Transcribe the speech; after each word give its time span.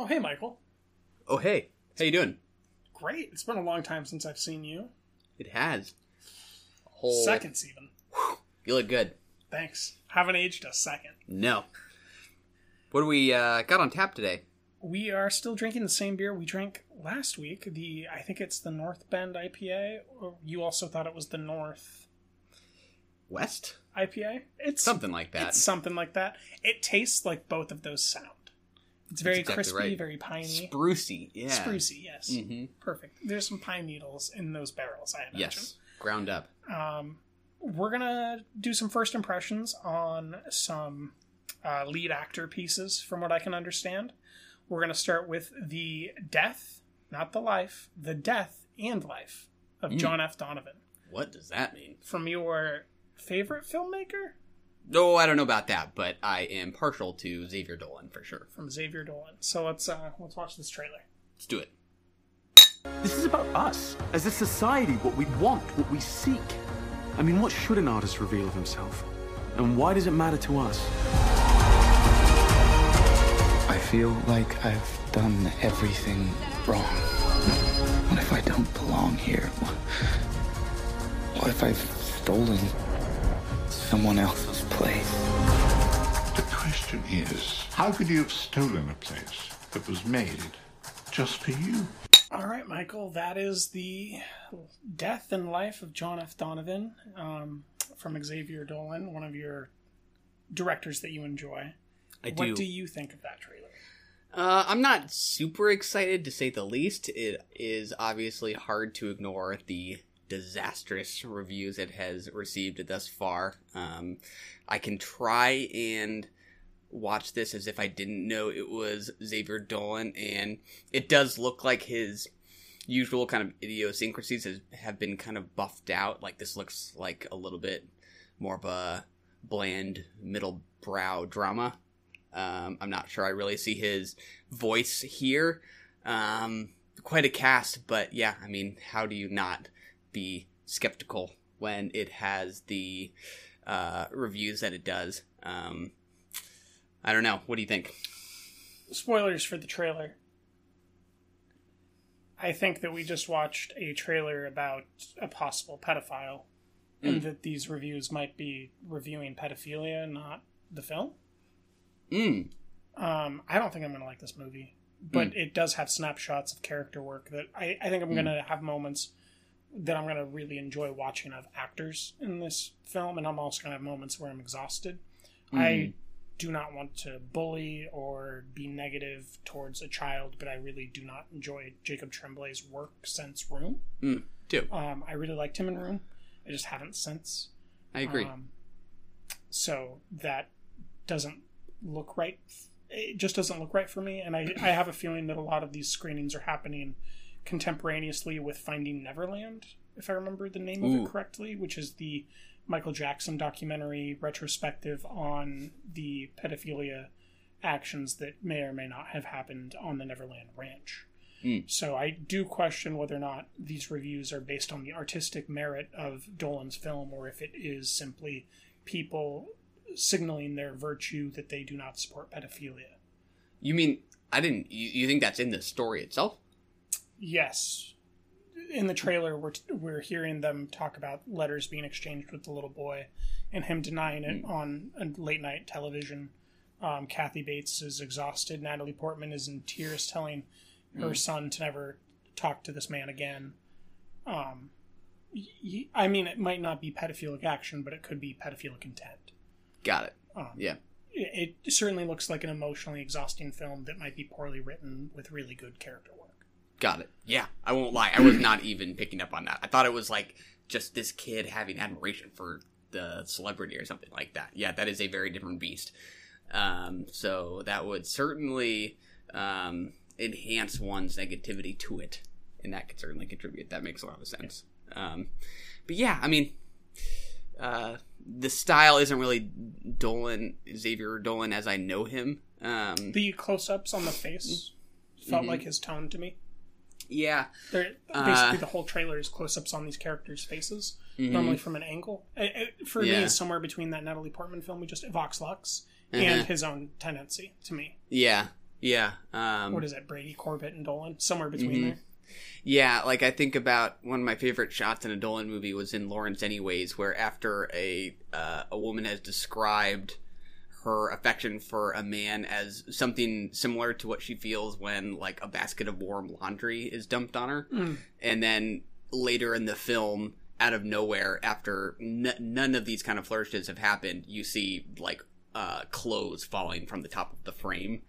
Oh, 0.00 0.06
hey, 0.06 0.20
Michael. 0.20 0.60
Oh 1.26 1.38
hey, 1.38 1.70
how 1.98 2.04
you 2.04 2.12
doing? 2.12 2.36
Great. 2.94 3.30
It's 3.32 3.42
been 3.42 3.56
a 3.56 3.62
long 3.62 3.82
time 3.82 4.04
since 4.04 4.24
I've 4.24 4.38
seen 4.38 4.62
you. 4.62 4.90
It 5.40 5.48
has. 5.48 5.92
A 6.86 6.90
whole 6.90 7.24
Seconds, 7.24 7.66
even. 7.68 7.88
You 8.64 8.76
look 8.76 8.86
good. 8.86 9.14
Thanks. 9.50 9.96
Haven't 10.06 10.36
aged 10.36 10.64
a 10.64 10.72
second. 10.72 11.14
No. 11.26 11.64
What 12.92 13.00
do 13.00 13.06
we 13.08 13.34
uh, 13.34 13.62
got 13.62 13.80
on 13.80 13.90
tap 13.90 14.14
today? 14.14 14.42
We 14.80 15.10
are 15.10 15.30
still 15.30 15.56
drinking 15.56 15.82
the 15.82 15.88
same 15.88 16.14
beer 16.14 16.32
we 16.32 16.44
drank 16.44 16.84
last 17.02 17.36
week. 17.36 17.68
The 17.74 18.06
I 18.06 18.20
think 18.20 18.40
it's 18.40 18.60
the 18.60 18.70
North 18.70 19.10
Bend 19.10 19.34
IPA. 19.34 20.02
Or 20.20 20.36
you 20.46 20.62
also 20.62 20.86
thought 20.86 21.08
it 21.08 21.14
was 21.14 21.26
the 21.26 21.38
North 21.38 22.06
West? 23.28 23.78
IPA. 23.96 24.42
It's 24.60 24.84
Something 24.84 25.10
like 25.10 25.32
that. 25.32 25.48
It's 25.48 25.60
something 25.60 25.96
like 25.96 26.12
that. 26.12 26.36
It 26.62 26.82
tastes 26.82 27.26
like 27.26 27.48
both 27.48 27.72
of 27.72 27.82
those 27.82 28.04
sound. 28.04 28.28
It's 29.10 29.22
very 29.22 29.38
exactly 29.40 29.54
crispy, 29.54 29.76
right. 29.78 29.98
very 29.98 30.16
piney. 30.16 30.68
Sprucey, 30.72 31.30
yeah. 31.34 31.48
Sprucey, 31.48 32.04
yes. 32.04 32.30
Mhm. 32.30 32.68
Perfect. 32.80 33.18
There's 33.24 33.48
some 33.48 33.58
pine 33.58 33.86
needles 33.86 34.30
in 34.34 34.52
those 34.52 34.70
barrels, 34.70 35.14
I 35.14 35.22
imagine. 35.22 35.40
Yes. 35.40 35.74
Ground 35.98 36.28
up. 36.28 36.48
Um, 36.72 37.18
we're 37.60 37.90
gonna 37.90 38.44
do 38.60 38.72
some 38.74 38.88
first 38.88 39.14
impressions 39.14 39.74
on 39.82 40.36
some 40.50 41.12
uh, 41.64 41.84
lead 41.86 42.10
actor 42.12 42.46
pieces, 42.46 43.00
from 43.00 43.20
what 43.20 43.32
I 43.32 43.38
can 43.40 43.52
understand. 43.54 44.12
We're 44.68 44.80
gonna 44.80 44.94
start 44.94 45.26
with 45.26 45.50
the 45.60 46.12
death, 46.30 46.82
not 47.10 47.32
the 47.32 47.40
life, 47.40 47.88
the 48.00 48.14
death 48.14 48.66
and 48.78 49.02
life 49.02 49.48
of 49.82 49.90
Mm. 49.92 49.98
John 49.98 50.20
F. 50.20 50.36
Donovan 50.36 50.74
What 51.10 51.32
does 51.32 51.48
that 51.48 51.74
mean? 51.74 51.96
from 52.02 52.28
your 52.28 52.84
favorite 53.14 53.64
filmmaker, 53.64 54.32
No, 54.90 55.16
I 55.16 55.26
don't 55.26 55.36
know 55.36 55.42
about 55.42 55.66
that, 55.66 55.94
but 55.94 56.16
I 56.22 56.42
am 56.42 56.72
partial 56.72 57.12
to 57.14 57.46
Xavier 57.46 57.76
Dolan 57.76 58.08
for 58.08 58.24
sure. 58.24 58.48
from 58.54 58.70
Xavier 58.70 59.04
Dolan. 59.04 59.34
So 59.40 59.66
let's 59.66 59.86
uh, 59.86 60.10
let's 60.18 60.34
watch 60.34 60.56
this 60.56 60.70
trailer. 60.70 61.04
Let's 61.36 61.46
do 61.46 61.58
it. 61.58 61.70
This 63.02 63.14
is 63.14 63.26
about 63.26 63.46
us, 63.54 63.96
as 64.14 64.24
a 64.24 64.30
society, 64.30 64.94
what 64.94 65.14
we 65.16 65.26
want, 65.40 65.62
what 65.76 65.90
we 65.90 66.00
seek. 66.00 66.40
I 67.18 67.22
mean, 67.22 67.40
what 67.40 67.52
should 67.52 67.76
an 67.76 67.86
artist 67.86 68.18
reveal 68.18 68.46
of 68.46 68.54
himself? 68.54 69.04
And 69.58 69.76
why 69.76 69.92
does 69.92 70.06
it 70.06 70.12
matter 70.12 70.38
to 70.38 70.58
us? 70.58 70.78
I 73.68 73.78
feel 73.90 74.16
like 74.26 74.64
I've 74.64 75.00
done 75.12 75.52
everything 75.60 76.30
wrong. 76.66 76.82
What 78.08 78.20
if 78.20 78.32
I 78.32 78.40
don't 78.40 78.72
belong 78.74 79.16
here? 79.16 79.48
What 81.36 81.48
if 81.48 81.62
I've 81.62 81.76
stolen 81.76 82.58
someone 83.68 84.18
else's 84.18 84.47
place? 84.78 85.10
The 86.36 86.42
question 86.54 87.02
is, 87.10 87.64
how 87.72 87.90
could 87.90 88.08
you 88.08 88.18
have 88.18 88.30
stolen 88.30 88.88
a 88.88 88.94
place 88.94 89.50
that 89.72 89.86
was 89.88 90.04
made 90.04 90.38
just 91.10 91.42
for 91.42 91.50
you? 91.50 91.84
All 92.30 92.46
right, 92.46 92.64
Michael, 92.64 93.10
that 93.10 93.36
is 93.36 93.68
the 93.70 94.20
death 94.94 95.32
and 95.32 95.50
life 95.50 95.82
of 95.82 95.92
John 95.92 96.20
F. 96.20 96.36
Donovan 96.36 96.92
um, 97.16 97.64
from 97.96 98.22
Xavier 98.22 98.64
Dolan, 98.64 99.12
one 99.12 99.24
of 99.24 99.34
your 99.34 99.70
directors 100.54 101.00
that 101.00 101.10
you 101.10 101.24
enjoy. 101.24 101.74
I 102.22 102.28
What 102.28 102.36
do. 102.36 102.54
do 102.54 102.64
you 102.64 102.86
think 102.86 103.12
of 103.12 103.22
that 103.22 103.40
trailer? 103.40 103.64
Uh, 104.32 104.64
I'm 104.68 104.80
not 104.80 105.10
super 105.10 105.70
excited 105.70 106.24
to 106.24 106.30
say 106.30 106.50
the 106.50 106.64
least. 106.64 107.08
It 107.08 107.44
is 107.52 107.92
obviously 107.98 108.52
hard 108.52 108.94
to 108.96 109.10
ignore 109.10 109.58
the 109.66 109.98
disastrous 110.28 111.24
reviews 111.24 111.78
it 111.78 111.92
has 111.92 112.30
received 112.32 112.86
thus 112.86 113.08
far. 113.08 113.54
Um, 113.74 114.18
I 114.68 114.78
can 114.78 114.98
try 114.98 115.68
and 115.74 116.26
watch 116.90 117.32
this 117.32 117.54
as 117.54 117.66
if 117.66 117.78
I 117.78 117.86
didn't 117.86 118.26
know 118.26 118.50
it 118.50 118.68
was 118.68 119.10
Xavier 119.22 119.58
Dolan, 119.58 120.12
and 120.16 120.58
it 120.92 121.08
does 121.08 121.38
look 121.38 121.64
like 121.64 121.82
his 121.82 122.28
usual 122.86 123.26
kind 123.26 123.42
of 123.42 123.52
idiosyncrasies 123.62 124.44
has, 124.44 124.60
have 124.72 124.98
been 124.98 125.16
kind 125.16 125.36
of 125.36 125.54
buffed 125.54 125.90
out. 125.90 126.22
Like 126.22 126.38
this 126.38 126.56
looks 126.56 126.92
like 126.96 127.26
a 127.30 127.36
little 127.36 127.58
bit 127.58 127.84
more 128.38 128.56
of 128.56 128.64
a 128.64 129.04
bland 129.44 130.04
middle 130.20 130.62
brow 130.80 131.24
drama. 131.24 131.74
Um, 132.32 132.78
I'm 132.80 132.90
not 132.90 133.10
sure 133.10 133.24
I 133.24 133.30
really 133.30 133.56
see 133.56 133.74
his 133.74 134.16
voice 134.50 135.00
here. 135.00 135.60
Um, 136.04 136.70
quite 137.02 137.24
a 137.24 137.30
cast, 137.30 137.86
but 137.86 138.12
yeah, 138.12 138.34
I 138.42 138.48
mean, 138.48 138.76
how 138.90 139.06
do 139.06 139.14
you 139.14 139.28
not 139.28 139.68
be 140.12 140.48
skeptical 140.66 141.32
when 141.58 141.90
it 141.94 142.08
has 142.10 142.60
the 142.62 143.12
uh, 143.66 144.06
reviews 144.12 144.60
that 144.60 144.72
it 144.72 144.84
does? 144.84 145.22
Um, 145.42 145.92
I 147.04 147.12
don't 147.12 147.22
know. 147.22 147.40
What 147.46 147.56
do 147.56 147.62
you 147.62 147.68
think? 147.68 147.94
Spoilers 148.90 149.44
for 149.44 149.56
the 149.56 149.66
trailer. 149.66 150.16
I 152.40 152.52
think 152.52 152.80
that 152.82 152.92
we 152.92 153.02
just 153.02 153.28
watched 153.28 153.72
a 153.76 153.92
trailer 153.92 154.46
about 154.46 154.84
a 155.20 155.26
possible 155.26 155.78
pedophile, 155.82 156.42
and 157.02 157.22
that 157.22 157.42
these 157.42 157.68
reviews 157.68 158.12
might 158.12 158.36
be 158.36 158.70
reviewing 158.88 159.34
pedophilia, 159.34 160.08
not 160.10 160.42
the 160.70 160.82
film. 160.82 161.12
Mm. 162.12 162.50
Um, 162.96 163.42
I 163.48 163.58
don't 163.58 163.72
think 163.72 163.84
I'm 163.84 163.90
going 163.90 164.00
to 164.02 164.06
like 164.06 164.20
this 164.20 164.36
movie, 164.36 164.76
but 165.00 165.36
it 165.36 165.54
does 165.54 165.74
have 165.74 165.90
snapshots 165.90 166.52
of 166.52 166.62
character 166.62 167.02
work 167.02 167.30
that 167.30 167.46
I, 167.54 167.76
I 167.82 167.88
think 167.88 168.02
I'm 168.02 168.12
going 168.14 168.26
to 168.26 168.44
have 168.48 168.62
moments 168.62 169.10
that 169.76 169.96
I'm 169.96 170.04
going 170.04 170.16
to 170.16 170.24
really 170.24 170.58
enjoy 170.58 170.92
watching 170.92 171.32
of 171.32 171.46
actors 171.56 172.14
in 172.20 172.40
this 172.40 172.72
film, 172.84 173.18
and 173.18 173.26
I'm 173.26 173.38
also 173.38 173.62
going 173.62 173.70
to 173.70 173.76
have 173.76 173.82
moments 173.82 174.18
where 174.18 174.30
I'm 174.30 174.40
exhausted. 174.40 174.98
I 175.52 175.92
do 176.38 176.52
not 176.52 176.72
want 176.72 176.96
to 176.98 177.20
bully 177.32 177.88
or 177.92 178.44
be 178.54 178.66
negative 178.66 179.38
towards 179.44 179.82
a 179.82 179.88
child, 179.88 180.36
but 180.38 180.48
I 180.48 180.54
really 180.54 180.90
do 180.92 181.04
not 181.04 181.26
enjoy 181.32 181.72
Jacob 181.82 182.12
Tremblay's 182.12 182.64
work 182.64 182.92
since 183.04 183.50
Room. 183.50 183.80
Mm. 184.02 184.22
Do 184.48 184.66
Um, 184.70 185.04
I 185.06 185.12
really 185.12 185.34
liked 185.34 185.56
him 185.56 185.68
in 185.68 185.78
Room. 185.78 186.00
I 186.46 186.50
just 186.50 186.66
haven't 186.66 186.96
since. 186.96 187.48
I 187.94 188.00
agree? 188.00 188.24
Um, 188.24 188.48
so 189.50 189.98
that 190.10 190.48
doesn't 191.06 191.40
look 191.82 192.16
right. 192.16 192.38
It 192.90 193.18
just 193.18 193.36
doesn't 193.36 193.58
look 193.58 193.74
right 193.74 193.90
for 193.90 194.00
me, 194.00 194.20
and 194.20 194.36
I, 194.36 194.48
I 194.62 194.68
have 194.68 194.88
a 194.88 194.92
feeling 194.92 195.26
that 195.26 195.36
a 195.36 195.42
lot 195.42 195.62
of 195.62 195.72
these 195.72 195.88
screenings 195.88 196.34
are 196.34 196.40
happening 196.40 196.94
contemporaneously 197.48 198.38
with 198.38 198.58
Finding 198.58 199.02
Neverland, 199.02 199.64
if 199.96 200.10
I 200.10 200.12
remember 200.12 200.50
the 200.50 200.58
name 200.58 200.84
of 200.84 200.94
it 200.94 201.10
correctly, 201.10 201.56
which 201.56 201.78
is 201.78 201.92
the 201.92 202.26
Michael 202.66 202.92
Jackson 202.92 203.38
documentary 203.38 204.18
retrospective 204.20 205.04
on 205.06 205.70
the 205.94 206.30
pedophilia 206.36 207.06
actions 207.62 208.16
that 208.16 208.44
may 208.44 208.60
or 208.60 208.74
may 208.74 208.86
not 208.86 209.08
have 209.08 209.24
happened 209.24 209.74
on 209.80 209.96
the 209.96 210.04
Neverland 210.04 210.50
Ranch. 210.56 211.06
Mm. 211.42 211.64
So 211.66 211.96
I 211.96 212.10
do 212.10 212.44
question 212.44 212.98
whether 212.98 213.16
or 213.16 213.20
not 213.20 213.46
these 213.58 213.90
reviews 213.90 214.30
are 214.30 214.40
based 214.40 214.70
on 214.70 214.84
the 214.84 214.92
artistic 214.92 215.48
merit 215.48 215.88
of 215.96 216.26
Dolan's 216.36 216.76
film 216.76 217.14
or 217.14 217.28
if 217.28 217.40
it 217.40 217.52
is 217.54 217.90
simply 217.90 218.46
people 218.84 219.46
signaling 219.94 220.54
their 220.54 220.74
virtue 220.74 221.30
that 221.30 221.48
they 221.48 221.62
do 221.62 221.76
not 221.76 221.98
support 221.98 222.30
pedophilia. 222.30 222.98
you 223.62 223.72
mean 223.72 224.00
I 224.30 224.42
didn't? 224.42 224.70
You, 224.70 224.88
you 224.90 225.06
think 225.06 225.22
that's 225.22 225.40
in 225.40 225.50
the 225.50 225.62
story 225.62 226.02
itself? 226.02 226.36
Yes. 227.18 227.94
In 228.72 228.86
the 228.86 228.94
trailer, 228.94 229.36
we're, 229.36 229.52
we're 229.70 230.00
hearing 230.00 230.40
them 230.40 230.66
talk 230.70 230.96
about 230.96 231.22
letters 231.26 231.66
being 231.66 231.84
exchanged 231.84 232.32
with 232.32 232.44
the 232.44 232.50
little 232.52 232.68
boy 232.70 233.06
and 233.52 233.64
him 233.64 233.80
denying 233.80 234.24
it 234.24 234.44
on 234.44 234.90
a 235.00 235.06
late 235.20 235.40
night 235.40 235.66
television. 235.66 236.30
Um, 236.82 237.06
Kathy 237.06 237.42
Bates 237.42 237.80
is 237.82 238.00
exhausted. 238.00 238.62
Natalie 238.62 238.92
Portman 238.92 239.32
is 239.32 239.48
in 239.48 239.62
tears 239.66 240.06
telling 240.06 240.42
her 241.00 241.14
son 241.14 241.50
to 241.50 241.62
never 241.62 241.98
talk 242.36 242.62
to 242.64 242.72
this 242.72 242.90
man 242.90 243.08
again. 243.08 243.54
Um, 244.26 244.70
y- 245.34 245.86
I 245.94 246.08
mean, 246.08 246.26
it 246.26 246.38
might 246.38 246.60
not 246.60 246.80
be 246.80 246.90
pedophilic 246.92 247.44
action, 247.44 247.82
but 247.82 247.92
it 247.92 248.02
could 248.02 248.20
be 248.20 248.36
pedophilic 248.40 248.84
intent. 248.84 249.32
Got 249.84 250.04
it. 250.06 250.14
Um, 250.36 250.48
Yeah. 250.56 250.76
It, 251.10 251.56
it 251.64 251.72
certainly 251.72 252.04
looks 252.04 252.28
like 252.30 252.44
an 252.44 252.50
emotionally 252.50 253.00
exhausting 253.00 253.50
film 253.50 253.84
that 253.86 253.98
might 253.98 254.14
be 254.14 254.24
poorly 254.24 254.60
written 254.60 255.10
with 255.16 255.32
really 255.32 255.54
good 255.54 255.78
character. 255.80 256.12
Got 256.80 257.00
it. 257.00 257.10
Yeah, 257.26 257.46
I 257.64 257.72
won't 257.72 257.92
lie. 257.92 258.10
I 258.14 258.20
was 258.20 258.36
not 258.38 258.62
even 258.62 258.94
picking 258.94 259.20
up 259.20 259.34
on 259.34 259.44
that. 259.46 259.58
I 259.62 259.66
thought 259.66 259.86
it 259.86 259.92
was 259.92 260.08
like 260.10 260.34
just 260.68 260.94
this 260.94 261.12
kid 261.12 261.46
having 261.46 261.78
admiration 261.78 262.30
for 262.34 262.60
the 262.90 263.22
celebrity 263.24 263.76
or 263.76 263.84
something 263.84 264.10
like 264.12 264.34
that. 264.34 264.50
Yeah, 264.54 264.72
that 264.72 264.88
is 264.88 265.00
a 265.00 265.06
very 265.08 265.30
different 265.30 265.58
beast. 265.60 265.92
Um, 266.52 267.06
so 267.12 267.62
that 267.66 267.84
would 267.86 268.06
certainly 268.06 268.96
um, 269.34 269.92
enhance 270.18 270.80
one's 270.80 271.16
negativity 271.16 271.76
to 271.80 271.98
it, 272.00 272.22
and 272.64 272.72
that 272.72 272.88
could 272.88 272.98
certainly 273.00 273.26
contribute. 273.26 273.68
That 273.70 273.82
makes 273.82 274.02
a 274.02 274.06
lot 274.06 274.20
of 274.20 274.26
sense. 274.28 274.64
Um, 274.96 275.26
but 275.86 275.96
yeah, 275.96 276.18
I 276.22 276.28
mean, 276.28 276.52
uh, 277.60 277.96
the 278.26 278.48
style 278.48 278.96
isn't 278.98 279.18
really 279.18 279.40
Dolan 279.40 280.54
Xavier 280.74 281.18
Dolan 281.18 281.52
as 281.52 281.66
I 281.66 281.76
know 281.76 282.04
him. 282.04 282.40
Um, 282.62 283.12
The 283.12 283.32
close-ups 283.32 283.92
on 283.92 284.04
the 284.04 284.10
face 284.10 284.72
felt 285.26 285.44
Mhm. 285.44 285.48
like 285.48 285.62
his 285.62 285.78
tone 285.78 286.08
to 286.10 286.18
me. 286.18 286.36
Yeah, 287.08 287.46
They're, 287.72 287.92
Uh, 288.12 288.24
basically, 288.26 288.58
the 288.58 288.66
whole 288.66 288.84
trailer 288.84 289.18
is 289.18 289.28
close-ups 289.28 289.72
on 289.72 289.84
these 289.86 289.96
characters' 289.96 290.44
faces, 290.44 290.96
Mhm. 291.18 291.30
normally 291.30 291.56
from 291.56 291.74
an 291.76 291.82
angle. 291.82 292.26
It, 292.36 292.74
it- 292.80 292.88
for 292.88 293.02
me, 293.02 293.10
it's 293.10 293.34
somewhere 293.34 293.60
between 293.60 293.90
that 293.90 294.04
Natalie 294.04 294.30
Portman 294.30 294.60
film 294.62 294.80
we 294.80 294.86
just 294.86 295.06
Vox 295.08 295.40
Lux 295.40 295.86
Uh-huh. 296.12 296.22
and 296.22 296.46
his 296.46 296.62
own 296.62 296.90
tendency 296.98 297.54
to 297.64 297.74
me. 297.74 297.96
yeah, 298.10 298.48
yeah. 298.80 299.12
Um, 299.32 299.72
what 299.72 299.84
is 299.84 299.92
it, 299.92 300.06
Brady, 300.06 300.34
Corbet, 300.34 300.74
and 300.74 300.84
Dolan? 300.84 301.18
Somewhere 301.18 301.48
between 301.50 301.70
Mhm. 301.76 301.82
there. 301.88 301.98
Yeah, 302.62 303.00
like 303.02 303.22
I 303.22 303.30
think 303.30 303.54
about 303.56 304.04
one 304.04 304.20
of 304.20 304.26
my 304.26 304.34
favorite 304.34 304.70
shots 304.72 305.06
in 305.06 305.10
a 305.10 305.16
Dolan 305.16 305.48
movie 305.48 305.72
was 305.72 305.94
in 305.94 306.10
Laurence 306.10 306.42
Anyways, 306.42 306.98
where 306.98 307.16
after 307.16 307.70
a 307.72 308.14
uh, 308.34 308.64
a 308.70 308.78
woman 308.78 309.06
has 309.06 309.20
described 309.20 310.16
her 310.84 311.08
affection 311.10 311.58
for 311.60 311.92
a 311.92 312.02
man 312.02 312.44
as 312.44 312.84
something 312.90 313.50
similar 313.52 313.92
to 313.94 314.08
what 314.08 314.22
she 314.22 314.34
feels 314.34 314.78
when 314.78 315.16
like 315.18 315.42
a 315.42 315.48
basket 315.48 315.88
of 315.88 316.00
warm 316.00 316.28
laundry 316.40 316.82
is 316.84 317.06
dumped 317.06 317.36
on 317.36 317.48
her, 317.48 317.66
Mm. 317.72 317.96
and 318.22 318.42
then 318.42 318.82
later 319.10 319.54
in 319.54 319.64
the 319.64 319.74
film, 319.74 320.34
out 320.60 320.72
of 320.72 320.84
nowhere, 320.84 321.38
after 321.42 321.96
n- 322.00 322.34
none 322.40 322.74
of 322.74 322.84
these 322.84 323.02
kind 323.02 323.18
of 323.18 323.26
flourishes 323.26 323.66
have 323.68 323.78
happened, 323.78 324.24
you 324.26 324.42
see 324.44 324.84
like 324.98 325.22
uh, 325.54 325.82
clothes 325.90 326.44
falling 326.44 326.86
from 326.86 327.02
the 327.02 327.08
top 327.08 327.32
of 327.32 327.42
the 327.44 327.52
frame. 327.52 328.02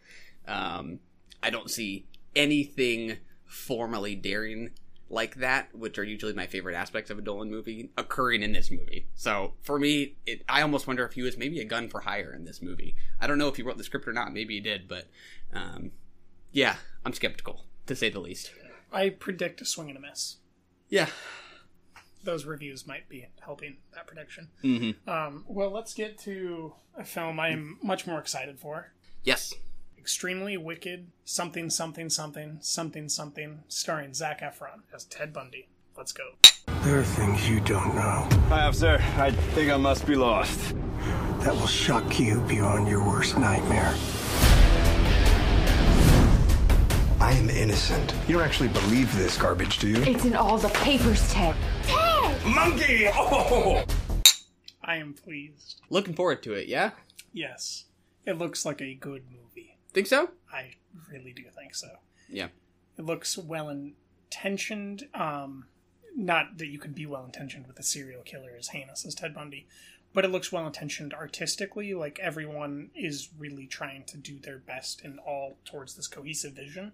Um, 0.47 0.99
I 1.41 1.49
don't 1.49 1.69
see 1.71 2.05
anything 2.35 3.17
formally 3.45 4.13
daring 4.15 4.71
like 5.09 5.35
that, 5.35 5.73
which 5.75 5.97
are 5.97 6.03
usually 6.03 6.33
my 6.33 6.45
favorite 6.45 6.75
aspects 6.75 7.09
of 7.09 7.17
a 7.17 7.21
Dolan 7.21 7.49
movie, 7.49 7.89
occurring 7.97 8.43
in 8.43 8.51
this 8.51 8.69
movie. 8.69 9.07
So 9.15 9.53
for 9.61 9.79
me, 9.79 10.15
it, 10.25 10.43
I 10.47 10.61
almost 10.61 10.87
wonder 10.87 11.05
if 11.05 11.13
he 11.13 11.21
was 11.21 11.37
maybe 11.37 11.59
a 11.59 11.65
gun 11.65 11.89
for 11.89 12.01
hire 12.01 12.33
in 12.33 12.45
this 12.45 12.61
movie. 12.61 12.95
I 13.19 13.27
don't 13.27 13.37
know 13.37 13.47
if 13.47 13.55
he 13.55 13.63
wrote 13.63 13.77
the 13.77 13.83
script 13.83 14.07
or 14.07 14.13
not. 14.13 14.33
Maybe 14.33 14.55
he 14.55 14.59
did, 14.59 14.87
but 14.87 15.07
um, 15.53 15.91
yeah, 16.51 16.75
I'm 17.05 17.13
skeptical 17.13 17.65
to 17.87 17.95
say 17.95 18.09
the 18.09 18.19
least. 18.19 18.51
I 18.91 19.09
predict 19.09 19.61
a 19.61 19.65
swing 19.65 19.89
and 19.89 19.97
a 19.97 20.01
miss. 20.01 20.37
Yeah. 20.89 21.07
Those 22.23 22.45
reviews 22.45 22.85
might 22.85 23.07
be 23.07 23.27
helping 23.39 23.77
that 23.93 24.05
prediction. 24.05 24.49
Mm-hmm. 24.63 25.09
Um, 25.09 25.45
well, 25.47 25.71
let's 25.71 25.93
get 25.93 26.19
to 26.19 26.73
a 26.97 27.03
film 27.03 27.39
I'm 27.39 27.77
much 27.81 28.05
more 28.05 28.19
excited 28.19 28.59
for. 28.59 28.91
Yes. 29.23 29.53
Extremely 30.03 30.55
Wicked, 30.55 31.07
something, 31.25 31.69
something, 31.69 32.09
something, 32.09 32.57
something, 32.61 33.09
something, 33.09 33.59
starring 33.67 34.13
Zac 34.13 34.39
Efron 34.39 34.79
as 34.95 35.03
Ted 35.03 35.33
Bundy. 35.33 35.67
Let's 35.97 36.13
go. 36.13 36.23
There 36.83 36.99
are 36.99 37.03
things 37.03 37.49
you 37.49 37.59
don't 37.59 37.93
know 37.93 38.25
Hi, 38.47 38.65
officer. 38.65 38.97
I 39.17 39.31
think 39.31 39.69
I 39.69 39.75
must 39.75 40.07
be 40.07 40.15
lost. 40.15 40.73
that 41.41 41.53
will 41.53 41.67
shock 41.67 42.17
you 42.17 42.39
beyond 42.47 42.87
your 42.87 43.05
worst 43.05 43.37
nightmare. 43.37 43.93
I 47.19 47.33
am 47.33 47.49
innocent. 47.49 48.15
You 48.25 48.35
don't 48.37 48.45
actually 48.45 48.69
believe 48.69 49.13
this 49.17 49.37
garbage, 49.37 49.79
do 49.79 49.89
you? 49.89 50.01
It's 50.03 50.23
in 50.23 50.33
all 50.33 50.57
the 50.57 50.69
papers, 50.69 51.29
Ted. 51.33 51.55
Ted! 51.83 52.45
Monkey! 52.45 53.09
Oh! 53.13 53.83
I 54.81 54.95
am 54.95 55.13
pleased. 55.13 55.81
Looking 55.89 56.13
forward 56.13 56.41
to 56.43 56.53
it. 56.53 56.69
Yeah. 56.69 56.91
Yes. 57.33 57.83
It 58.25 58.37
looks 58.37 58.65
like 58.65 58.81
a 58.81 58.93
good 58.93 59.23
movie. 59.29 59.43
Think 59.93 60.07
so? 60.07 60.29
I 60.51 60.73
really 61.11 61.33
do 61.33 61.43
think 61.55 61.75
so. 61.75 61.87
Yeah. 62.27 62.47
It 62.97 63.05
looks 63.05 63.37
well 63.37 63.69
intentioned. 63.69 65.07
Um, 65.13 65.65
not 66.15 66.57
that 66.57 66.67
you 66.67 66.79
could 66.79 66.95
be 66.95 67.05
well 67.05 67.25
intentioned 67.25 67.67
with 67.67 67.79
a 67.79 67.83
serial 67.83 68.21
killer 68.23 68.51
as 68.57 68.69
heinous 68.69 69.05
as 69.05 69.15
Ted 69.15 69.33
Bundy, 69.33 69.67
but 70.13 70.25
it 70.25 70.31
looks 70.31 70.51
well 70.51 70.67
intentioned 70.67 71.13
artistically. 71.13 71.93
Like 71.93 72.19
everyone 72.19 72.89
is 72.95 73.29
really 73.37 73.67
trying 73.67 74.03
to 74.05 74.17
do 74.17 74.39
their 74.39 74.57
best 74.57 75.01
and 75.03 75.19
all 75.19 75.57
towards 75.65 75.95
this 75.95 76.07
cohesive 76.07 76.53
vision, 76.53 76.91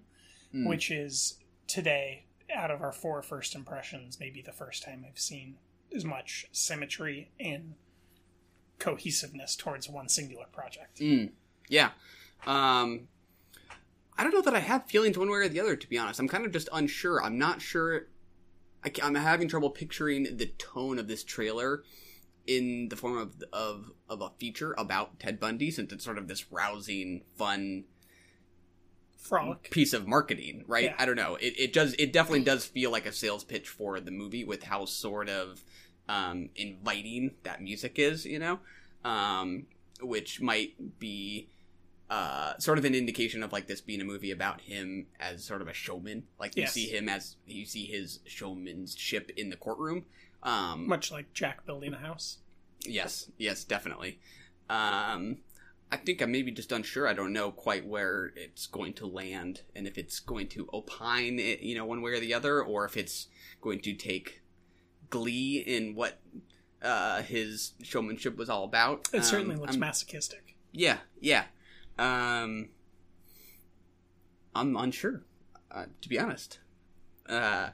Mm. 0.54 0.68
which 0.68 0.90
is 0.92 1.38
today, 1.68 2.26
out 2.54 2.70
of 2.72 2.82
our 2.82 2.92
four 2.94 3.22
first 3.24 3.56
impressions, 3.56 4.20
maybe 4.20 4.42
the 4.42 4.52
first 4.54 4.84
time 4.84 5.04
I've 5.08 5.20
seen 5.20 5.58
as 5.94 6.06
much 6.06 6.46
symmetry 6.52 7.32
and 7.40 7.74
cohesiveness 8.80 9.56
towards 9.56 9.90
one 9.90 10.08
singular 10.10 10.46
project. 10.52 11.00
Mm. 11.00 11.32
Yeah. 11.68 11.92
Um, 12.46 13.08
I 14.18 14.24
don't 14.24 14.34
know 14.34 14.42
that 14.42 14.56
I 14.56 14.60
have 14.60 14.86
feelings 14.86 15.18
one 15.18 15.30
way 15.30 15.38
or 15.38 15.50
the 15.50 15.60
other. 15.60 15.76
To 15.76 15.90
be 15.90 15.98
honest, 15.98 16.20
I'm 16.20 16.28
kind 16.28 16.46
of 16.46 16.52
just 16.52 16.70
unsure. 16.72 17.24
I'm 17.24 17.38
not 17.38 17.62
sure. 17.62 18.08
I, 18.84 18.92
I'm 19.04 19.16
having 19.16 19.48
trouble 19.48 19.70
picturing 19.70 20.38
the 20.38 20.48
tone 20.58 21.00
of 21.00 21.08
this 21.08 21.24
trailer 21.24 21.84
in 22.48 22.90
the 22.90 22.96
form 22.96 23.18
of 23.18 23.44
of 23.52 23.92
of 24.10 24.22
a 24.22 24.30
feature 24.38 24.74
about 24.78 25.20
Ted 25.20 25.40
Bundy, 25.40 25.72
since 25.72 25.92
it's 25.92 26.06
sort 26.06 26.18
of 26.18 26.28
this 26.28 26.52
rousing, 26.52 27.24
fun 27.36 27.86
Frolic. 29.18 29.72
piece 29.72 29.94
of 29.94 30.08
marketing, 30.08 30.64
right? 30.68 30.86
Yeah. 30.86 30.96
I 30.98 31.06
don't 31.06 31.16
know. 31.16 31.36
It 31.36 31.60
it 31.60 31.74
does 31.74 31.96
it 31.98 32.14
definitely 32.14 32.44
does 32.44 32.66
feel 32.66 32.92
like 32.92 33.06
a 33.06 33.12
sales 33.12 33.44
pitch 33.44 33.68
for 33.68 34.00
the 34.00 34.12
movie 34.12 34.44
with 34.44 34.64
how 34.64 34.86
sort 34.86 35.30
of 35.30 35.64
um, 36.08 36.50
inviting 36.56 37.32
that 37.44 37.62
music 37.62 37.98
is, 37.98 38.26
you 38.26 38.38
know, 38.38 38.60
um, 39.04 39.66
which 40.00 40.40
might 40.42 41.00
be 41.00 41.50
uh, 42.10 42.58
sort 42.60 42.78
of 42.78 42.86
an 42.86 42.94
indication 42.96 43.42
of 43.44 43.52
like 43.52 43.68
this 43.68 43.82
being 43.82 44.02
a 44.02 44.04
movie 44.06 44.32
about 44.32 44.62
him 44.62 45.08
as 45.20 45.44
sort 45.44 45.62
of 45.62 45.68
a 45.68 45.74
showman. 45.74 46.24
Like 46.40 46.56
you 46.56 46.64
Yes. 46.64 46.74
see 46.74 46.88
him 46.88 47.10
as 47.10 47.36
you 47.48 47.66
see 47.66 47.86
his 47.86 48.20
showmanship 48.26 49.32
in 49.36 49.50
the 49.50 49.56
courtroom. 49.56 50.06
Um, 50.44 50.88
Much 50.88 51.12
like 51.12 51.34
Jack 51.34 51.66
building 51.66 51.94
a 51.94 51.98
house. 51.98 52.38
Yes, 52.82 53.32
yes, 53.38 53.64
definitely. 53.64 54.20
Um, 54.70 55.38
I 55.92 55.98
think 55.98 56.22
I'm 56.22 56.32
maybe 56.32 56.52
just 56.52 56.72
unsure. 56.72 57.08
I 57.08 57.14
don't 57.14 57.34
know 57.34 57.52
quite 57.52 57.88
where 57.88 58.32
it's 58.36 58.68
going 58.68 58.94
to 58.94 59.08
land, 59.08 59.62
and 59.76 59.88
if 59.88 59.98
it's 59.98 60.20
going 60.20 60.48
to 60.50 60.68
opine, 60.74 61.40
it, 61.40 61.62
you 61.62 61.76
know, 61.76 61.86
one 61.86 62.02
way 62.04 62.12
or 62.12 62.20
the 62.20 62.34
other, 62.34 62.62
or 62.62 62.86
if 62.86 62.96
it's 62.98 63.28
going 63.62 63.80
to 63.82 63.94
take 63.94 64.42
glee 65.10 65.58
in 65.66 65.96
what 65.96 66.20
uh, 66.84 67.22
his 67.24 67.74
showmanship 67.82 68.36
was 68.38 68.50
all 68.50 68.64
about. 68.66 69.08
It 69.14 69.24
certainly 69.24 69.56
Um, 69.56 69.62
looks 69.62 69.72
I'm- 69.74 69.80
masochistic. 69.80 70.56
Yeah, 70.72 70.98
yeah. 71.20 71.46
Um, 71.98 72.70
I'm 74.54 74.76
unsure, 74.78 75.24
uh, 75.72 75.86
to 76.02 76.10
be 76.10 76.20
honest. 76.20 76.60
Uh, 77.28 77.70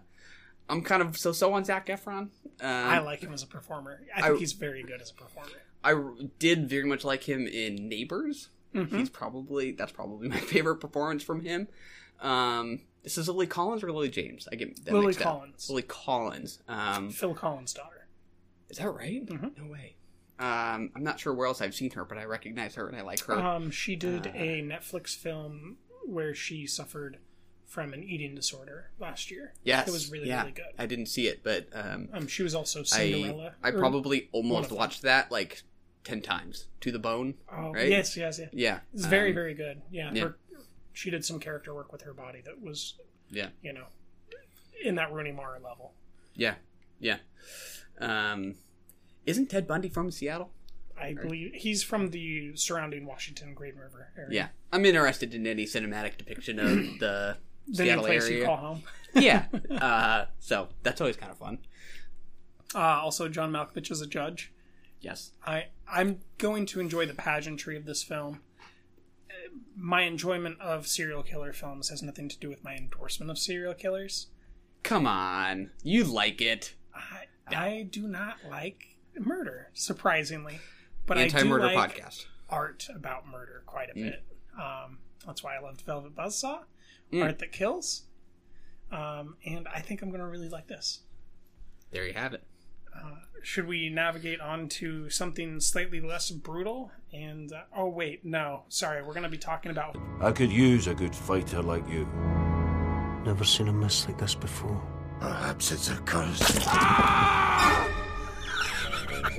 I'm 0.69 0.81
kind 0.83 1.01
of 1.01 1.17
so 1.17 1.31
so 1.31 1.53
on 1.53 1.65
Zac 1.65 1.87
Efron. 1.87 2.17
Um, 2.19 2.29
I 2.61 2.99
like 2.99 3.19
him 3.21 3.33
as 3.33 3.43
a 3.43 3.47
performer. 3.47 4.01
I 4.15 4.21
think 4.21 4.35
I- 4.35 4.39
he's 4.39 4.53
very 4.53 4.83
good 4.83 5.01
as 5.01 5.11
a 5.11 5.13
performer. 5.13 5.49
I 5.83 5.95
did 6.39 6.69
very 6.69 6.85
much 6.85 7.03
like 7.03 7.23
him 7.23 7.47
in 7.47 7.89
Neighbors. 7.89 8.49
Mhm. 8.73 8.99
He's 8.99 9.09
probably 9.09 9.71
that's 9.71 9.91
probably 9.91 10.27
my 10.29 10.39
favorite 10.39 10.77
performance 10.77 11.23
from 11.23 11.41
him. 11.41 11.67
Um, 12.21 12.81
this 13.03 13.17
is 13.17 13.27
Lily 13.27 13.47
Collins 13.47 13.83
or 13.83 13.91
Lily 13.91 14.09
James? 14.09 14.47
I 14.51 14.55
get 14.55 14.85
that 14.85 14.93
Lily 14.93 15.07
mixed 15.07 15.21
up. 15.21 15.25
Collins. 15.33 15.69
Lily 15.69 15.81
Collins. 15.81 16.59
Um, 16.67 17.09
Phil 17.09 17.33
Collins' 17.33 17.73
daughter. 17.73 18.07
is 18.69 18.77
that 18.77 18.89
right? 18.91 19.25
Mhm. 19.25 19.57
No 19.57 19.71
way. 19.71 19.95
Um, 20.41 20.91
I'm 20.95 21.03
not 21.03 21.19
sure 21.19 21.33
where 21.33 21.45
else 21.47 21.61
I've 21.61 21.75
seen 21.75 21.91
her, 21.91 22.03
but 22.03 22.17
I 22.17 22.25
recognize 22.25 22.73
her 22.75 22.87
and 22.87 22.97
I 22.97 23.01
like 23.01 23.19
her. 23.25 23.33
Um, 23.39 23.69
she 23.69 23.95
did 23.95 24.27
Uh, 24.27 24.31
a 24.33 24.61
Netflix 24.63 25.15
film 25.15 25.77
where 26.05 26.33
she 26.33 26.65
suffered 26.65 27.19
from 27.67 27.93
an 27.93 28.03
eating 28.03 28.33
disorder 28.35 28.89
last 28.99 29.29
year. 29.31 29.53
yes, 29.63 29.87
it 29.87 29.91
was 29.91 30.09
really 30.11 30.27
yeah. 30.27 30.41
really 30.41 30.51
good. 30.51 30.65
I 30.79 30.87
didn't 30.87 31.05
see 31.05 31.27
it, 31.27 31.43
but 31.43 31.67
um, 31.73 32.09
Um, 32.11 32.27
she 32.27 32.41
was 32.43 32.55
also 32.55 32.79
I 32.81 32.83
Cinderella. 32.83 33.53
I 33.63 33.69
or- 33.69 33.77
probably 33.79 34.29
almost 34.31 34.71
watched 34.71 35.03
that 35.03 35.31
like 35.31 35.61
ten 36.03 36.21
times 36.21 36.65
to 36.81 36.91
the 36.91 36.99
bone. 36.99 37.35
Oh, 37.51 37.71
right? 37.71 37.87
yes, 37.87 38.17
yes, 38.17 38.39
yes. 38.39 38.49
Yeah, 38.51 38.79
It's 38.93 39.05
very 39.05 39.29
um, 39.29 39.35
very 39.35 39.53
good. 39.53 39.83
Yeah, 39.91 40.11
yeah. 40.11 40.23
Her, 40.23 40.37
she 40.93 41.11
did 41.11 41.23
some 41.23 41.39
character 41.39 41.73
work 41.73 41.91
with 41.91 42.01
her 42.01 42.13
body 42.13 42.41
that 42.41 42.59
was 42.61 42.95
Yeah. 43.29 43.49
you 43.61 43.71
know 43.73 43.85
in 44.83 44.95
that 44.95 45.13
Rooney 45.13 45.31
Mara 45.31 45.59
level. 45.59 45.93
Yeah, 46.35 46.55
yeah. 46.99 47.17
Um, 47.99 48.55
isn't 49.25 49.49
Ted 49.49 49.67
Bundy 49.67 49.89
from 49.89 50.11
Seattle? 50.11 50.51
I 50.99 51.13
believe 51.13 51.53
he's 51.55 51.81
from 51.81 52.11
the 52.11 52.55
surrounding 52.55 53.05
Washington 53.05 53.53
Green 53.55 53.75
River 53.75 54.09
area. 54.15 54.29
Yeah, 54.31 54.47
I'm 54.71 54.85
interested 54.85 55.33
in 55.33 55.47
any 55.47 55.65
cinematic 55.65 56.17
depiction 56.17 56.59
of 56.59 56.67
the, 56.99 57.37
The 57.67 57.75
Seattle 57.75 58.03
place 58.03 58.25
area. 58.25 58.39
you 58.39 58.45
call 58.45 58.57
home. 58.57 58.83
yeah, 59.15 59.45
uh, 59.71 60.25
so 60.39 60.69
that's 60.83 61.01
always 61.01 61.17
kind 61.17 61.31
of 61.31 61.37
fun. 61.39 61.57
Uh, 62.75 62.79
also, 62.79 63.27
John 63.27 63.51
Malkovich 63.51 63.91
is 63.91 64.01
a 64.01 64.07
judge. 64.07 64.53
Yes. 65.01 65.31
I 65.45 65.65
I'm 65.91 66.19
going 66.37 66.65
to 66.67 66.79
enjoy 66.79 67.05
the 67.07 67.15
pageantry 67.15 67.75
of 67.75 67.85
this 67.85 68.03
film. 68.03 68.41
My 69.75 70.03
enjoyment 70.03 70.61
of 70.61 70.87
serial 70.87 71.23
killer 71.23 71.51
films 71.53 71.89
has 71.89 72.03
nothing 72.03 72.29
to 72.29 72.37
do 72.37 72.47
with 72.49 72.63
my 72.63 72.75
endorsement 72.75 73.31
of 73.31 73.39
serial 73.39 73.73
killers. 73.73 74.27
Come 74.83 75.07
on, 75.07 75.71
you 75.83 76.03
like 76.03 76.39
it? 76.41 76.75
I 76.93 77.25
I 77.47 77.87
do 77.89 78.07
not 78.07 78.37
like 78.47 78.90
murder, 79.19 79.69
surprisingly, 79.73 80.59
but 81.05 81.17
I 81.17 81.27
do 81.27 81.35
Anti-murder 81.37 81.71
like 81.73 81.95
podcast. 81.97 82.25
art 82.49 82.87
about 82.93 83.27
murder 83.27 83.63
quite 83.65 83.89
a 83.89 83.93
Mm. 83.93 84.03
bit. 84.03 84.23
Um, 84.59 84.99
That's 85.25 85.43
why 85.43 85.55
I 85.55 85.59
loved 85.59 85.81
Velvet 85.81 86.15
Buzzsaw, 86.15 86.63
Mm. 87.11 87.23
Art 87.23 87.39
That 87.39 87.51
Kills. 87.51 88.03
Um, 88.91 89.37
and 89.45 89.67
I 89.67 89.79
think 89.81 90.01
I'm 90.01 90.09
going 90.09 90.19
to 90.21 90.27
really 90.27 90.49
like 90.49 90.67
this. 90.67 91.01
There 91.91 92.05
you 92.07 92.13
have 92.13 92.33
it. 92.33 92.43
Should 93.43 93.65
we 93.67 93.89
navigate 93.89 94.39
on 94.39 94.67
to 94.69 95.09
something 95.09 95.59
slightly 95.59 95.99
less 95.99 96.29
brutal? 96.29 96.91
And 97.13 97.51
uh, 97.51 97.63
oh 97.75 97.87
wait, 97.89 98.23
no, 98.25 98.63
sorry, 98.69 99.01
we're 99.01 99.13
going 99.13 99.23
to 99.23 99.29
be 99.29 99.37
talking 99.37 99.71
about 99.71 99.97
I 100.19 100.31
could 100.31 100.51
use 100.51 100.85
a 100.87 100.93
good 100.93 101.15
fighter 101.15 101.61
like 101.63 101.87
you. 101.89 102.05
Never 103.25 103.43
seen 103.43 103.67
a 103.67 103.73
mess 103.73 104.07
like 104.07 104.17
this 104.19 104.35
before. 104.35 104.81
Perhaps 105.19 105.71
it's 105.71 105.89
a 105.89 105.95
curse. 106.01 106.59
He's 109.21 109.29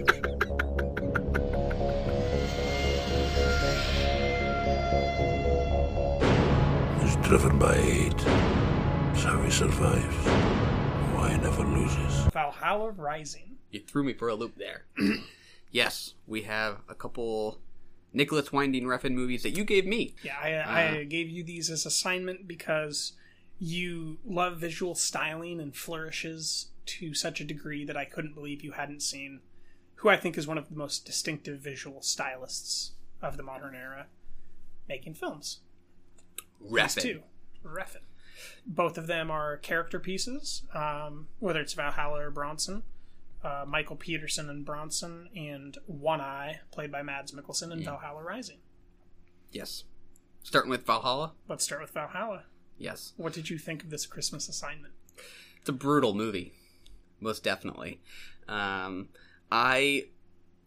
driven 7.16 7.58
by 7.58 7.74
hate. 7.74 8.12
It's 8.12 9.24
how 9.24 9.42
he 9.42 9.50
survives. 9.50 10.16
Why 11.14 11.32
he 11.32 11.38
never 11.38 11.64
loses. 11.64 12.26
Valhalla 12.32 12.90
Rising. 12.90 13.56
You 13.70 13.80
threw 13.80 14.04
me 14.04 14.12
for 14.12 14.28
a 14.28 14.34
loop 14.34 14.56
there. 14.56 14.84
yes, 15.72 16.14
we 16.28 16.42
have 16.42 16.82
a 16.88 16.94
couple 16.94 17.58
Nicolas 18.12 18.52
Winding 18.52 18.84
Refn 18.84 19.14
movies 19.14 19.42
that 19.42 19.56
you 19.56 19.64
gave 19.64 19.84
me. 19.84 20.14
Yeah, 20.22 20.36
I, 20.40 20.52
I 20.52 21.00
uh, 21.00 21.04
gave 21.08 21.28
you 21.28 21.42
these 21.42 21.70
as 21.70 21.86
assignment 21.86 22.46
because 22.46 23.14
you 23.58 24.18
love 24.24 24.58
visual 24.58 24.94
styling 24.94 25.60
and 25.60 25.74
flourishes 25.74 26.68
to 26.84 27.14
such 27.14 27.40
a 27.40 27.44
degree 27.44 27.84
that 27.84 27.96
I 27.96 28.04
couldn't 28.04 28.34
believe 28.34 28.62
you 28.62 28.72
hadn't 28.72 29.02
seen 29.02 29.40
who 30.02 30.08
I 30.08 30.16
think 30.16 30.36
is 30.36 30.48
one 30.48 30.58
of 30.58 30.68
the 30.68 30.74
most 30.74 31.06
distinctive 31.06 31.60
visual 31.60 32.02
stylists 32.02 32.92
of 33.22 33.36
the 33.36 33.44
modern 33.44 33.76
era 33.76 34.06
making 34.88 35.14
films. 35.14 35.60
These 36.60 36.72
Refn. 36.72 37.02
two. 37.02 37.22
Refn. 37.64 38.02
Both 38.66 38.98
of 38.98 39.06
them 39.06 39.30
are 39.30 39.58
character 39.58 40.00
pieces, 40.00 40.64
um, 40.74 41.28
whether 41.38 41.60
it's 41.60 41.74
Valhalla 41.74 42.20
or 42.26 42.30
Bronson. 42.30 42.82
Uh, 43.44 43.64
Michael 43.66 43.96
Peterson 43.96 44.50
and 44.50 44.64
Bronson, 44.64 45.28
and 45.36 45.76
One 45.86 46.20
Eye, 46.20 46.60
played 46.70 46.90
by 46.92 47.02
Mads 47.02 47.32
Mikkelsen 47.32 47.72
in 47.72 47.82
Valhalla 47.84 48.22
Rising. 48.22 48.58
Yes. 49.50 49.84
Starting 50.42 50.70
with 50.70 50.84
Valhalla. 50.84 51.32
Let's 51.48 51.64
start 51.64 51.80
with 51.80 51.90
Valhalla. 51.90 52.44
Yes. 52.76 53.12
What 53.16 53.32
did 53.32 53.50
you 53.50 53.58
think 53.58 53.84
of 53.84 53.90
this 53.90 54.06
Christmas 54.06 54.48
assignment? 54.48 54.94
It's 55.60 55.68
a 55.68 55.72
brutal 55.72 56.14
movie, 56.14 56.52
most 57.20 57.44
definitely. 57.44 58.00
Um, 58.48 59.08
I 59.52 60.06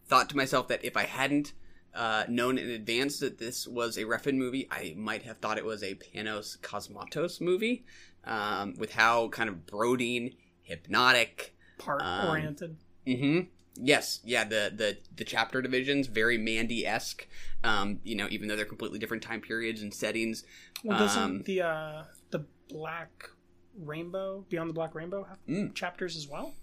thought 0.06 0.30
to 0.30 0.36
myself 0.36 0.68
that 0.68 0.84
if 0.84 0.96
I 0.96 1.02
hadn't 1.04 1.52
uh, 1.92 2.24
known 2.28 2.56
in 2.56 2.70
advance 2.70 3.18
that 3.18 3.38
this 3.38 3.66
was 3.66 3.96
a 3.96 4.04
Refn 4.04 4.34
movie, 4.34 4.68
I 4.70 4.94
might 4.96 5.22
have 5.24 5.38
thought 5.38 5.58
it 5.58 5.64
was 5.64 5.82
a 5.82 5.96
Panos 5.96 6.56
Cosmatos 6.60 7.40
movie, 7.40 7.84
um, 8.24 8.74
with 8.78 8.92
how 8.92 9.28
kind 9.30 9.48
of 9.48 9.66
brooding, 9.66 10.34
hypnotic, 10.62 11.54
Part 11.78 12.02
Um, 12.02 12.28
oriented. 12.28 12.76
hmm 13.06 13.40
Yes, 13.78 14.20
yeah. 14.24 14.44
The 14.44 14.72
the 14.74 14.96
the 15.14 15.24
chapter 15.24 15.60
divisions 15.60 16.06
very 16.06 16.38
Mandy 16.38 16.86
esque. 16.86 17.26
Um, 17.62 18.00
you 18.04 18.14
know, 18.14 18.26
even 18.30 18.48
though 18.48 18.56
they're 18.56 18.64
completely 18.64 18.98
different 18.98 19.22
time 19.22 19.40
periods 19.42 19.82
and 19.82 19.92
settings. 19.92 20.44
Well, 20.82 20.96
doesn't 20.96 21.22
um, 21.22 21.42
the 21.42 21.60
uh, 21.62 22.04
the 22.30 22.46
Black 22.70 23.28
Rainbow, 23.78 24.46
Beyond 24.48 24.70
the 24.70 24.74
Black 24.74 24.94
Rainbow, 24.94 25.24
have 25.24 25.38
Mm. 25.46 25.74
chapters 25.74 26.16
as 26.16 26.26
well? 26.26 26.54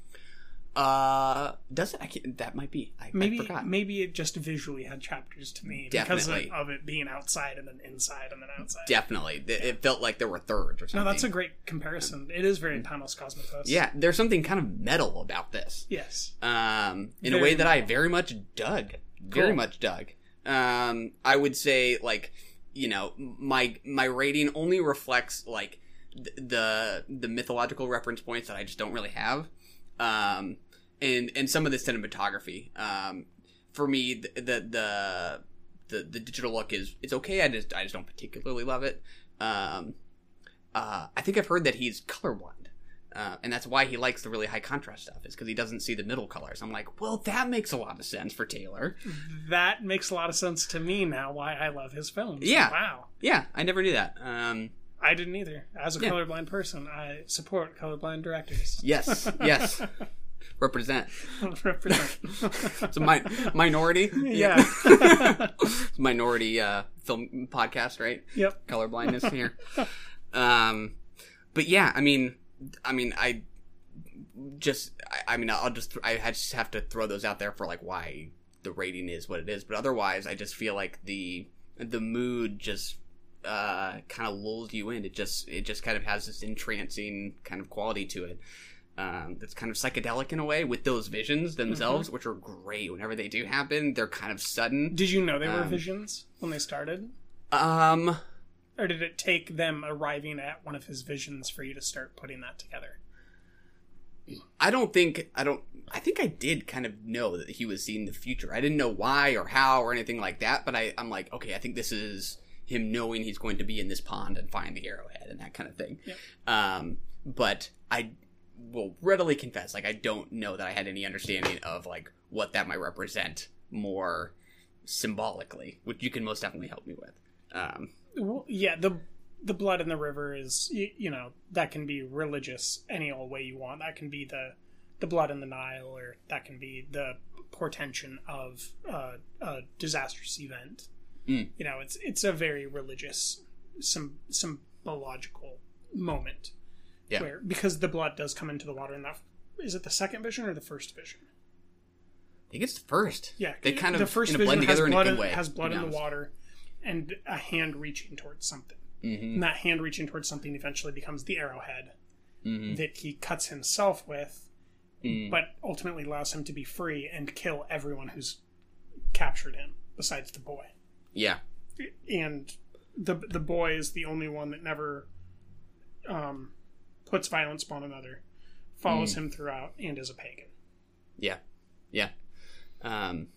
Uh, 0.76 1.54
does 1.74 1.94
it? 1.94 2.00
I 2.02 2.08
can't, 2.08 2.38
that 2.40 2.56
might 2.56 2.72
be. 2.72 2.94
I, 3.00 3.10
Maybe 3.14 3.40
I 3.40 3.44
forgot. 3.44 3.68
maybe 3.68 4.02
it 4.02 4.14
just 4.14 4.36
visually 4.36 4.84
had 4.84 5.02
chapters 5.02 5.52
to 5.54 5.68
me 5.68 5.88
because 5.92 6.28
of, 6.28 6.46
of 6.52 6.70
it 6.70 6.86
being 6.86 7.08
outside 7.08 7.58
and 7.58 7.68
then 7.68 7.80
inside 7.84 8.32
and 8.32 8.42
then 8.42 8.50
outside. 8.60 8.82
Definitely, 8.88 9.40
Th- 9.46 9.62
it 9.62 9.82
felt 9.84 10.02
like 10.02 10.18
there 10.18 10.28
were 10.28 10.40
thirds 10.40 10.82
or 10.82 10.88
something. 10.88 11.06
No, 11.06 11.12
that's 11.12 11.24
a 11.24 11.30
great 11.30 11.66
comparison. 11.66 12.30
It 12.34 12.44
is 12.44 12.58
very 12.58 12.82
Panos 12.82 13.16
Cosmatos. 13.18 13.64
yeah. 13.66 13.92
There's 13.94 14.18
something 14.18 14.42
kind 14.44 14.60
of 14.60 14.80
metal 14.80 15.22
about 15.22 15.52
this. 15.52 15.86
Yes. 15.90 16.32
um, 16.42 17.10
in 17.22 17.34
a 17.34 17.40
way 17.40 17.54
that 17.54 17.68
I 17.68 17.82
very 17.82 18.10
much 18.10 18.36
dug, 18.56 18.94
very 19.22 19.48
Cool. 19.50 19.56
much 19.56 19.80
dug. 19.80 20.08
Um, 20.46 21.12
I 21.24 21.36
would 21.36 21.56
say 21.56 21.98
like 22.02 22.32
you 22.74 22.88
know 22.88 23.14
my 23.18 23.76
my 23.86 24.06
rating 24.06 24.50
only 24.56 24.82
reflects 24.82 25.46
like 25.48 25.80
th- 26.16 26.36
the 26.36 27.06
the 27.08 27.28
mythological 27.28 27.88
reference 27.88 28.20
points 28.20 28.48
that 28.48 28.58
I 28.58 28.64
just 28.64 28.78
don't 28.80 28.92
really 28.92 29.12
have, 29.12 29.48
um, 30.00 30.58
and 31.02 31.32
and 31.36 31.50
some 31.50 31.66
of 31.66 31.72
the 31.72 31.78
cinematography. 31.78 32.78
Um, 32.80 33.26
for 33.72 33.88
me, 33.88 34.14
the 34.16 34.42
the 34.42 35.42
the 35.90 36.04
the, 36.04 36.20
digital 36.20 36.54
look 36.54 36.74
is 36.74 36.96
it's 37.02 37.14
okay. 37.14 37.42
I 37.42 37.48
just 37.48 37.74
I 37.74 37.84
just 37.84 37.94
don't 37.94 38.08
particularly 38.08 38.64
love 38.64 38.84
it. 38.84 39.02
Um, 39.40 39.96
uh, 40.74 41.08
I 41.16 41.22
think 41.22 41.38
I've 41.38 41.48
heard 41.48 41.64
that 41.66 41.76
he's 41.76 42.02
colorblind. 42.02 42.64
Uh, 43.16 43.36
and 43.44 43.54
that's 43.54 43.68
why 43.68 43.86
he 43.86 43.96
likes 43.96 44.24
the 44.24 44.30
really 44.30 44.48
high 44.48 44.60
contrast 44.60 45.04
stuff 45.04 45.24
is 45.24 45.36
because 45.36 45.48
he 45.48 45.54
doesn't 45.54 45.82
see 45.82 45.94
the 45.94 46.04
middle 46.04 46.26
colors. 46.26 46.64
I'm 46.64 46.72
like, 46.72 47.00
well, 47.00 47.18
that 47.18 47.48
makes 47.48 47.72
a 47.72 47.78
lot 47.78 48.00
of 48.00 48.06
sense 48.06 48.34
for 48.34 48.44
Taylor. 48.44 48.96
That 49.50 49.84
makes 49.84 50.10
a 50.10 50.16
lot 50.16 50.30
of 50.30 50.36
sense 50.36 50.66
to 50.68 50.80
me 50.80 51.06
now. 51.06 51.32
Why 51.32 51.54
I 51.54 51.70
love 51.70 51.92
his 51.92 52.10
films. 52.10 52.44
Yeah. 52.44 52.72
Wow. 52.72 53.06
Yeah, 53.22 53.46
I 53.54 53.62
never 53.62 53.84
knew 53.84 53.92
that. 53.92 54.18
Um, 54.20 54.72
I 55.04 55.14
didn't 55.16 55.36
either. 55.36 55.66
As 55.80 55.96
a 55.96 56.00
Yeah. 56.00 56.10
colorblind 56.12 56.48
person, 56.48 56.88
I 56.88 57.24
support 57.28 57.78
colorblind 57.78 58.24
directors. 58.24 58.80
yes, 58.84 59.30
yes, 59.44 59.82
represent. 60.60 61.08
Represent. 61.64 62.20
It's 62.82 62.98
a 62.98 63.00
mi- 63.00 63.22
minority. 63.54 64.10
Yeah. 64.16 64.64
Minority 65.98 66.60
uh, 66.62 66.84
film 67.04 67.48
podcast, 67.52 68.00
right? 68.00 68.24
Yep. 68.36 68.68
Colorblindness 68.68 69.32
here. 69.32 69.58
Um, 70.34 70.96
but 71.54 71.68
yeah, 71.68 71.92
I 71.94 72.02
mean, 72.02 72.36
I 72.84 72.94
mean, 72.94 73.14
I 73.18 73.42
just, 74.58 74.92
I, 75.12 75.34
I 75.34 75.38
mean, 75.38 75.50
I'll 75.50 75.70
just, 75.70 75.98
I 76.04 76.18
just 76.32 76.54
have 76.54 76.72
to 76.72 76.82
throw 76.82 77.08
those 77.08 77.26
out 77.26 77.40
there 77.40 77.52
for 77.52 77.68
like 77.68 77.82
why 77.84 78.30
the 78.64 78.72
rating 78.72 79.10
is 79.10 79.28
what 79.30 79.40
it 79.40 79.50
is. 79.50 79.64
But 79.64 79.78
otherwise, 79.78 80.26
I 80.26 80.36
just 80.36 80.56
feel 80.56 80.76
like 80.76 81.00
the 81.04 81.48
the 81.78 82.00
mood 82.02 82.60
just 82.60 82.96
uh, 83.46 84.00
kind 84.10 84.30
of 84.30 84.36
lulls 84.36 84.74
you 84.74 84.90
in. 84.90 85.06
It 85.06 85.14
just, 85.14 85.48
it 85.50 85.62
just 85.66 85.84
kind 85.84 85.98
of 85.98 86.04
has 86.04 86.26
this 86.28 86.44
entrancing 86.44 87.36
kind 87.44 87.62
of 87.62 87.70
quality 87.70 88.06
to 88.08 88.26
it. 88.26 88.40
Um, 88.96 89.38
that's 89.40 89.56
kind 89.56 89.72
of 89.72 89.76
psychedelic 89.76 90.32
in 90.32 90.40
a 90.40 90.46
way 90.46 90.64
with 90.64 90.84
those 90.84 91.08
visions 91.08 91.56
themselves, 91.56 92.12
which 92.12 92.28
are 92.28 92.36
great. 92.36 92.92
Whenever 92.92 93.16
they 93.16 93.28
do 93.28 93.46
happen, 93.46 93.96
they're 93.96 94.08
kind 94.08 94.32
of 94.32 94.40
sudden. 94.40 94.94
Did 94.94 95.10
you 95.10 95.26
know 95.26 95.40
they 95.40 95.48
were 95.48 95.62
Um, 95.62 95.70
visions 95.70 96.28
when 96.40 96.52
they 96.52 96.60
started? 96.60 97.10
Um, 97.52 98.18
Or 98.78 98.88
did 98.88 99.02
it 99.02 99.18
take 99.18 99.58
them 99.58 99.84
arriving 99.84 100.40
at 100.40 100.64
one 100.64 100.76
of 100.76 100.86
his 100.86 101.02
visions 101.02 101.50
for 101.50 101.64
you 101.64 101.74
to 101.74 101.82
start 101.82 102.16
putting 102.16 102.42
that 102.42 102.60
together? 102.60 103.00
I 104.60 104.72
don't 104.72 104.94
think 104.94 105.30
I 105.36 105.44
don't. 105.44 105.62
I 105.92 106.00
think 106.00 106.20
I 106.20 106.28
did 106.28 106.66
kind 106.66 106.86
of 106.86 107.04
know 107.04 107.36
that 107.38 107.50
he 107.50 107.66
was 107.66 107.84
seeing 107.84 108.06
the 108.06 108.14
future. 108.14 108.54
I 108.54 108.62
didn't 108.62 108.78
know 108.78 108.90
why 108.90 109.36
or 109.36 109.48
how 109.48 109.82
or 109.82 109.92
anything 109.92 110.20
like 110.20 110.40
that, 110.40 110.66
but 110.66 110.76
I, 110.76 110.94
I'm 110.98 111.10
like, 111.10 111.32
okay, 111.34 111.54
I 111.54 111.58
think 111.58 111.76
this 111.76 111.92
is 111.92 112.38
him 112.66 112.92
knowing 112.92 113.24
he's 113.24 113.38
going 113.38 113.58
to 113.58 113.64
be 113.64 113.80
in 113.80 113.88
this 113.88 114.02
pond 114.02 114.38
and 114.38 114.50
find 114.50 114.76
the 114.76 114.88
arrowhead 114.88 115.28
and 115.30 115.40
that 115.40 115.54
kind 115.54 115.70
of 115.70 115.76
thing. 115.76 116.00
Yep. 116.06 116.18
Um, 116.48 116.98
but 117.26 117.70
I 117.92 118.12
will 118.72 118.96
readily 119.02 119.36
confess, 119.36 119.74
like, 119.74 119.86
I 119.86 119.94
don't 119.94 120.32
know 120.32 120.58
that 120.58 120.68
I 120.68 120.72
had 120.72 120.88
any 120.88 121.06
understanding 121.06 121.60
of 121.64 121.86
like 121.86 122.12
what 122.30 122.54
that 122.54 122.68
might 122.68 122.80
represent 122.80 123.50
more 123.72 124.34
symbolically, 124.86 125.80
which 125.84 126.02
you 126.04 126.10
can 126.10 126.24
most 126.24 126.42
definitely 126.42 126.68
help 126.68 126.86
me 126.86 126.94
with. 126.94 127.20
Um, 127.54 127.90
Well, 128.16 128.46
yeah, 128.48 128.76
the 128.76 129.00
the 129.46 129.54
blood 129.54 129.82
in 129.82 129.90
the 129.90 129.98
river 129.98 130.34
is 130.34 130.70
you, 130.72 130.90
you 130.98 131.12
know 131.12 131.32
that 131.52 131.72
can 131.72 131.86
be 131.86 132.02
religious 132.02 132.84
any 132.90 133.12
old 133.12 133.30
way 133.30 133.42
you 133.42 133.58
want. 133.58 133.80
That 133.80 133.96
can 133.96 134.10
be 134.10 134.26
the 134.26 134.54
the 135.00 135.08
blood 135.08 135.32
in 135.32 135.40
the 135.40 135.46
Nile, 135.46 135.88
or 135.88 136.16
that 136.30 136.46
can 136.46 136.60
be 136.60 136.88
the 136.90 137.18
portention 137.52 138.20
of 138.28 138.70
uh, 138.90 139.14
a 139.42 139.60
disastrous 139.78 140.40
event. 140.40 140.88
Mm. 141.28 141.50
You 141.58 141.66
know, 141.66 141.80
it's 141.80 141.98
it's 142.02 142.24
a 142.24 142.32
very 142.32 142.66
religious, 142.66 143.42
some 143.80 144.18
symbological 144.30 145.58
moment. 145.94 146.52
Yeah. 147.10 147.22
Where 147.22 147.40
because 147.46 147.80
the 147.80 147.88
blood 147.88 148.16
does 148.16 148.34
come 148.34 148.50
into 148.50 148.66
the 148.66 148.74
water, 148.74 148.94
and 148.94 149.06
that 149.06 149.20
is 149.60 149.76
it 149.76 149.84
the 149.84 149.90
second 149.90 150.24
vision 150.24 150.46
or 150.46 150.54
the 150.54 150.62
first 150.62 150.96
vision? 150.96 151.20
I 152.50 152.52
think 152.52 152.64
it's 152.64 152.74
the 152.74 152.88
first. 152.88 153.34
Yeah, 153.38 153.54
they 153.62 153.72
kind 153.74 153.96
of 153.96 154.00
the 154.00 154.06
first 154.08 154.32
vision 154.34 154.46
blend 154.46 154.62
has 154.64 154.78
together 154.78 154.86
in 154.88 154.94
a 154.94 154.96
blood 154.96 155.08
in, 155.08 155.18
way. 155.18 155.30
has 155.30 155.50
blood 155.50 155.72
in 155.72 155.82
the 155.82 155.88
water, 155.88 156.32
and 156.84 157.16
a 157.26 157.38
hand 157.38 157.76
reaching 157.78 158.16
towards 158.16 158.46
something. 158.46 158.78
Mhm. 159.04 159.22
And 159.36 159.44
that 159.44 159.58
hand 159.58 159.82
reaching 159.82 160.08
towards 160.08 160.28
something 160.30 160.56
eventually 160.56 160.94
becomes 160.94 161.24
the 161.26 161.38
arrowhead 161.38 161.92
Mhm. 162.46 162.78
that 162.78 162.98
he 162.98 163.14
cuts 163.14 163.48
himself 163.48 164.08
with, 164.08 164.50
Mm. 165.04 165.30
but 165.32 165.56
ultimately 165.64 166.04
allows 166.04 166.34
him 166.34 166.44
to 166.46 166.54
be 166.54 166.64
free 166.64 167.08
and 167.10 167.36
kill 167.36 167.66
everyone 167.70 168.10
who's 168.10 168.38
captured 169.14 169.56
him, 169.56 169.76
besides 169.98 170.32
the 170.32 170.40
boy. 170.40 170.68
Yeah. 171.14 171.38
And 172.10 172.52
the 172.98 173.16
the 173.16 173.40
boy 173.40 173.74
is 173.76 173.92
the 173.92 174.06
only 174.06 174.28
one 174.28 174.52
that 174.52 174.64
never 174.64 175.08
um, 176.08 176.52
puts 177.06 177.28
violence 177.28 177.64
upon 177.64 177.84
another, 177.84 178.22
follows 178.78 179.14
Mm. 179.14 179.18
him 179.18 179.30
throughout, 179.32 179.74
and 179.80 179.98
is 179.98 180.10
a 180.10 180.14
pagan. 180.14 180.46
Yeah, 181.18 181.38
yeah, 181.92 182.10
um, 182.82 183.28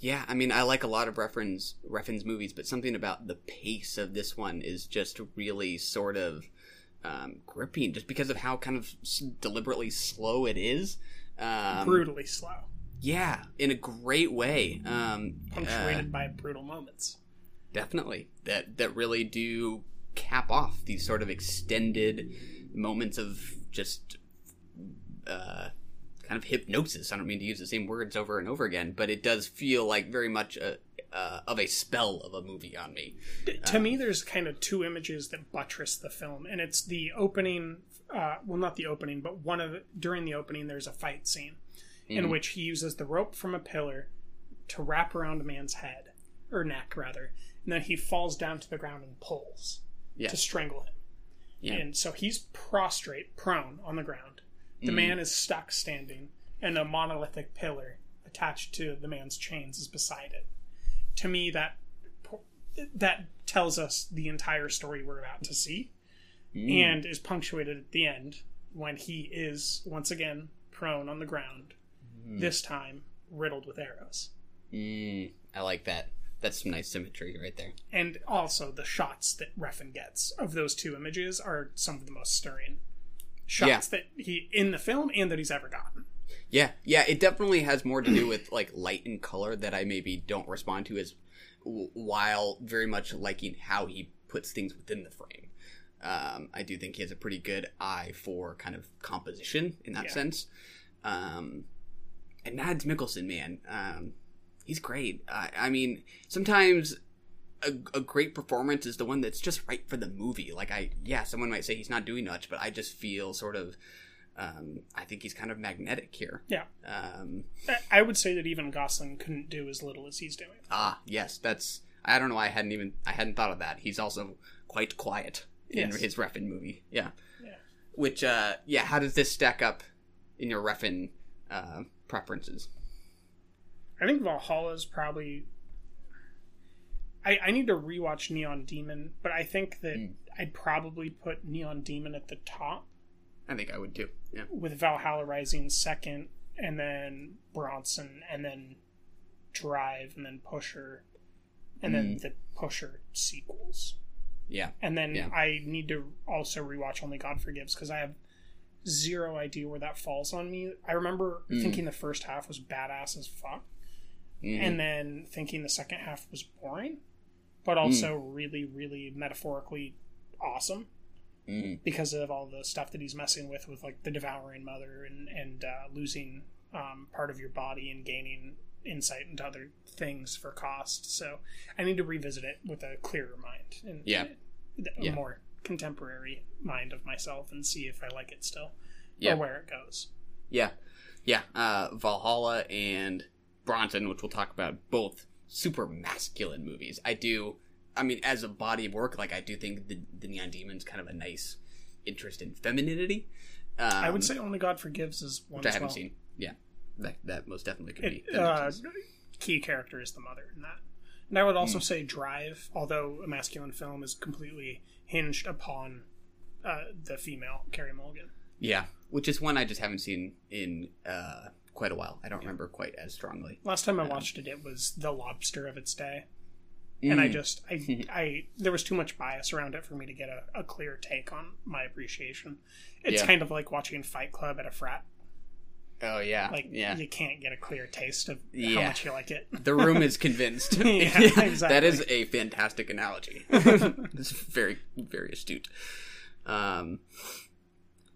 Yeah, 0.00 0.24
I 0.28 0.34
mean, 0.34 0.50
I 0.52 0.62
like 0.62 0.82
a 0.82 0.88
lot 0.88 1.08
of 1.08 1.18
reference 1.18 1.74
reference 1.84 2.24
movies, 2.24 2.52
but 2.52 2.66
something 2.66 2.94
about 2.94 3.26
the 3.26 3.34
pace 3.36 3.96
of 3.98 4.14
this 4.14 4.36
one 4.36 4.60
is 4.62 4.86
just 4.86 5.20
really 5.36 5.78
sort 5.78 6.16
of 6.16 6.48
um, 7.04 7.36
gripping, 7.46 7.92
just 7.92 8.06
because 8.06 8.30
of 8.30 8.38
how 8.38 8.56
kind 8.56 8.76
of 8.76 8.90
deliberately 9.40 9.90
slow 9.90 10.46
it 10.46 10.56
is. 10.56 10.96
Um, 11.38 11.84
Brutally 11.86 12.24
slow, 12.26 12.64
Yeah, 13.04 13.42
in 13.58 13.70
a 13.70 13.74
great 13.74 14.32
way. 14.32 14.80
Um, 14.86 15.34
punctuated 15.50 16.06
uh, 16.06 16.08
by 16.08 16.28
brutal 16.28 16.62
moments. 16.62 17.18
definitely 17.74 18.28
that 18.44 18.78
that 18.78 18.96
really 18.96 19.24
do 19.24 19.84
cap 20.14 20.50
off 20.50 20.82
these 20.86 21.04
sort 21.04 21.20
of 21.20 21.28
extended 21.28 22.32
moments 22.72 23.18
of 23.18 23.38
just 23.70 24.16
uh, 25.26 25.68
kind 26.22 26.38
of 26.38 26.44
hypnosis. 26.44 27.12
I 27.12 27.18
don't 27.18 27.26
mean 27.26 27.40
to 27.40 27.44
use 27.44 27.58
the 27.58 27.66
same 27.66 27.86
words 27.86 28.16
over 28.16 28.38
and 28.38 28.48
over 28.48 28.64
again, 28.64 28.92
but 28.96 29.10
it 29.10 29.22
does 29.22 29.46
feel 29.46 29.86
like 29.86 30.10
very 30.10 30.30
much 30.30 30.56
a, 30.56 30.78
uh, 31.12 31.40
of 31.46 31.60
a 31.60 31.66
spell 31.66 32.22
of 32.24 32.32
a 32.32 32.40
movie 32.40 32.74
on 32.74 32.94
me. 32.94 33.16
to 33.66 33.78
me 33.78 33.98
there's 33.98 34.22
kind 34.22 34.46
of 34.46 34.60
two 34.60 34.82
images 34.82 35.28
that 35.28 35.52
buttress 35.52 35.94
the 35.96 36.10
film 36.10 36.46
and 36.50 36.58
it's 36.58 36.80
the 36.80 37.12
opening 37.14 37.76
uh, 38.14 38.36
well 38.46 38.58
not 38.58 38.76
the 38.76 38.86
opening 38.86 39.20
but 39.20 39.44
one 39.44 39.60
of 39.60 39.72
the, 39.72 39.82
during 39.98 40.24
the 40.24 40.32
opening 40.32 40.68
there's 40.68 40.86
a 40.86 40.92
fight 40.92 41.28
scene 41.28 41.56
in 42.08 42.26
Mhm. 42.26 42.30
which 42.30 42.48
he 42.48 42.62
uses 42.62 42.96
the 42.96 43.04
rope 43.06 43.34
from 43.34 43.54
a 43.54 43.58
pillar 43.60 44.08
to 44.68 44.82
wrap 44.82 45.14
around 45.14 45.40
a 45.40 45.44
man's 45.44 45.74
head 45.74 46.12
or 46.50 46.64
neck 46.64 46.96
rather 46.96 47.32
and 47.64 47.72
then 47.72 47.82
he 47.82 47.96
falls 47.96 48.36
down 48.36 48.60
to 48.60 48.68
the 48.68 48.78
ground 48.78 49.02
and 49.04 49.18
pulls 49.20 49.80
Yeah. 50.16 50.28
to 50.28 50.36
strangle 50.36 50.82
him 50.84 50.94
Yeah. 51.60 51.74
and 51.74 51.96
so 51.96 52.12
he's 52.12 52.38
prostrate 52.52 53.36
prone 53.36 53.80
on 53.82 53.96
the 53.96 54.02
ground 54.02 54.42
the 54.80 54.88
Mhm. 54.88 54.94
man 54.94 55.18
is 55.18 55.34
stuck 55.34 55.72
standing 55.72 56.30
and 56.60 56.76
a 56.78 56.84
monolithic 56.84 57.54
pillar 57.54 57.98
attached 58.26 58.74
to 58.74 58.96
the 58.96 59.08
man's 59.08 59.36
chains 59.38 59.78
is 59.78 59.88
beside 59.88 60.32
it 60.32 60.46
to 61.16 61.28
me 61.28 61.50
that 61.50 61.78
that 62.94 63.26
tells 63.46 63.78
us 63.78 64.06
the 64.06 64.26
entire 64.28 64.68
story 64.68 65.02
we're 65.02 65.20
about 65.20 65.44
to 65.44 65.54
see 65.54 65.92
Mm. 66.54 66.70
and 66.82 67.06
is 67.06 67.18
punctuated 67.18 67.76
at 67.78 67.90
the 67.92 68.06
end 68.06 68.42
when 68.72 68.96
he 68.96 69.22
is 69.32 69.82
once 69.84 70.10
again 70.10 70.50
prone 70.70 71.08
on 71.08 71.18
the 71.20 71.26
ground 71.26 71.74
Mm. 72.28 72.40
this 72.40 72.62
time 72.62 73.02
riddled 73.30 73.66
with 73.66 73.78
arrows 73.78 74.30
Mm, 74.72 75.30
I 75.54 75.60
like 75.60 75.84
that. 75.84 76.08
That's 76.40 76.62
some 76.62 76.72
nice 76.72 76.88
symmetry 76.88 77.38
right 77.40 77.56
there. 77.56 77.72
and 77.92 78.18
also 78.26 78.70
the 78.72 78.84
shots 78.84 79.32
that 79.34 79.56
Refn 79.58 79.92
gets 79.94 80.30
of 80.32 80.52
those 80.52 80.74
two 80.74 80.94
images 80.96 81.38
are 81.40 81.70
some 81.74 81.94
of 81.96 82.06
the 82.06 82.12
most 82.12 82.34
stirring 82.36 82.78
shots 83.46 83.86
that 83.88 84.04
he 84.16 84.48
in 84.52 84.70
the 84.72 84.78
film 84.78 85.10
and 85.14 85.30
that 85.30 85.38
he's 85.38 85.50
ever 85.50 85.68
gotten 85.68 86.04
Yeah, 86.50 86.72
yeah, 86.84 87.04
it 87.06 87.20
definitely 87.20 87.60
has 87.62 87.84
more 87.84 88.02
to 88.02 88.10
do 88.12 88.26
with 88.26 88.50
like 88.52 88.70
light 88.74 89.04
and 89.06 89.20
color 89.22 89.54
that 89.56 89.74
I 89.74 89.84
maybe 89.84 90.16
don't 90.26 90.48
respond 90.48 90.86
to 90.86 90.96
as 90.98 91.14
while 91.62 92.58
very 92.62 92.86
much 92.86 93.12
liking 93.14 93.54
how 93.58 93.86
he 93.86 94.10
puts 94.28 94.52
things 94.52 94.74
within 94.74 95.02
the 95.04 95.10
frame. 95.10 95.48
Um, 96.02 96.48
I 96.52 96.62
do 96.62 96.76
think 96.76 96.96
he 96.96 97.02
has 97.02 97.10
a 97.10 97.16
pretty 97.16 97.38
good 97.38 97.66
eye 97.80 98.12
for 98.14 98.54
kind 98.56 98.74
of 98.74 98.88
composition 99.00 99.76
in 99.84 99.92
that 99.94 100.04
Yeah. 100.04 100.10
sense. 100.12 100.46
Um, 101.02 101.64
and 102.44 102.56
Mads 102.56 102.84
Mikkelsen, 102.84 103.26
man, 103.26 103.58
um, 103.68 104.12
he's 104.64 104.78
great. 104.78 105.22
I, 105.28 105.50
I 105.56 105.70
mean, 105.70 106.02
sometimes 106.28 106.96
a, 107.62 107.72
a 107.96 108.00
great 108.00 108.34
performance 108.34 108.86
is 108.86 108.96
the 108.96 109.04
one 109.04 109.20
that's 109.20 109.40
just 109.40 109.62
right 109.68 109.82
for 109.88 109.96
the 109.96 110.08
movie. 110.08 110.52
Like 110.52 110.70
I, 110.70 110.90
yeah, 111.04 111.22
someone 111.24 111.50
might 111.50 111.64
say 111.64 111.74
he's 111.74 111.90
not 111.90 112.04
doing 112.04 112.24
much, 112.26 112.50
but 112.50 112.58
I 112.60 112.70
just 112.70 112.94
feel 112.94 113.32
sort 113.32 113.56
of, 113.56 113.76
um, 114.36 114.80
I 114.94 115.04
think 115.04 115.22
he's 115.22 115.32
kind 115.34 115.50
of 115.50 115.58
magnetic 115.58 116.14
here. 116.14 116.42
yeah 116.48 116.64
Um, 116.86 117.44
I- 117.90 118.02
would 118.02 118.16
say 118.18 118.34
that 118.34 118.46
even 118.46 118.70
Gosling 118.70 119.16
couldn't 119.16 119.48
do 119.48 119.68
as 119.68 119.82
little 119.82 120.06
as 120.06 120.18
he's 120.18 120.36
doing 120.36 120.50
ah, 120.70 121.00
yes, 121.06 121.38
that's. 121.38 121.80
I 122.06 122.18
don't 122.18 122.28
know. 122.28 122.34
why 122.34 122.46
I 122.46 122.48
hadn't 122.48 122.72
even. 122.72 122.92
I 123.06 123.12
hadn't 123.12 123.34
thought 123.36 123.50
of 123.50 123.60
that. 123.60 123.78
He's 123.78 123.98
also 123.98 124.34
quite 124.68 124.98
quiet 124.98 125.46
in 125.70 125.88
Yes. 125.90 125.96
his 126.00 126.14
Refn 126.16 126.42
movie. 126.42 126.82
Yeah. 126.90 127.12
Yeah. 127.42 127.54
Which, 127.92 128.22
uh, 128.22 128.54
yeah. 128.66 128.82
How 128.84 128.98
does 128.98 129.14
this 129.14 129.32
stack 129.32 129.62
up 129.62 129.82
in 130.38 130.50
your 130.50 130.60
Refn 130.62 131.08
uh, 131.50 131.84
preferences? 132.14 132.68
I 134.00 134.06
think 134.06 134.22
Valhalla 134.22 134.72
is 134.72 134.84
probably. 134.84 135.46
I, 137.24 137.38
I 137.46 137.50
need 137.50 137.66
to 137.68 137.74
rewatch 137.74 138.30
Neon 138.30 138.64
Demon, 138.64 139.12
but 139.22 139.32
I 139.32 139.42
think 139.44 139.80
that 139.80 139.96
Hmm. 139.96 140.06
I'd 140.38 140.52
probably 140.54 141.10
put 141.10 141.44
Neon 141.44 141.80
Demon 141.82 142.14
at 142.14 142.28
the 142.28 142.36
top, 142.44 142.86
I 143.48 143.54
think 143.54 143.72
I 143.72 143.78
would 143.78 143.94
too. 143.94 144.08
Yeah. 144.32 144.42
with 144.50 144.78
Valhalla 144.78 145.24
Rising 145.24 145.70
second, 145.70 146.28
and 146.58 146.78
then 146.78 147.34
Bronson, 147.52 148.22
and 148.30 148.44
then 148.44 148.76
Drive, 149.52 150.14
and 150.16 150.26
then 150.26 150.40
Pusher, 150.44 151.04
and 151.82 151.94
then 151.94 152.16
Mm. 152.16 152.20
the 152.22 152.32
Pusher 152.56 153.00
sequels. 153.12 153.94
Yeah. 154.48 154.72
And 154.82 154.98
then 154.98 155.14
Yeah. 155.14 155.28
I 155.28 155.60
need 155.64 155.86
to 155.88 156.12
also 156.26 156.62
rewatch 156.66 157.02
Only 157.02 157.16
God 157.18 157.40
Forgives 157.40 157.74
because 157.74 157.90
I 157.90 157.98
have 157.98 158.14
zero 158.86 159.36
idea 159.36 159.68
where 159.68 159.78
that 159.80 159.98
falls 159.98 160.32
on 160.32 160.50
me. 160.50 160.72
I 160.86 160.92
remember 160.92 161.42
Mm. 161.50 161.62
thinking 161.62 161.84
the 161.84 161.92
first 161.92 162.24
half 162.24 162.48
was 162.48 162.58
badass 162.60 163.16
as 163.16 163.26
fuck, 163.26 163.64
Mhm. 164.42 164.58
and 164.60 164.80
then 164.80 165.26
thinking 165.30 165.62
the 165.62 165.68
second 165.68 166.00
half 166.00 166.30
was 166.30 166.42
boring, 166.42 166.96
Mm. 166.96 167.00
but 167.64 167.78
also 167.78 168.14
really, 168.14 168.64
really 168.64 169.10
metaphorically 169.10 169.94
awesome 170.40 170.88
Mm. 171.48 171.82
because 171.82 172.12
of 172.14 172.30
all 172.30 172.46
the 172.46 172.64
stuff 172.64 172.90
that 172.92 173.00
he's 173.00 173.14
messing 173.14 173.48
with, 173.48 173.68
with 173.68 173.82
like 173.82 174.02
the 174.02 174.10
devouring 174.10 174.64
mother 174.64 175.04
and 175.04 175.28
and 175.28 175.64
uh, 175.64 175.88
losing 175.92 176.44
um, 176.72 177.06
part 177.12 177.30
of 177.30 177.38
your 177.38 177.50
body 177.50 177.88
and 177.90 178.04
gaining 178.04 178.56
insight 178.84 179.26
into 179.28 179.46
other 179.46 179.70
things 179.86 180.36
for 180.36 180.50
cost. 180.50 181.04
So 181.16 181.38
I 181.78 181.84
need 181.84 181.96
to 181.98 182.02
revisit 182.04 182.42
it 182.44 182.58
with 182.66 182.82
a 182.82 182.96
clearer 182.96 183.36
mind 183.36 183.80
and 183.84 184.02
Yeah. 184.04 184.24
a 184.78 185.02
Yeah. 185.02 185.14
more 185.14 185.40
contemporary 185.64 186.44
mind 186.62 186.92
of 186.92 187.04
myself 187.04 187.50
and 187.52 187.64
see 187.66 187.82
if 187.86 188.02
I 188.02 188.14
like 188.14 188.30
it 188.32 188.44
still 188.44 188.72
Yeah. 189.18 189.34
or 189.34 189.36
where 189.36 189.56
it 189.56 189.66
goes. 189.68 190.08
Yeah, 190.50 190.70
yeah. 191.24 191.42
Uh, 191.54 191.88
Valhalla 191.94 192.60
and 192.70 193.24
Bronson, 193.64 194.08
which 194.08 194.22
we'll 194.22 194.30
talk 194.30 194.52
about, 194.52 194.76
both 194.90 195.26
super 195.48 195.86
masculine 195.86 196.64
movies. 196.64 197.00
I 197.04 197.14
do. 197.14 197.56
I 197.96 198.02
mean, 198.02 198.20
as 198.22 198.42
a 198.42 198.48
body 198.48 198.86
of 198.86 198.94
work, 198.94 199.18
like 199.18 199.32
I 199.32 199.40
do 199.40 199.56
think 199.56 199.88
the, 199.88 200.00
the 200.18 200.28
Neon 200.28 200.50
Demon's 200.50 200.84
kind 200.84 201.00
of 201.00 201.06
a 201.06 201.12
nice 201.12 201.56
interest 202.06 202.42
in 202.42 202.52
femininity. 202.54 203.28
Um, 203.78 203.90
I 203.92 204.10
would 204.10 204.22
say 204.24 204.36
Only 204.38 204.58
God 204.58 204.78
Forgives 204.80 205.22
is 205.22 205.42
one 205.48 205.58
which 205.60 205.66
I 205.66 205.72
haven't 205.72 205.88
well. 205.88 205.94
seen. 205.94 206.10
Yeah, 206.36 206.52
that 206.98 207.16
that 207.24 207.48
most 207.48 207.64
definitely 207.66 207.94
could 207.94 208.02
be. 208.10 208.24
It, 208.28 208.34
that 208.34 208.40
uh, 208.42 208.70
key 209.40 209.60
character 209.60 210.00
is 210.00 210.12
the 210.12 210.20
mother 210.20 210.42
in 210.54 210.62
that. 210.62 210.78
And 211.30 211.38
I 211.38 211.44
would 211.44 211.56
also 211.56 211.78
Mm. 211.78 211.82
say 211.82 212.02
Drive, 212.02 212.68
although 212.74 213.20
a 213.24 213.26
masculine 213.26 213.72
film 213.72 214.02
is 214.04 214.14
completely 214.14 214.82
hinged 215.06 215.46
upon 215.46 216.02
uh, 216.64 216.84
the 217.04 217.16
female 217.18 217.62
Carey 217.72 217.92
Mulligan. 217.92 218.30
yeah, 218.58 218.84
which 219.10 219.28
is 219.28 219.40
one 219.40 219.56
I 219.56 219.64
just 219.64 219.80
haven't 219.80 219.98
seen 220.00 220.32
in 220.50 220.88
uh, 221.06 221.48
quite 221.74 221.92
a 221.92 221.94
while. 221.94 222.18
I 222.24 222.28
don't 222.28 222.38
remember 222.40 222.66
quite 222.68 222.94
as 222.96 223.12
strongly. 223.14 223.60
Last 223.64 223.84
time 223.84 224.00
I 224.00 224.04
watched 224.06 224.38
it, 224.38 224.46
it 224.48 224.64
was 224.64 224.92
The 224.96 225.10
Lobster 225.12 225.66
of 225.66 225.76
its 225.76 225.92
day, 225.94 226.24
and 227.02 227.20
I 227.20 227.28
Mm. 227.28 227.32
just 227.32 227.62
I 227.70 228.04
I 228.10 228.46
there 228.56 228.72
was 228.72 228.82
too 228.82 228.94
much 228.94 229.18
bias 229.18 229.52
around 229.52 229.74
it 229.74 229.84
for 229.84 229.94
me 229.94 230.06
to 230.06 230.12
get 230.14 230.28
a, 230.30 230.44
a 230.58 230.64
clear 230.64 230.96
take 231.00 231.32
on 231.32 231.52
my 231.64 231.82
appreciation. 231.82 232.58
It's 233.04 233.20
Yeah. 233.20 233.26
kind 233.26 233.42
of 233.42 233.50
like 233.50 233.70
watching 233.70 234.02
Fight 234.02 234.32
Club 234.32 234.58
at 234.58 234.66
a 234.66 234.70
frat. 234.70 235.04
Oh 236.02 236.20
yeah, 236.20 236.48
Like 236.52 236.68
yeah. 236.70 236.96
you 236.96 237.08
can't 237.08 237.40
get 237.40 237.52
a 237.52 237.56
clear 237.56 237.86
taste 237.86 238.28
of 238.28 238.36
how 238.38 238.42
Yeah. 238.52 238.88
much 238.88 239.04
you 239.04 239.12
like 239.12 239.30
it. 239.30 239.46
the 239.52 239.74
room 239.74 240.02
is 240.02 240.16
convinced. 240.16 240.76
Yeah, 240.84 241.18
exactly. 241.22 241.56
that 241.68 241.84
is 241.84 242.04
a 242.08 242.24
fantastic 242.26 242.90
analogy. 242.90 243.46
it's 243.50 244.30
very, 244.30 244.78
very 244.96 245.30
astute. 245.32 245.68
Um, 246.46 247.00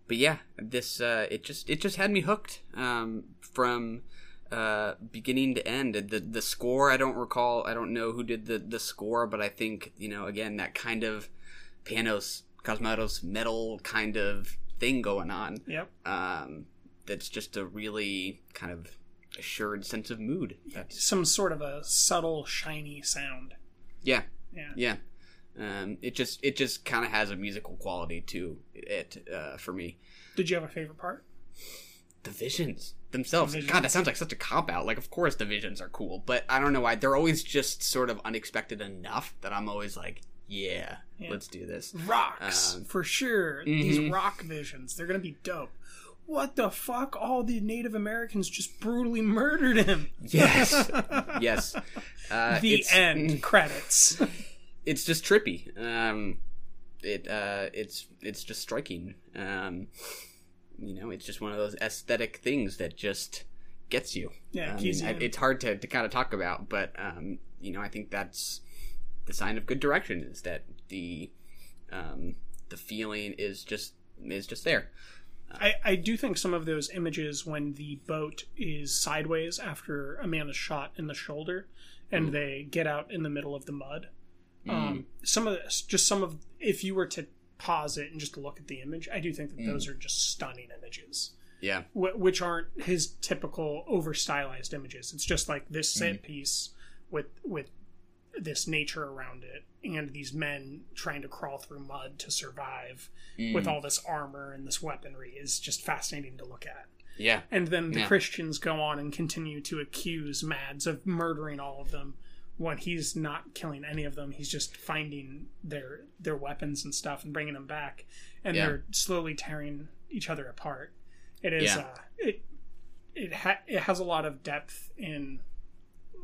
but 0.07 0.17
yeah, 0.17 0.39
this 0.57 1.01
uh, 1.01 1.27
it 1.31 1.45
just 1.45 1.69
it 1.71 1.81
just 1.81 1.97
had 1.97 2.11
me 2.11 2.21
hooked 2.23 2.61
um, 2.75 3.25
from 3.41 4.03
uh, 4.51 4.95
beginning 5.13 5.55
to 5.55 5.67
end. 5.67 5.95
The 5.95 6.21
the 6.21 6.43
score 6.43 6.91
I 6.91 6.97
don't 6.97 7.17
recall. 7.17 7.67
I 7.67 7.75
don't 7.75 7.93
know 7.93 8.13
who 8.13 8.23
did 8.23 8.47
the 8.47 8.59
the 8.59 8.81
score, 8.81 9.27
but 9.27 9.41
I 9.41 9.49
think 9.49 9.93
you 9.99 10.09
know 10.09 10.27
again 10.27 10.57
that 10.57 10.75
kind 10.75 11.05
of 11.05 11.29
Panos 11.85 12.43
Cosmatos 12.65 13.23
metal 13.23 13.81
kind 13.83 14.17
of 14.17 14.57
thing 14.81 15.01
going 15.03 15.31
on. 15.31 15.59
Yep. 15.67 15.91
Um, 16.07 16.67
that's 17.09 17.29
just 17.29 17.57
a 17.57 17.65
really 17.67 18.43
kind 18.55 18.71
of 18.73 18.97
assured 19.39 19.85
sense 19.85 20.11
of 20.11 20.21
mood. 20.21 20.57
Some 20.89 21.25
sort 21.25 21.51
of 21.53 21.61
a 21.61 21.83
subtle, 21.83 22.45
shiny 22.45 23.03
sound. 23.03 23.55
yeah, 24.03 24.23
Yeah. 24.55 24.73
yeah. 24.77 24.97
Um, 25.59 25.99
it 26.03 26.15
just 26.15 26.39
it 26.45 26.57
just 26.57 26.85
kind 26.85 27.05
of 27.05 27.11
has 27.11 27.33
a 27.33 27.37
musical 27.37 27.75
quality 27.77 28.21
to 28.21 28.59
it 28.75 29.27
uh, 29.35 29.57
for 29.57 29.73
me. 29.73 29.99
Did 30.37 30.49
you 30.51 30.55
have 30.55 30.63
a 30.65 30.69
favorite 30.69 30.99
part? 30.99 31.25
The 32.23 32.31
visions 32.31 32.95
themselves. 33.11 33.55
The 33.55 33.63
God, 33.63 33.83
that 33.83 33.91
sounds 33.91 34.07
like 34.07 34.15
such 34.17 34.33
a 34.33 34.37
cop 34.37 34.71
out. 34.71 34.87
Like, 34.87 34.99
of 34.99 35.11
course 35.11 35.35
the 35.35 35.45
visions 35.45 35.81
are 35.81 35.89
cool, 35.89 36.23
but 36.27 36.45
I 36.49 36.61
don't 36.61 36.73
know 36.73 36.81
why 36.83 36.95
they're 36.95 37.17
always 37.17 37.43
just 37.43 37.83
sort 37.83 38.09
of 38.11 38.21
unexpected 38.25 38.81
enough 38.81 39.35
that 39.41 39.53
I'm 39.53 39.69
always 39.69 39.97
like, 39.97 40.21
yeah, 40.47 40.99
Yeah. 41.19 41.31
let's 41.31 41.49
do 41.49 41.67
this. 41.67 41.93
Rocks 41.95 42.77
Um, 42.77 42.85
for 42.85 43.03
sure. 43.03 43.65
These 43.65 43.99
mhm. 43.99 44.13
rock 44.13 44.43
visions, 44.43 44.95
they're 44.95 45.07
gonna 45.07 45.19
be 45.19 45.37
dope. 45.43 45.71
What 46.29 46.57
the 46.57 46.71
fuck? 46.71 47.17
All 47.19 47.43
the 47.43 47.59
Native 47.61 47.95
Americans 47.95 48.49
just 48.51 48.79
brutally 48.81 49.23
murdered 49.41 49.79
him. 49.79 50.11
Yes, 50.21 50.91
yes. 51.41 51.75
Uh, 52.31 52.61
the 52.61 52.85
end 52.93 53.43
credits. 53.43 54.21
it's 54.85 55.05
just 55.05 55.25
trippy. 55.25 55.77
Um, 55.81 56.39
it 57.03 57.27
uh, 57.27 57.71
it's 57.73 58.07
it's 58.21 58.45
just 58.45 58.61
striking. 58.61 59.15
Um, 59.35 59.87
you 60.79 61.01
know, 61.01 61.11
it's 61.11 61.25
just 61.25 61.41
one 61.41 61.51
of 61.53 61.59
those 61.59 61.75
aesthetic 61.77 62.37
things 62.37 62.77
that 62.77 62.95
just 62.97 63.45
gets 63.89 64.15
you. 64.15 64.31
Yeah, 64.53 64.75
I 64.75 64.79
keys 64.79 65.03
mean, 65.03 65.11
you 65.15 65.17
I- 65.17 65.25
it's 65.25 65.37
hard 65.39 65.61
to, 65.63 65.77
to 65.79 65.87
kind 65.87 66.05
of 66.05 66.13
talk 66.13 66.33
about, 66.35 66.69
but 66.69 66.93
um, 66.99 67.39
you 67.61 67.73
know, 67.73 67.81
I 67.81 67.89
think 67.89 68.11
that's 68.11 68.61
the 69.25 69.33
sign 69.33 69.57
of 69.57 69.65
good 69.67 69.81
direction 69.81 70.23
is 70.23 70.43
that 70.43 70.65
the 70.89 71.31
um, 71.91 72.35
the 72.69 72.77
feeling 72.77 73.35
is 73.39 73.65
just 73.65 73.95
is 74.23 74.47
just 74.47 74.65
there. 74.65 74.91
I, 75.51 75.75
I 75.85 75.95
do 75.97 76.17
think 76.17 76.37
some 76.39 76.53
of 76.55 76.67
those 76.67 76.91
images 76.91 77.47
when 77.47 77.75
the 77.75 77.97
boat 78.07 78.45
is 78.57 78.99
sideways 78.99 79.59
after 79.59 80.17
a 80.17 80.27
man 80.27 80.49
is 80.49 80.57
shot 80.57 80.93
in 80.97 81.07
the 81.07 81.15
shoulder 81.15 81.67
and 82.13 82.29
Mm. 82.29 82.33
they 82.33 82.67
get 82.71 82.87
out 82.87 83.11
in 83.11 83.23
the 83.23 83.31
middle 83.31 83.55
of 83.55 83.65
the 83.67 83.73
mud. 83.73 84.09
Mm. 84.67 84.71
Um, 84.73 85.07
some 85.23 85.47
of 85.47 85.55
this, 85.55 85.81
just 85.83 86.07
some 86.07 86.23
of, 86.23 86.37
if 86.61 86.83
you 86.85 86.95
were 86.95 87.07
to 87.07 87.27
pause 87.59 87.97
it 87.99 88.11
and 88.11 88.21
just 88.21 88.37
look 88.37 88.59
at 88.61 88.67
the 88.69 88.81
image, 88.81 89.09
I 89.13 89.21
do 89.21 89.33
think 89.33 89.51
that 89.51 89.59
Mm. 89.61 89.67
those 89.67 89.89
are 89.89 89.95
just 89.95 90.31
stunning 90.31 90.69
images. 90.79 91.33
Yeah. 91.61 91.83
wh- 91.93 92.17
which 92.17 92.41
aren't 92.41 92.69
his 92.83 93.09
typical 93.21 93.83
over 93.89 94.15
stylized 94.15 94.73
images. 94.75 95.13
It's 95.13 95.25
just 95.25 95.49
like 95.49 95.69
this 95.69 95.91
set 95.91 96.17
Mm. 96.17 96.23
piece 96.23 96.71
with 97.11 97.27
with 97.43 97.71
this 98.41 98.67
nature 98.67 99.05
around 99.05 99.45
it 99.45 99.65
and 99.85 100.11
these 100.13 100.33
men 100.33 100.83
trying 100.95 101.23
to 101.23 101.29
crawl 101.29 101.59
through 101.59 101.81
mud 101.81 102.19
to 102.19 102.31
survive 102.31 103.11
Mm. 103.39 103.55
with 103.55 103.69
all 103.69 103.81
this 103.81 104.05
armor 104.05 104.53
and 104.53 104.67
this 104.67 104.83
weaponry 104.83 105.31
is 105.31 105.61
just 105.61 105.81
fascinating 105.83 106.37
to 106.39 106.45
look 106.45 106.67
at. 106.67 106.87
Yeah. 107.17 107.43
And 107.53 107.69
then 107.69 107.93
the 107.93 108.01
Yeah. 108.01 108.07
Christians 108.09 108.59
go 108.59 108.81
on 108.81 108.99
and 108.99 109.13
continue 109.13 109.61
to 109.63 109.79
accuse 109.79 110.43
Mads 110.43 110.87
of 110.89 111.07
murdering 111.07 111.61
all 111.61 111.81
of 111.81 111.93
them 111.93 112.15
when 112.57 112.79
he's 112.79 113.15
not 113.15 113.55
killing 113.55 113.85
any 113.85 114.03
of 114.03 114.17
them. 114.17 114.33
He's 114.33 114.49
just 114.49 114.77
finding 114.77 115.49
their 115.63 116.01
their 116.19 116.37
weapons 116.37 116.85
and 116.85 116.93
stuff 116.93 117.23
and 117.23 117.33
bringing 117.33 117.55
them 117.55 117.67
back, 117.69 118.07
and 118.43 118.57
Yeah. 118.57 118.67
they're 118.67 118.85
slowly 118.91 119.35
tearing 119.37 119.87
each 120.11 120.29
other 120.29 120.47
apart. 120.49 120.93
It 121.41 121.53
is 121.53 121.77
Yeah. 121.77 121.79
uh, 121.83 121.99
it 122.19 122.43
it 123.15 123.33
ha- 123.33 123.61
it 123.69 123.83
has 123.83 124.01
a 124.01 124.05
lot 124.05 124.25
of 124.25 124.43
depth 124.43 124.91
in 124.97 125.41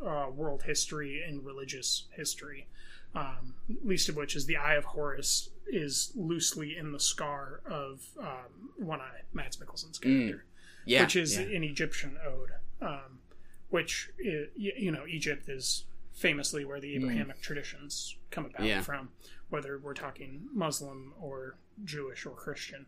uh, 0.04 0.26
world 0.30 0.62
history 0.64 1.22
and 1.26 1.44
religious 1.44 2.06
history. 2.10 2.68
Um, 3.14 3.54
least 3.84 4.08
of 4.08 4.16
which 4.16 4.34
is 4.34 4.46
the 4.46 4.56
Eye 4.56 4.74
of 4.74 4.84
Horus 4.84 5.50
is 5.68 6.10
loosely 6.16 6.76
in 6.76 6.90
the 6.90 6.98
scar 6.98 7.60
of 7.64 8.08
um, 8.18 8.70
One 8.76 9.00
Eye, 9.00 9.20
Mads 9.32 9.56
Mikkelsen's 9.58 9.98
character, 9.98 10.44
Yeah, 10.84 11.02
which 11.02 11.14
is 11.14 11.36
yeah. 11.38 11.42
an 11.46 11.62
Egyptian 11.62 12.18
ode, 12.26 12.50
um, 12.80 13.20
which 13.70 14.10
you 14.18 14.90
know 14.90 15.06
Egypt 15.06 15.48
is 15.48 15.84
famously 16.12 16.64
where 16.64 16.80
the 16.80 16.96
Abrahamic 16.96 17.40
traditions 17.40 18.16
come 18.32 18.46
about 18.46 18.62
Mm. 18.62 18.66
Yeah. 18.68 18.80
from, 18.82 19.10
whether 19.48 19.78
we're 19.78 19.94
talking 19.94 20.48
Muslim 20.52 21.14
or 21.20 21.56
Jewish 21.84 22.26
or 22.26 22.34
Christian. 22.34 22.86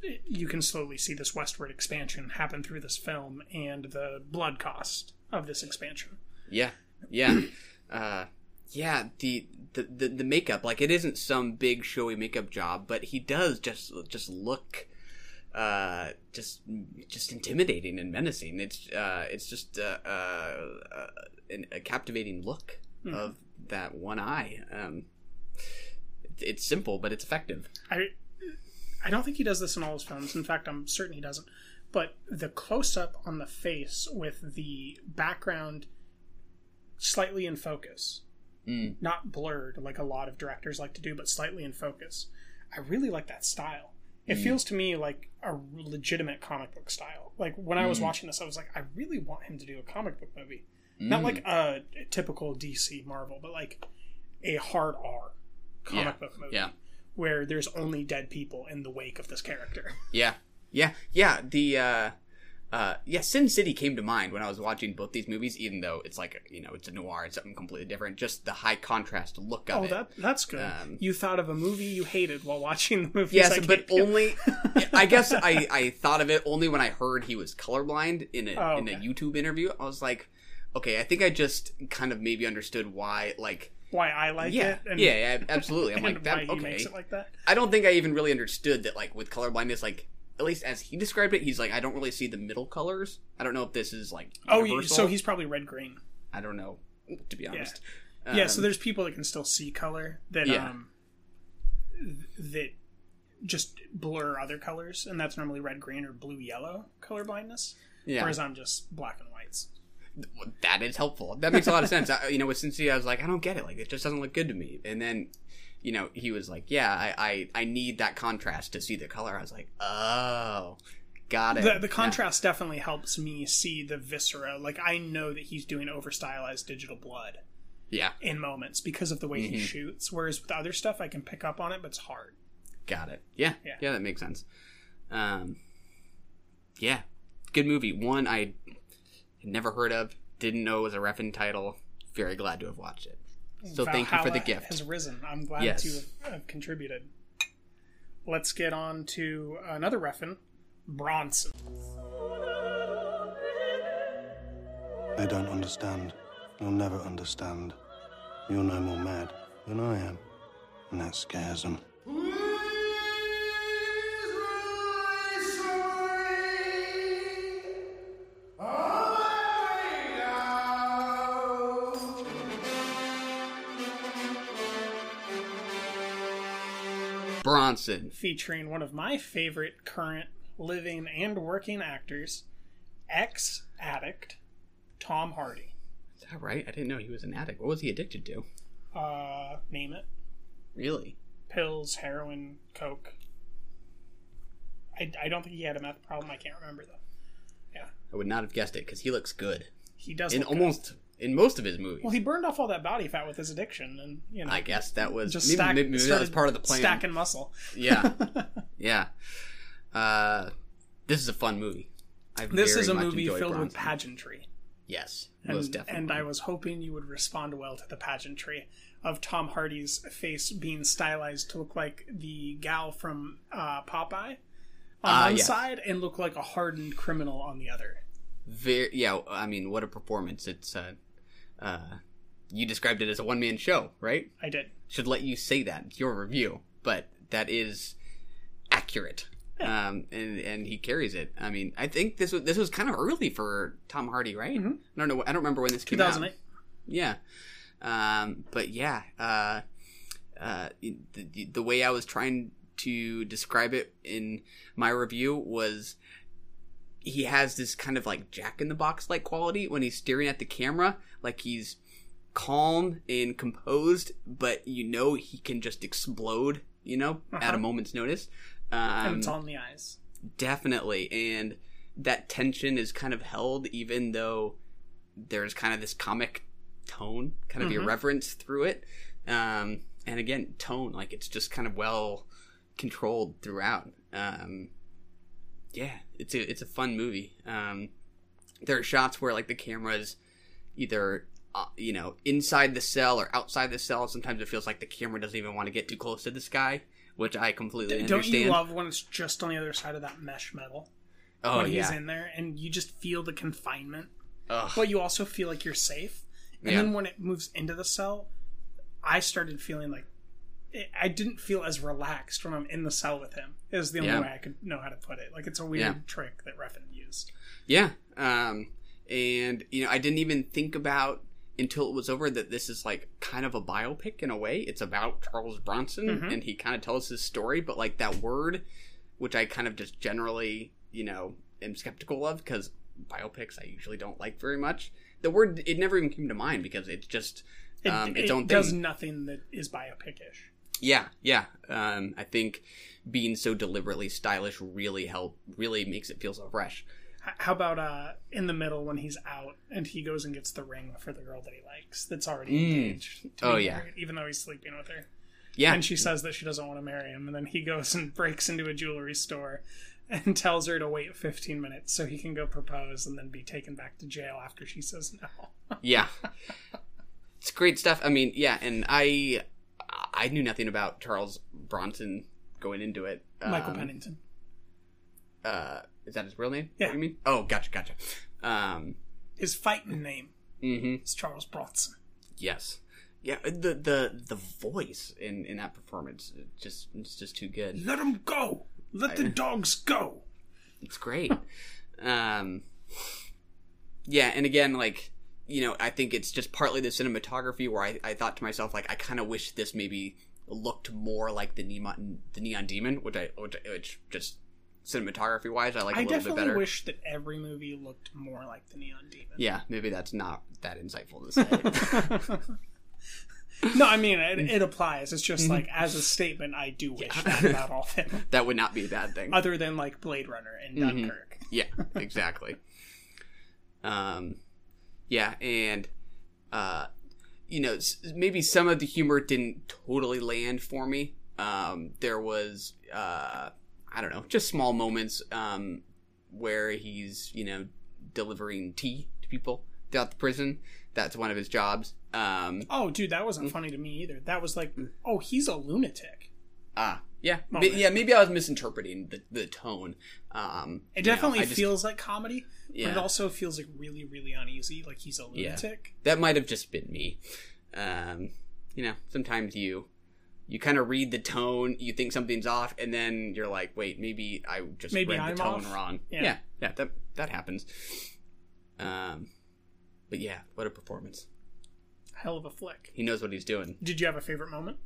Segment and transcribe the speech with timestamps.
[0.00, 4.58] It- You can slowly see this westward expansion happen through this film and the blood
[4.60, 6.16] cost of this expansion.
[6.50, 6.70] Yeah,
[7.10, 7.40] yeah,
[7.90, 8.24] uh,
[8.70, 9.08] yeah.
[9.18, 13.18] The, the the the makeup, like it isn't some big showy makeup job, but he
[13.20, 14.86] does just just look,
[15.54, 16.60] uh, just
[17.08, 18.58] just intimidating and menacing.
[18.60, 20.56] It's uh, it's just uh, uh,
[20.94, 21.06] uh,
[21.72, 23.14] a captivating look Mhm.
[23.14, 23.36] of
[23.68, 24.60] that one eye.
[24.72, 25.04] Um,
[26.38, 27.68] it's simple, but it's effective.
[27.90, 28.08] I
[29.04, 30.34] I don't think he does this in all his films.
[30.34, 31.46] In fact, I'm certain he doesn't.
[31.92, 35.86] But the close up on the face with the background
[36.98, 38.22] slightly in focus,
[38.66, 38.96] Mm.
[39.00, 42.26] not blurred like a lot of directors like to do, but slightly in focus.
[42.76, 43.94] I really like that style.
[44.26, 44.42] It Mm.
[44.44, 47.32] feels to me like a legitimate comic book style.
[47.38, 48.02] Like when I was Mm.
[48.02, 50.64] watching this, I was like, I really want him to do a comic book movie.
[51.02, 53.82] Not like a typical DC Marvel, but like
[54.42, 55.32] a hard R
[55.84, 56.70] comic Yeah, book movie yeah.
[57.14, 59.94] where there's only dead people in the wake of this character.
[60.12, 60.34] Yeah,
[60.72, 61.40] yeah, yeah.
[61.42, 62.10] The uh,
[62.72, 65.58] uh, yeah, Sin City came to mind when I was watching both these movies.
[65.58, 68.16] Even though it's like you know it's a noir, it's something completely different.
[68.16, 69.90] Just the high contrast look of Oh, it.
[69.90, 70.60] that that's good.
[70.60, 73.36] Um, you thought of a movie you hated while watching the movie.
[73.36, 74.36] Yes, but only.
[74.92, 78.48] I guess I, I thought of it only when I heard he was colorblind in
[78.48, 78.92] a Oh, in a.
[78.92, 79.70] YouTube interview.
[79.80, 80.28] I was like,
[80.76, 83.34] okay, I think I just kind of maybe understood why.
[83.38, 84.80] Like, why I like yeah, it.
[84.88, 85.94] And, yeah, yeah, absolutely.
[85.94, 86.36] I'm like that.
[86.36, 87.30] why he okay, makes it like that.
[87.48, 88.94] I don't think I even really understood that.
[88.94, 90.06] Like with colorblindness, like
[90.40, 93.20] at least as he described it, he's like, I don't really see the middle colors.
[93.38, 94.96] I don't know if this is like Oh, universal.
[94.96, 95.96] so he's probably red green.
[96.32, 96.78] I don't know,
[97.28, 97.80] to be honest.
[98.34, 100.70] yeah, so Um, there's people that can still see color that Yeah.
[100.70, 100.88] um
[102.38, 102.70] that
[103.44, 107.74] just blur other colors, and that's normally red, green, or blue, yellow color blindness.
[108.06, 108.22] Yeah.
[108.22, 109.68] Whereas I'm just black and whites.
[110.62, 111.36] that is helpful.
[111.36, 112.10] That makes a lot of sense.
[112.10, 113.64] I, you know, with Sin City, I was like, I don't get it.
[113.64, 114.80] Like, it just doesn't look good to me.
[114.84, 115.28] And then,
[115.82, 119.08] you know, he was like, Yeah, I, I, I need that contrast to see the
[119.08, 119.36] color.
[119.36, 120.76] I was like, Oh,
[121.28, 121.64] got it.
[121.64, 124.58] The, the contrast definitely helps me see the viscera.
[124.58, 127.38] Like I know that he's doing over stylized digital blood
[127.88, 129.60] Yeah, in moments because of the way he Mhm.
[129.60, 130.12] shoots.
[130.12, 132.34] Whereas with other stuff, I can pick up on it, but it's hard.
[132.86, 133.22] got it.
[133.36, 133.76] Yeah, Yeah.
[133.80, 134.44] yeah, that makes sense.
[135.12, 135.56] Um,
[136.80, 137.02] yeah,
[137.52, 137.92] good movie.
[137.92, 138.38] One I
[139.38, 141.76] had never heard of, didn't know it was a Refn title.
[142.14, 143.16] Very glad to have watched it.
[143.74, 144.66] So thank you for the Valhalla gift.
[144.68, 145.20] Has risen.
[145.26, 145.82] I'm glad Yes.
[145.82, 145.88] to
[146.24, 147.02] have, have contributed.
[148.26, 150.36] Let's get on to another Refn,
[150.86, 151.52] Bronson.
[155.16, 156.12] They don't understand.
[156.58, 157.74] They'll never understand.
[158.48, 159.32] You're no more mad
[159.66, 160.18] than I am.
[160.90, 161.78] And that scares them.
[177.70, 178.10] Bronson.
[178.10, 180.28] featuring one of my favorite current
[180.58, 182.44] living and working actors,
[183.08, 184.36] ex addict
[184.98, 185.74] Tom Hardy.
[186.16, 186.64] Is that right?
[186.66, 187.60] I didn't know he was an addict.
[187.60, 188.44] What was he addicted to?
[188.98, 190.04] Uh, name it:
[190.74, 191.16] Really?
[191.48, 193.14] pills, heroin, coke.
[194.98, 196.30] I, I don't think he had a meth problem.
[196.30, 196.98] I can't remember though.
[197.74, 199.66] Yeah, I would not have guessed it because he looks good
[200.00, 200.32] he does.
[200.32, 200.58] in look good.
[201.20, 202.02] In most of his movies.
[202.02, 204.60] Well, he burned off all that body fat with his addiction, and you know, I
[204.60, 206.80] guess that was just maybe, stack, maybe that was part of the plan.
[206.80, 207.52] Stacking muscle.
[207.76, 208.12] Yeah,
[208.78, 209.06] yeah.
[209.94, 210.50] Uh,
[211.06, 211.88] this is a fun movie.
[212.38, 214.46] I This is a movie filled with pageantry.
[214.86, 215.98] Yes, And, most definitely.
[215.98, 218.68] and I was hoping you would respond well to the pageantry
[219.04, 224.36] of Tom Hardy's face being stylized to look like the gal from uh, Popeye on
[225.04, 225.46] Ah, one yes.
[225.46, 227.98] side and look like a hardened criminal on the other.
[228.48, 229.18] very yeah.
[229.28, 230.48] I mean, what a performance!
[230.48, 230.92] It's uh,
[231.60, 231.98] uh,
[232.50, 234.30] you described it as a one man show, right?
[234.42, 234.70] I did.
[234.88, 235.84] Should let you say that.
[235.86, 237.94] It's your review, but that is
[238.70, 239.26] accurate.
[239.58, 239.88] Yeah.
[239.88, 241.32] Um, and and he carries it.
[241.38, 244.58] I mean, I think this was this was kind of early for Tom Hardy, right?
[244.58, 244.72] Hmm.
[244.96, 245.22] I don't know.
[245.26, 246.14] I don't remember when this came out.
[246.14, 246.34] 2008.
[246.86, 247.14] Yeah.
[247.82, 249.60] Um, but yeah, uh,
[250.38, 254.42] uh, the, the way I was trying to describe it in
[254.76, 255.96] my review was
[257.00, 260.28] he has this kind of like jack in the box like quality when he's staring
[260.28, 261.76] at the camera, like he's
[262.34, 267.56] calm and composed, but you know he can just explode, you know, at Uh-huh.
[267.56, 268.28] a moment's notice.
[268.70, 269.98] Um, and it's all in the eyes.
[270.36, 271.10] Definitely.
[271.12, 271.56] And
[271.96, 274.54] that tension is kind of held even though
[275.16, 276.44] there's kind of this comic
[276.86, 277.76] tone, kind of Mhm.
[277.82, 278.84] irreverence through it.
[279.26, 282.26] Um, and again, tone, like it's just kind of well
[282.78, 283.90] controlled throughout.
[284.12, 284.70] Um,
[285.72, 287.32] yeah, it's a it's a fun movie.
[287.46, 287.88] Um,
[288.62, 290.16] there are shots where like the camera's
[290.76, 294.06] either uh, you know inside the cell or outside the cell.
[294.08, 296.48] Sometimes it feels like the camera doesn't even want to get too close to this
[296.48, 296.82] guy,
[297.16, 298.44] which I completely Don't understand.
[298.44, 300.88] you love when it's just on the other side of that mesh metal?
[301.42, 304.08] Oh, when he's in there, and you just feel the confinement,
[304.50, 304.70] Ugh.
[304.76, 306.26] but you also feel like you're safe.
[306.62, 306.82] And Yeah.
[306.82, 308.28] then when it moves into the cell,
[309.02, 310.04] I started feeling like
[311.00, 313.54] I didn't feel as relaxed when I'm in the cell with him.
[313.72, 314.20] Is the only Yeah.
[314.20, 315.32] way I could know how to put it.
[315.32, 315.94] Like it's a weird Yeah.
[316.06, 317.32] trick that Refn used.
[317.66, 317.90] Yeah.
[318.16, 318.68] Um,
[319.08, 321.24] and, you know, I didn't even think about
[321.58, 324.60] until it was over that this is like kind of a biopic in a way.
[324.60, 326.32] It's about Charles Bronson Mhm.
[326.32, 328.62] and he kind of tells his story, but like that word,
[329.18, 332.70] which I kind of just generally, you know, am skeptical of because
[333.08, 334.92] biopics I usually don't like very much.
[335.22, 337.42] The word, it never even came to mind because it's just
[337.82, 340.49] It, um, it its own does nothing that is biopic-ish.
[340.80, 341.44] Yeah, yeah.
[341.68, 342.62] Um, I think
[343.10, 346.84] being so deliberately stylish really help, really makes it feel so fresh.
[347.38, 350.62] How about uh, in the middle when he's out and he goes and gets the
[350.64, 352.72] ring for the girl that he likes that's already Mm.
[352.86, 353.36] engaged?
[353.38, 353.76] to Oh, yeah.
[353.78, 355.06] married, even though he's sleeping with her.
[355.54, 355.74] Yeah.
[355.74, 358.14] And she says that she doesn't want to marry him, and then he goes and
[358.14, 359.60] breaks into a jewelry store
[360.08, 363.42] and tells her to wait 15 minutes so he can go propose and then be
[363.42, 365.28] taken back to jail after she says no.
[365.82, 366.06] yeah
[367.40, 369.40] it's great stuff i mean yeah and i
[370.14, 372.24] i knew nothing about charles bronson
[372.60, 374.18] going into it Michael Um, Pennington.
[375.44, 376.88] uh is that his real name Yeah.
[376.88, 377.92] what you mean oh gotcha gotcha
[378.42, 378.96] um
[379.38, 380.28] His fighting name
[380.62, 381.02] mhm.
[381.02, 381.94] is Charles Bronson.
[382.36, 382.80] yes
[383.22, 387.84] yeah the the the voice in in that performance it just it's just too good
[387.86, 388.66] Let him go!
[388.92, 390.22] Let the dogs go!
[390.82, 391.30] It's great.
[392.02, 392.62] um,
[394.04, 395.10] yeah, and again, like
[395.50, 398.72] you know, I think it's just partly the cinematography where I, I thought to myself,
[398.74, 402.96] like, I kind of wish this maybe looked more like the neon the neon demon,
[402.96, 404.36] which I which, which just
[404.84, 406.32] cinematography wise, I like a I little bit better.
[406.32, 409.26] I definitely wish that every movie looked more like the Neon Demon.
[409.36, 411.32] Yeah, maybe that's not that insightful to
[413.60, 413.76] say.
[413.76, 415.12] no, I mean it, it applies.
[415.12, 415.50] It's just Mhm.
[415.50, 418.24] like as a statement, I do wish that about all of them.
[418.30, 419.32] that would not be a bad thing.
[419.34, 420.80] Other than like Blade Runner and Mhm.
[420.80, 421.38] Dunkirk.
[421.50, 422.56] Yeah, exactly.
[423.84, 424.36] um,
[425.10, 425.86] yeah, and
[426.52, 426.86] uh,
[427.48, 427.78] you know,
[428.14, 431.14] maybe some of the humor didn't totally land for me.
[431.38, 433.50] Um, there was, uh,
[433.92, 435.82] I don't know, just small moments um,
[436.30, 437.66] where he's, you know,
[438.14, 440.58] delivering tea to people throughout the prison.
[440.94, 441.94] That's one of his jobs.
[442.12, 444.20] Um, Oh, dude, that wasn't funny to me either.
[444.24, 446.30] That was like, oh, he's a lunatic.
[446.76, 447.74] ah, yeah, Moment.
[447.74, 447.90] yeah.
[447.90, 449.94] Maybe I was misinterpreting the the tone.
[450.32, 454.04] Um, It you know, definitely just- feels like comedy, but it also feels like really,
[454.04, 454.82] really uneasy.
[454.86, 455.48] Like he's a Yeah.
[455.50, 455.94] lunatic.
[456.04, 457.18] That might have just been me.
[457.74, 458.30] Um,
[458.74, 459.88] you know, sometimes you
[460.48, 464.00] you kind of read the tone, you think something's off, and then you're like, wait,
[464.00, 465.72] maybe I just Maybe read I'm the tone off?
[465.72, 466.00] wrong.
[466.10, 466.22] Yeah.
[466.22, 467.66] yeah, yeah, that that happens.
[468.78, 469.28] Um,
[470.08, 471.26] but yeah, what a performance!
[472.14, 472.90] Hell of a flick.
[472.94, 473.76] He knows what he's doing.
[473.82, 474.78] Did you have a favorite moment?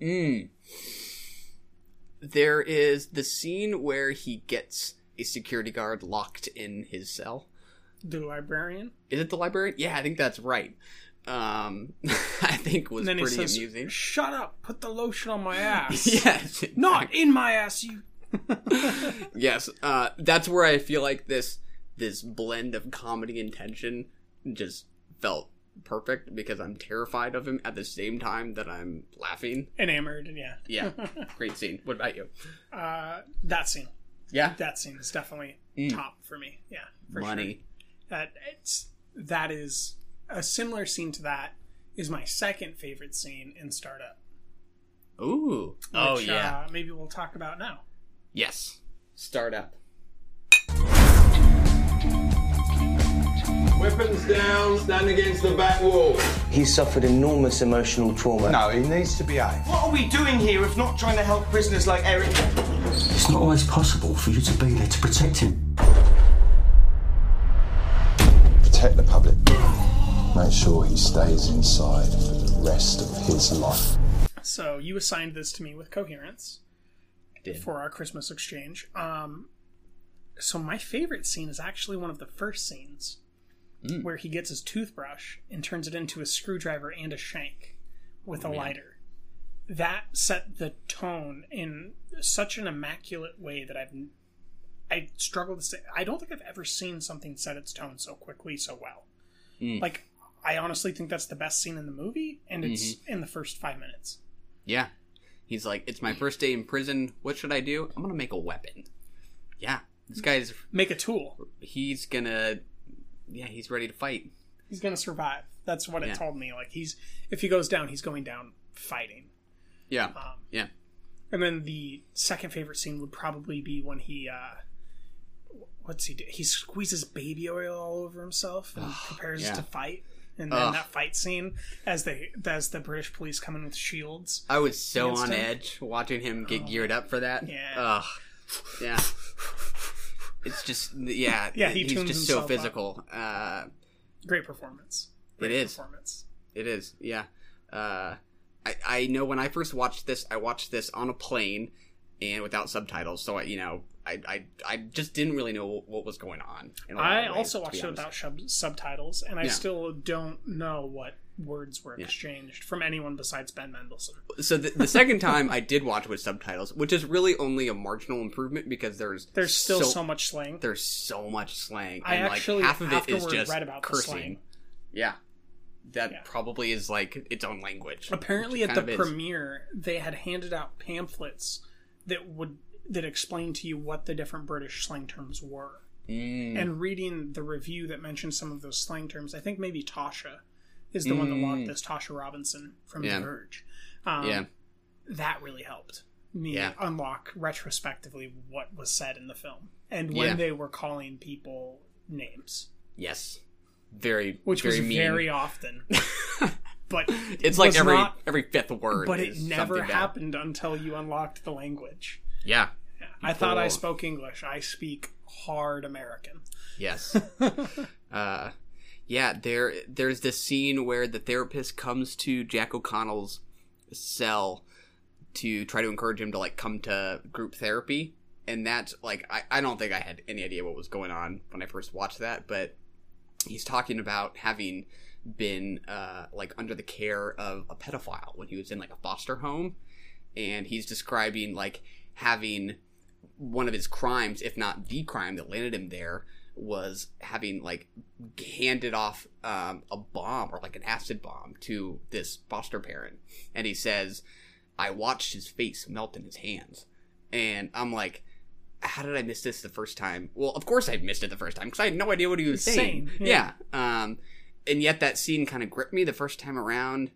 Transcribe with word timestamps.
Mm. 0.00 0.48
There 2.20 2.62
is 2.62 3.08
the 3.08 3.24
scene 3.24 3.82
where 3.82 4.12
he 4.12 4.42
gets 4.46 4.94
a 5.18 5.24
security 5.24 5.70
guard 5.70 6.02
locked 6.02 6.46
in 6.48 6.84
his 6.84 7.10
cell. 7.10 7.46
The 8.02 8.20
librarian. 8.20 8.92
Is 9.10 9.20
it 9.20 9.30
the 9.30 9.36
librarian? 9.36 9.76
Yeah, 9.78 9.96
I 9.96 10.02
think 10.02 10.18
that's 10.18 10.38
right. 10.38 10.76
Um, 11.26 11.94
I 12.42 12.56
think 12.58 12.90
was 12.90 13.04
pretty 13.06 13.26
says, 13.26 13.56
amusing. 13.56 13.88
"Shut 13.88 14.32
up! 14.34 14.60
Put 14.62 14.80
the 14.82 14.90
lotion 14.90 15.30
on 15.30 15.42
my 15.42 15.56
ass." 15.58 16.06
yes, 16.06 16.64
Not 16.76 17.14
in 17.14 17.32
my 17.32 17.52
ass, 17.52 17.82
you. 17.84 18.02
yes, 19.34 19.70
uh, 19.82 20.10
that's 20.18 20.48
where 20.48 20.64
I 20.64 20.78
feel 20.78 21.02
like 21.02 21.26
this 21.26 21.58
this 21.96 22.20
blend 22.22 22.74
of 22.74 22.90
comedy 22.90 23.40
and 23.40 23.52
tension 23.52 24.06
just 24.52 24.86
felt 25.20 25.48
perfect 25.82 26.34
because 26.34 26.60
I'm 26.60 26.76
terrified 26.76 27.34
of 27.34 27.48
him 27.48 27.60
at 27.64 27.74
the 27.74 27.84
same 27.84 28.18
time 28.20 28.54
that 28.54 28.68
I'm 28.68 29.04
laughing. 29.18 29.66
Enamored, 29.78 30.28
yeah. 30.34 30.54
Yeah, 30.66 30.90
great 31.36 31.56
scene. 31.56 31.80
What 31.84 31.96
about 31.96 32.14
you? 32.16 32.28
Uh, 32.72 33.22
that 33.42 33.68
scene. 33.68 33.88
Yeah, 34.30 34.54
that 34.58 34.78
scene 34.78 34.96
is 34.98 35.10
definitely 35.10 35.58
Mm. 35.76 35.90
top 35.92 36.14
for 36.22 36.38
me. 36.38 36.60
Yeah, 36.70 36.84
for 37.12 37.20
Money. 37.20 37.54
Sure. 37.54 38.18
That 38.18 38.32
it's 38.52 38.86
that 39.16 39.50
is 39.50 39.96
a 40.28 40.42
similar 40.42 40.86
scene 40.86 41.10
to 41.12 41.22
that 41.22 41.54
is 41.96 42.08
my 42.10 42.24
second 42.24 42.76
favorite 42.76 43.14
scene 43.14 43.54
in 43.60 43.70
Startup. 43.72 44.18
Ooh. 45.20 45.76
oh 45.94 46.18
yeah. 46.18 46.64
Uh, 46.66 46.68
maybe 46.72 46.90
we'll 46.90 47.06
talk 47.06 47.34
about 47.36 47.58
now. 47.58 47.80
Yes. 48.32 48.80
Start 49.14 49.54
Weapons 53.84 54.26
down, 54.26 54.78
stand 54.78 55.08
against 55.08 55.42
the 55.42 55.54
back 55.54 55.82
wall. 55.82 56.16
He 56.50 56.64
suffered 56.64 57.04
enormous 57.04 57.60
emotional 57.60 58.14
trauma. 58.14 58.50
No, 58.50 58.70
he 58.70 58.80
needs 58.80 59.18
to 59.18 59.24
behave. 59.24 59.60
What 59.66 59.84
are 59.84 59.92
we 59.92 60.08
doing 60.08 60.38
here 60.38 60.64
if 60.64 60.74
not 60.78 60.98
trying 60.98 61.18
to 61.18 61.22
help 61.22 61.44
prisoners 61.50 61.86
like 61.86 62.02
Eric? 62.06 62.30
It's 62.30 63.28
not 63.28 63.42
always 63.42 63.62
possible 63.66 64.14
for 64.14 64.30
you 64.30 64.40
to 64.40 64.52
be 64.56 64.72
there 64.72 64.86
to 64.86 64.98
protect 65.00 65.36
him. 65.36 65.76
Protect 68.62 68.96
the 68.96 69.02
public. 69.02 69.34
Make 70.34 70.50
sure 70.50 70.86
he 70.86 70.96
stays 70.96 71.50
inside 71.50 72.06
for 72.06 72.62
the 72.62 72.62
rest 72.66 73.02
of 73.02 73.26
his 73.26 73.52
life. 73.52 73.98
So 74.40 74.78
you 74.78 74.96
assigned 74.96 75.34
this 75.34 75.52
to 75.52 75.62
me 75.62 75.74
with 75.74 75.90
coherence 75.90 76.60
did. 77.42 77.58
for 77.58 77.82
our 77.82 77.90
Christmas 77.90 78.30
exchange. 78.30 78.88
Um, 78.96 79.50
so 80.38 80.58
my 80.58 80.78
favorite 80.78 81.26
scene 81.26 81.50
is 81.50 81.60
actually 81.60 81.98
one 81.98 82.08
of 82.08 82.18
the 82.18 82.26
first 82.26 82.66
scenes 82.66 83.18
Mm. 83.84 84.02
where 84.02 84.16
he 84.16 84.28
gets 84.30 84.48
his 84.48 84.62
toothbrush 84.62 85.36
and 85.50 85.62
turns 85.62 85.86
it 85.86 85.94
into 85.94 86.20
a 86.22 86.26
screwdriver 86.26 86.88
and 86.90 87.12
a 87.12 87.16
shank 87.18 87.76
with 88.24 88.42
a 88.44 88.48
Oh, 88.48 88.50
man. 88.52 88.58
lighter. 88.58 88.96
That 89.68 90.04
set 90.12 90.56
the 90.58 90.74
tone 90.88 91.44
in 91.50 91.92
such 92.20 92.56
an 92.58 92.66
immaculate 92.66 93.38
way 93.40 93.62
that 93.64 93.76
I've 93.76 93.92
I 94.90 95.08
struggle 95.16 95.56
to 95.56 95.62
say 95.62 95.78
I 95.94 96.04
don't 96.04 96.18
think 96.18 96.32
I've 96.32 96.40
ever 96.42 96.64
seen 96.64 97.00
something 97.00 97.36
set 97.36 97.56
its 97.56 97.72
tone 97.72 97.98
so 97.98 98.14
quickly 98.14 98.56
so 98.56 98.78
well. 98.80 99.04
Mm. 99.60 99.80
Like 99.80 100.04
I 100.44 100.56
honestly 100.58 100.92
think 100.92 101.08
that's 101.10 101.26
the 101.26 101.36
best 101.36 101.60
scene 101.62 101.76
in 101.78 101.86
the 101.86 101.92
movie 101.92 102.40
and 102.48 102.64
it's 102.64 102.94
Mm-hmm. 102.96 103.12
in 103.14 103.20
the 103.20 103.26
first 103.26 103.58
5 103.58 103.78
minutes. 103.78 104.18
Yeah. 104.66 104.88
He's 105.46 105.64
like, 105.66 105.84
it's 105.86 106.00
my 106.02 106.12
first 106.14 106.40
day 106.40 106.52
in 106.52 106.64
prison. 106.64 107.12
What 107.22 107.36
should 107.36 107.52
I 107.52 107.60
do? 107.60 107.90
I'm 107.96 108.02
gonna 108.02 108.14
make 108.14 108.32
a 108.32 108.38
weapon. 108.38 108.84
Yeah. 109.58 109.80
This 110.08 110.20
guy's 110.20 110.52
Make 110.72 110.90
a 110.90 110.94
tool. 110.94 111.48
he's 111.60 112.04
gonna 112.06 112.60
yeah, 113.28 113.46
he's 113.46 113.70
ready 113.70 113.86
to 113.86 113.94
fight. 113.94 114.30
He's 114.68 114.80
gonna 114.80 114.96
survive. 114.96 115.44
That's 115.64 115.88
what 115.88 116.02
it 116.02 116.14
told 116.14 116.36
me. 116.36 116.52
Like 116.52 116.70
he's 116.70 116.96
if 117.30 117.40
he 117.40 117.48
goes 117.48 117.68
down, 117.68 117.88
he's 117.88 118.02
going 118.02 118.24
down 118.24 118.52
fighting. 118.72 119.26
Yeah. 119.88 120.06
Um, 120.06 120.40
yeah. 120.50 120.66
And 121.32 121.42
then 121.42 121.64
the 121.64 122.02
second 122.12 122.50
favorite 122.50 122.76
scene 122.76 123.00
would 123.00 123.12
probably 123.12 123.60
be 123.60 123.82
when 123.82 123.98
he 123.98 124.28
uh 124.28 124.60
what's 125.82 126.06
he 126.06 126.14
do? 126.14 126.24
He 126.28 126.44
squeezes 126.44 127.04
baby 127.04 127.48
oil 127.48 127.78
all 127.78 128.04
over 128.04 128.20
himself 128.20 128.76
and 128.76 128.92
prepares 128.92 129.42
yeah. 129.42 129.54
to 129.54 129.62
fight. 129.62 130.04
And 130.36 130.50
then 130.50 130.58
Ugh. 130.58 130.74
that 130.74 130.86
fight 130.86 131.14
scene 131.14 131.54
as 131.86 132.04
they 132.04 132.30
as 132.44 132.70
the 132.70 132.80
British 132.80 133.12
police 133.12 133.38
come 133.38 133.54
in 133.54 133.64
with 133.64 133.76
shields. 133.76 134.44
I 134.48 134.58
was 134.58 134.78
so 134.78 135.16
on 135.16 135.30
him. 135.30 135.40
edge 135.40 135.78
watching 135.80 136.20
him 136.20 136.44
get 136.44 136.66
geared 136.66 136.90
up 136.90 137.08
for 137.08 137.20
that. 137.20 137.48
Yeah. 137.48 137.72
Ugh. 137.76 138.04
Yeah. 138.82 139.00
It's 140.44 140.62
just 140.62 140.94
yeah. 140.94 141.50
Yeah, 141.54 141.70
he 141.70 141.84
he's 141.84 142.04
just 142.04 142.26
so 142.26 142.42
physical. 142.42 143.02
Uh 143.12 143.64
Great 144.26 144.44
performance. 144.44 145.08
It 145.36 145.40
Great 145.40 145.52
is. 145.52 145.74
performance. 145.74 146.24
It 146.54 146.66
is, 146.66 146.94
yeah. 147.00 147.24
Uh, 147.72 148.14
I 148.64 148.76
I 148.86 149.06
know 149.08 149.24
when 149.24 149.38
I 149.38 149.48
first 149.48 149.74
watched 149.74 150.06
this, 150.06 150.24
I 150.30 150.36
watched 150.36 150.70
this 150.70 150.88
on 150.90 151.08
a 151.10 151.12
plane 151.12 151.72
and 152.22 152.42
without 152.42 152.70
subtitles, 152.70 153.22
so 153.22 153.36
I 153.38 153.42
you 153.42 153.56
know 153.56 153.82
I 154.06 154.20
I, 154.26 154.44
I 154.66 154.76
just 154.78 155.12
didn't 155.14 155.34
really 155.36 155.52
know 155.52 155.82
what 155.86 156.04
was 156.06 156.16
going 156.16 156.40
on. 156.40 156.70
in 156.88 156.94
a 156.96 156.98
lot 156.98 157.06
I 157.12 157.20
ways, 157.28 157.36
also 157.36 157.60
watched 157.62 157.82
it 157.82 157.90
without 157.90 158.14
sub- 158.14 158.48
subtitles, 158.48 159.22
and 159.22 159.38
I 159.40 159.44
Yeah. 159.44 159.50
still 159.50 159.92
don't 159.92 160.46
know 160.46 160.86
what 160.86 161.14
words 161.38 161.84
were 161.84 161.96
Yeah. 161.98 162.04
exchanged 162.04 162.62
from 162.64 162.82
anyone 162.82 163.16
besides 163.16 163.50
Ben 163.50 163.72
Mendelsohn. 163.72 164.16
So 164.40 164.56
the, 164.56 164.70
the 164.70 164.86
second 164.86 165.18
time 165.20 165.50
I 165.50 165.60
did 165.60 165.82
watch 165.82 166.08
with 166.08 166.20
subtitles, 166.20 166.72
which 166.74 166.92
is 166.92 167.04
really 167.04 167.36
only 167.38 167.68
a 167.68 167.74
marginal 167.74 168.20
improvement 168.20 168.68
because 168.68 168.98
there's 168.98 169.26
There's 169.34 169.54
still 169.54 169.82
so, 169.82 170.04
much 170.04 170.28
slang. 170.28 170.58
there's 170.60 170.82
so 170.82 171.28
much 171.30 171.56
slang. 171.56 172.02
I 172.04 172.16
and 172.16 172.26
actually 172.26 172.62
like 172.62 172.66
half 172.76 172.80
of 172.80 172.92
it 172.92 173.08
is 173.14 173.26
just 173.26 173.50
read 173.50 173.62
about 173.62 173.82
the 173.82 173.88
cursing. 173.88 174.12
slang. 174.12 174.38
Yeah, 174.92 175.14
that 175.92 176.24
probably 176.24 176.70
is 176.72 176.88
like 176.88 177.26
its 177.30 177.44
own 177.44 177.60
language. 177.60 178.10
Apparently, 178.12 178.62
at 178.62 178.74
the 178.74 178.86
is. 178.92 178.96
premiere, 178.96 179.62
they 179.74 179.98
had 179.98 180.14
handed 180.14 180.52
out 180.52 180.78
pamphlets 180.78 181.60
that 182.06 182.28
would 182.28 182.58
that 182.88 183.04
explained 183.04 183.56
to 183.56 183.66
you 183.66 183.76
what 183.78 184.06
the 184.06 184.14
different 184.14 184.46
British 184.46 184.86
slang 184.86 185.06
terms 185.06 185.42
were. 185.42 185.80
Mm. 186.08 186.58
And 186.60 186.80
reading 186.80 187.32
the 187.32 187.42
review 187.42 187.86
that 187.88 188.00
mentioned 188.02 188.34
some 188.34 188.52
of 188.52 188.60
those 188.60 188.76
slang 188.76 189.08
terms, 189.08 189.34
I 189.34 189.40
think 189.40 189.58
maybe 189.58 189.82
Tasha 189.82 190.40
is 190.94 191.04
the 191.04 191.14
one 191.14 191.28
that 191.30 191.36
Mm. 191.36 191.42
logged 191.42 191.66
this. 191.68 191.82
Tasha 191.82 192.16
Robinson 192.18 192.74
from 192.86 193.04
Yeah. 193.04 193.18
The 193.18 193.24
Verge. 193.26 193.64
Um, 194.06 194.26
Yeah. 194.26 194.44
that 195.06 195.42
really 195.42 195.62
helped 195.64 196.04
me 196.32 196.54
Yeah. 196.54 196.72
unlock 196.78 197.32
retrospectively 197.36 198.32
what 198.48 198.74
was 198.74 198.90
said 198.90 199.16
in 199.16 199.26
the 199.26 199.34
film 199.34 199.68
and 199.90 200.14
when 200.14 200.28
Yeah. 200.30 200.34
they 200.34 200.52
were 200.52 200.68
calling 200.68 201.18
people 201.18 201.80
names, 202.08 202.68
Yes, 202.96 203.40
very 203.92 204.40
which 204.44 204.62
very 204.62 204.80
was 204.80 204.88
mean. 204.88 204.98
very 204.98 205.28
often. 205.28 205.84
but 206.88 207.06
It's 207.08 207.58
like 207.58 207.74
every 207.76 207.94
not- 207.94 208.20
every 208.26 208.42
fifth 208.42 208.70
word. 208.70 209.06
but 209.06 209.20
it 209.20 209.36
never 209.38 209.74
something 209.76 209.88
bad. 209.88 209.94
happened 209.94 210.34
until 210.34 210.76
you 210.76 210.94
unlocked 210.96 211.44
the 211.44 211.52
language. 211.52 212.20
Yeah. 212.44 212.70
I 213.22 213.32
thought 213.32 213.56
I 213.56 213.68
spoke 213.68 214.04
English. 214.04 214.42
I 214.42 214.60
speak 214.60 215.10
hard 215.26 215.84
American. 215.86 216.42
Yes. 216.78 217.16
uh, 218.12 218.50
yeah. 219.06 219.32
There, 219.32 219.72
there's 219.88 220.20
this 220.20 220.40
scene 220.40 220.84
where 220.84 221.06
the 221.06 221.18
therapist 221.18 221.76
comes 221.76 222.16
to 222.16 222.44
Jack 222.44 222.74
O'Connell's 222.74 223.40
cell 223.92 224.64
to 225.34 225.64
try 225.64 225.82
to 225.82 225.88
encourage 225.88 226.20
him 226.20 226.32
to 226.32 226.38
like 226.38 226.56
come 226.56 226.78
to 226.80 227.20
group 227.32 227.54
therapy, 227.54 228.14
and 228.46 228.66
that's 228.66 228.94
like 229.02 229.26
I, 229.30 229.42
I 229.50 229.60
don't 229.60 229.78
think 229.78 229.92
I 229.92 230.00
had 230.00 230.22
any 230.28 230.44
idea 230.44 230.64
what 230.64 230.76
was 230.76 230.88
going 230.88 231.10
on 231.10 231.40
when 231.50 231.62
I 231.62 231.66
first 231.66 231.92
watched 231.92 232.18
that, 232.20 232.46
but 232.46 232.76
he's 233.46 233.64
talking 233.64 233.98
about 233.98 234.36
having 234.38 234.86
been 235.36 235.80
uh, 235.88 236.26
like 236.32 236.52
under 236.58 236.74
the 236.74 236.82
care 236.82 237.32
of 237.38 237.64
a 237.70 237.74
pedophile 237.74 238.36
when 238.36 238.48
he 238.48 238.56
was 238.56 238.70
in 238.70 238.78
like 238.78 238.92
a 238.92 238.96
foster 239.02 239.36
home, 239.36 239.76
and 240.36 240.66
he's 240.66 240.86
describing 240.86 241.54
like 241.54 241.82
having 242.14 242.76
one 243.38 243.66
of 243.66 243.74
his 243.74 243.86
crimes, 243.86 244.42
if 244.42 244.56
not 244.56 244.88
the 244.88 245.02
crime 245.02 245.36
that 245.36 245.50
landed 245.50 245.74
him 245.74 245.88
there, 245.88 246.24
was 246.56 247.08
having 247.20 247.62
like 247.62 247.88
handed 248.58 248.94
off 248.94 249.26
um, 249.42 249.82
a 249.90 249.96
bomb 249.96 250.50
or 250.52 250.60
like 250.62 250.76
an 250.76 250.82
acid 250.84 251.20
bomb 251.22 251.54
to 251.60 252.00
this 252.10 252.38
foster 252.48 252.80
parent, 252.80 253.18
and 253.54 253.66
he 253.66 253.74
says, 253.74 254.22
"I 254.78 254.90
watched 254.90 255.32
his 255.34 255.48
face 255.48 255.88
melt 255.88 256.16
in 256.16 256.24
his 256.24 256.36
hands," 256.36 256.86
and 257.32 257.70
I'm 257.74 257.92
like. 257.92 258.22
How 258.86 259.02
did 259.02 259.16
I 259.16 259.22
miss 259.22 259.40
this 259.40 259.62
the 259.62 259.70
first 259.70 259.96
time? 259.96 260.28
Well, 260.34 260.50
of 260.50 260.66
course 260.66 260.90
I 260.90 260.98
missed 260.98 261.22
it 261.22 261.30
the 261.30 261.38
first 261.38 261.56
time 261.56 261.68
because 261.68 261.80
I 261.80 261.84
had 261.86 261.96
no 261.96 262.12
idea 262.12 262.28
what 262.28 262.38
he 262.38 262.46
was 262.50 262.62
saying. 262.62 263.08
Yeah. 263.18 263.52
yeah. 263.72 264.02
Um, 264.02 264.18
and 264.66 264.82
yet 264.82 265.00
that 265.00 265.16
scene 265.16 265.46
kind 265.46 265.62
of 265.62 265.70
gripped 265.70 265.94
me 265.94 266.04
the 266.04 266.12
first 266.12 266.38
time 266.38 266.58
around. 266.58 267.10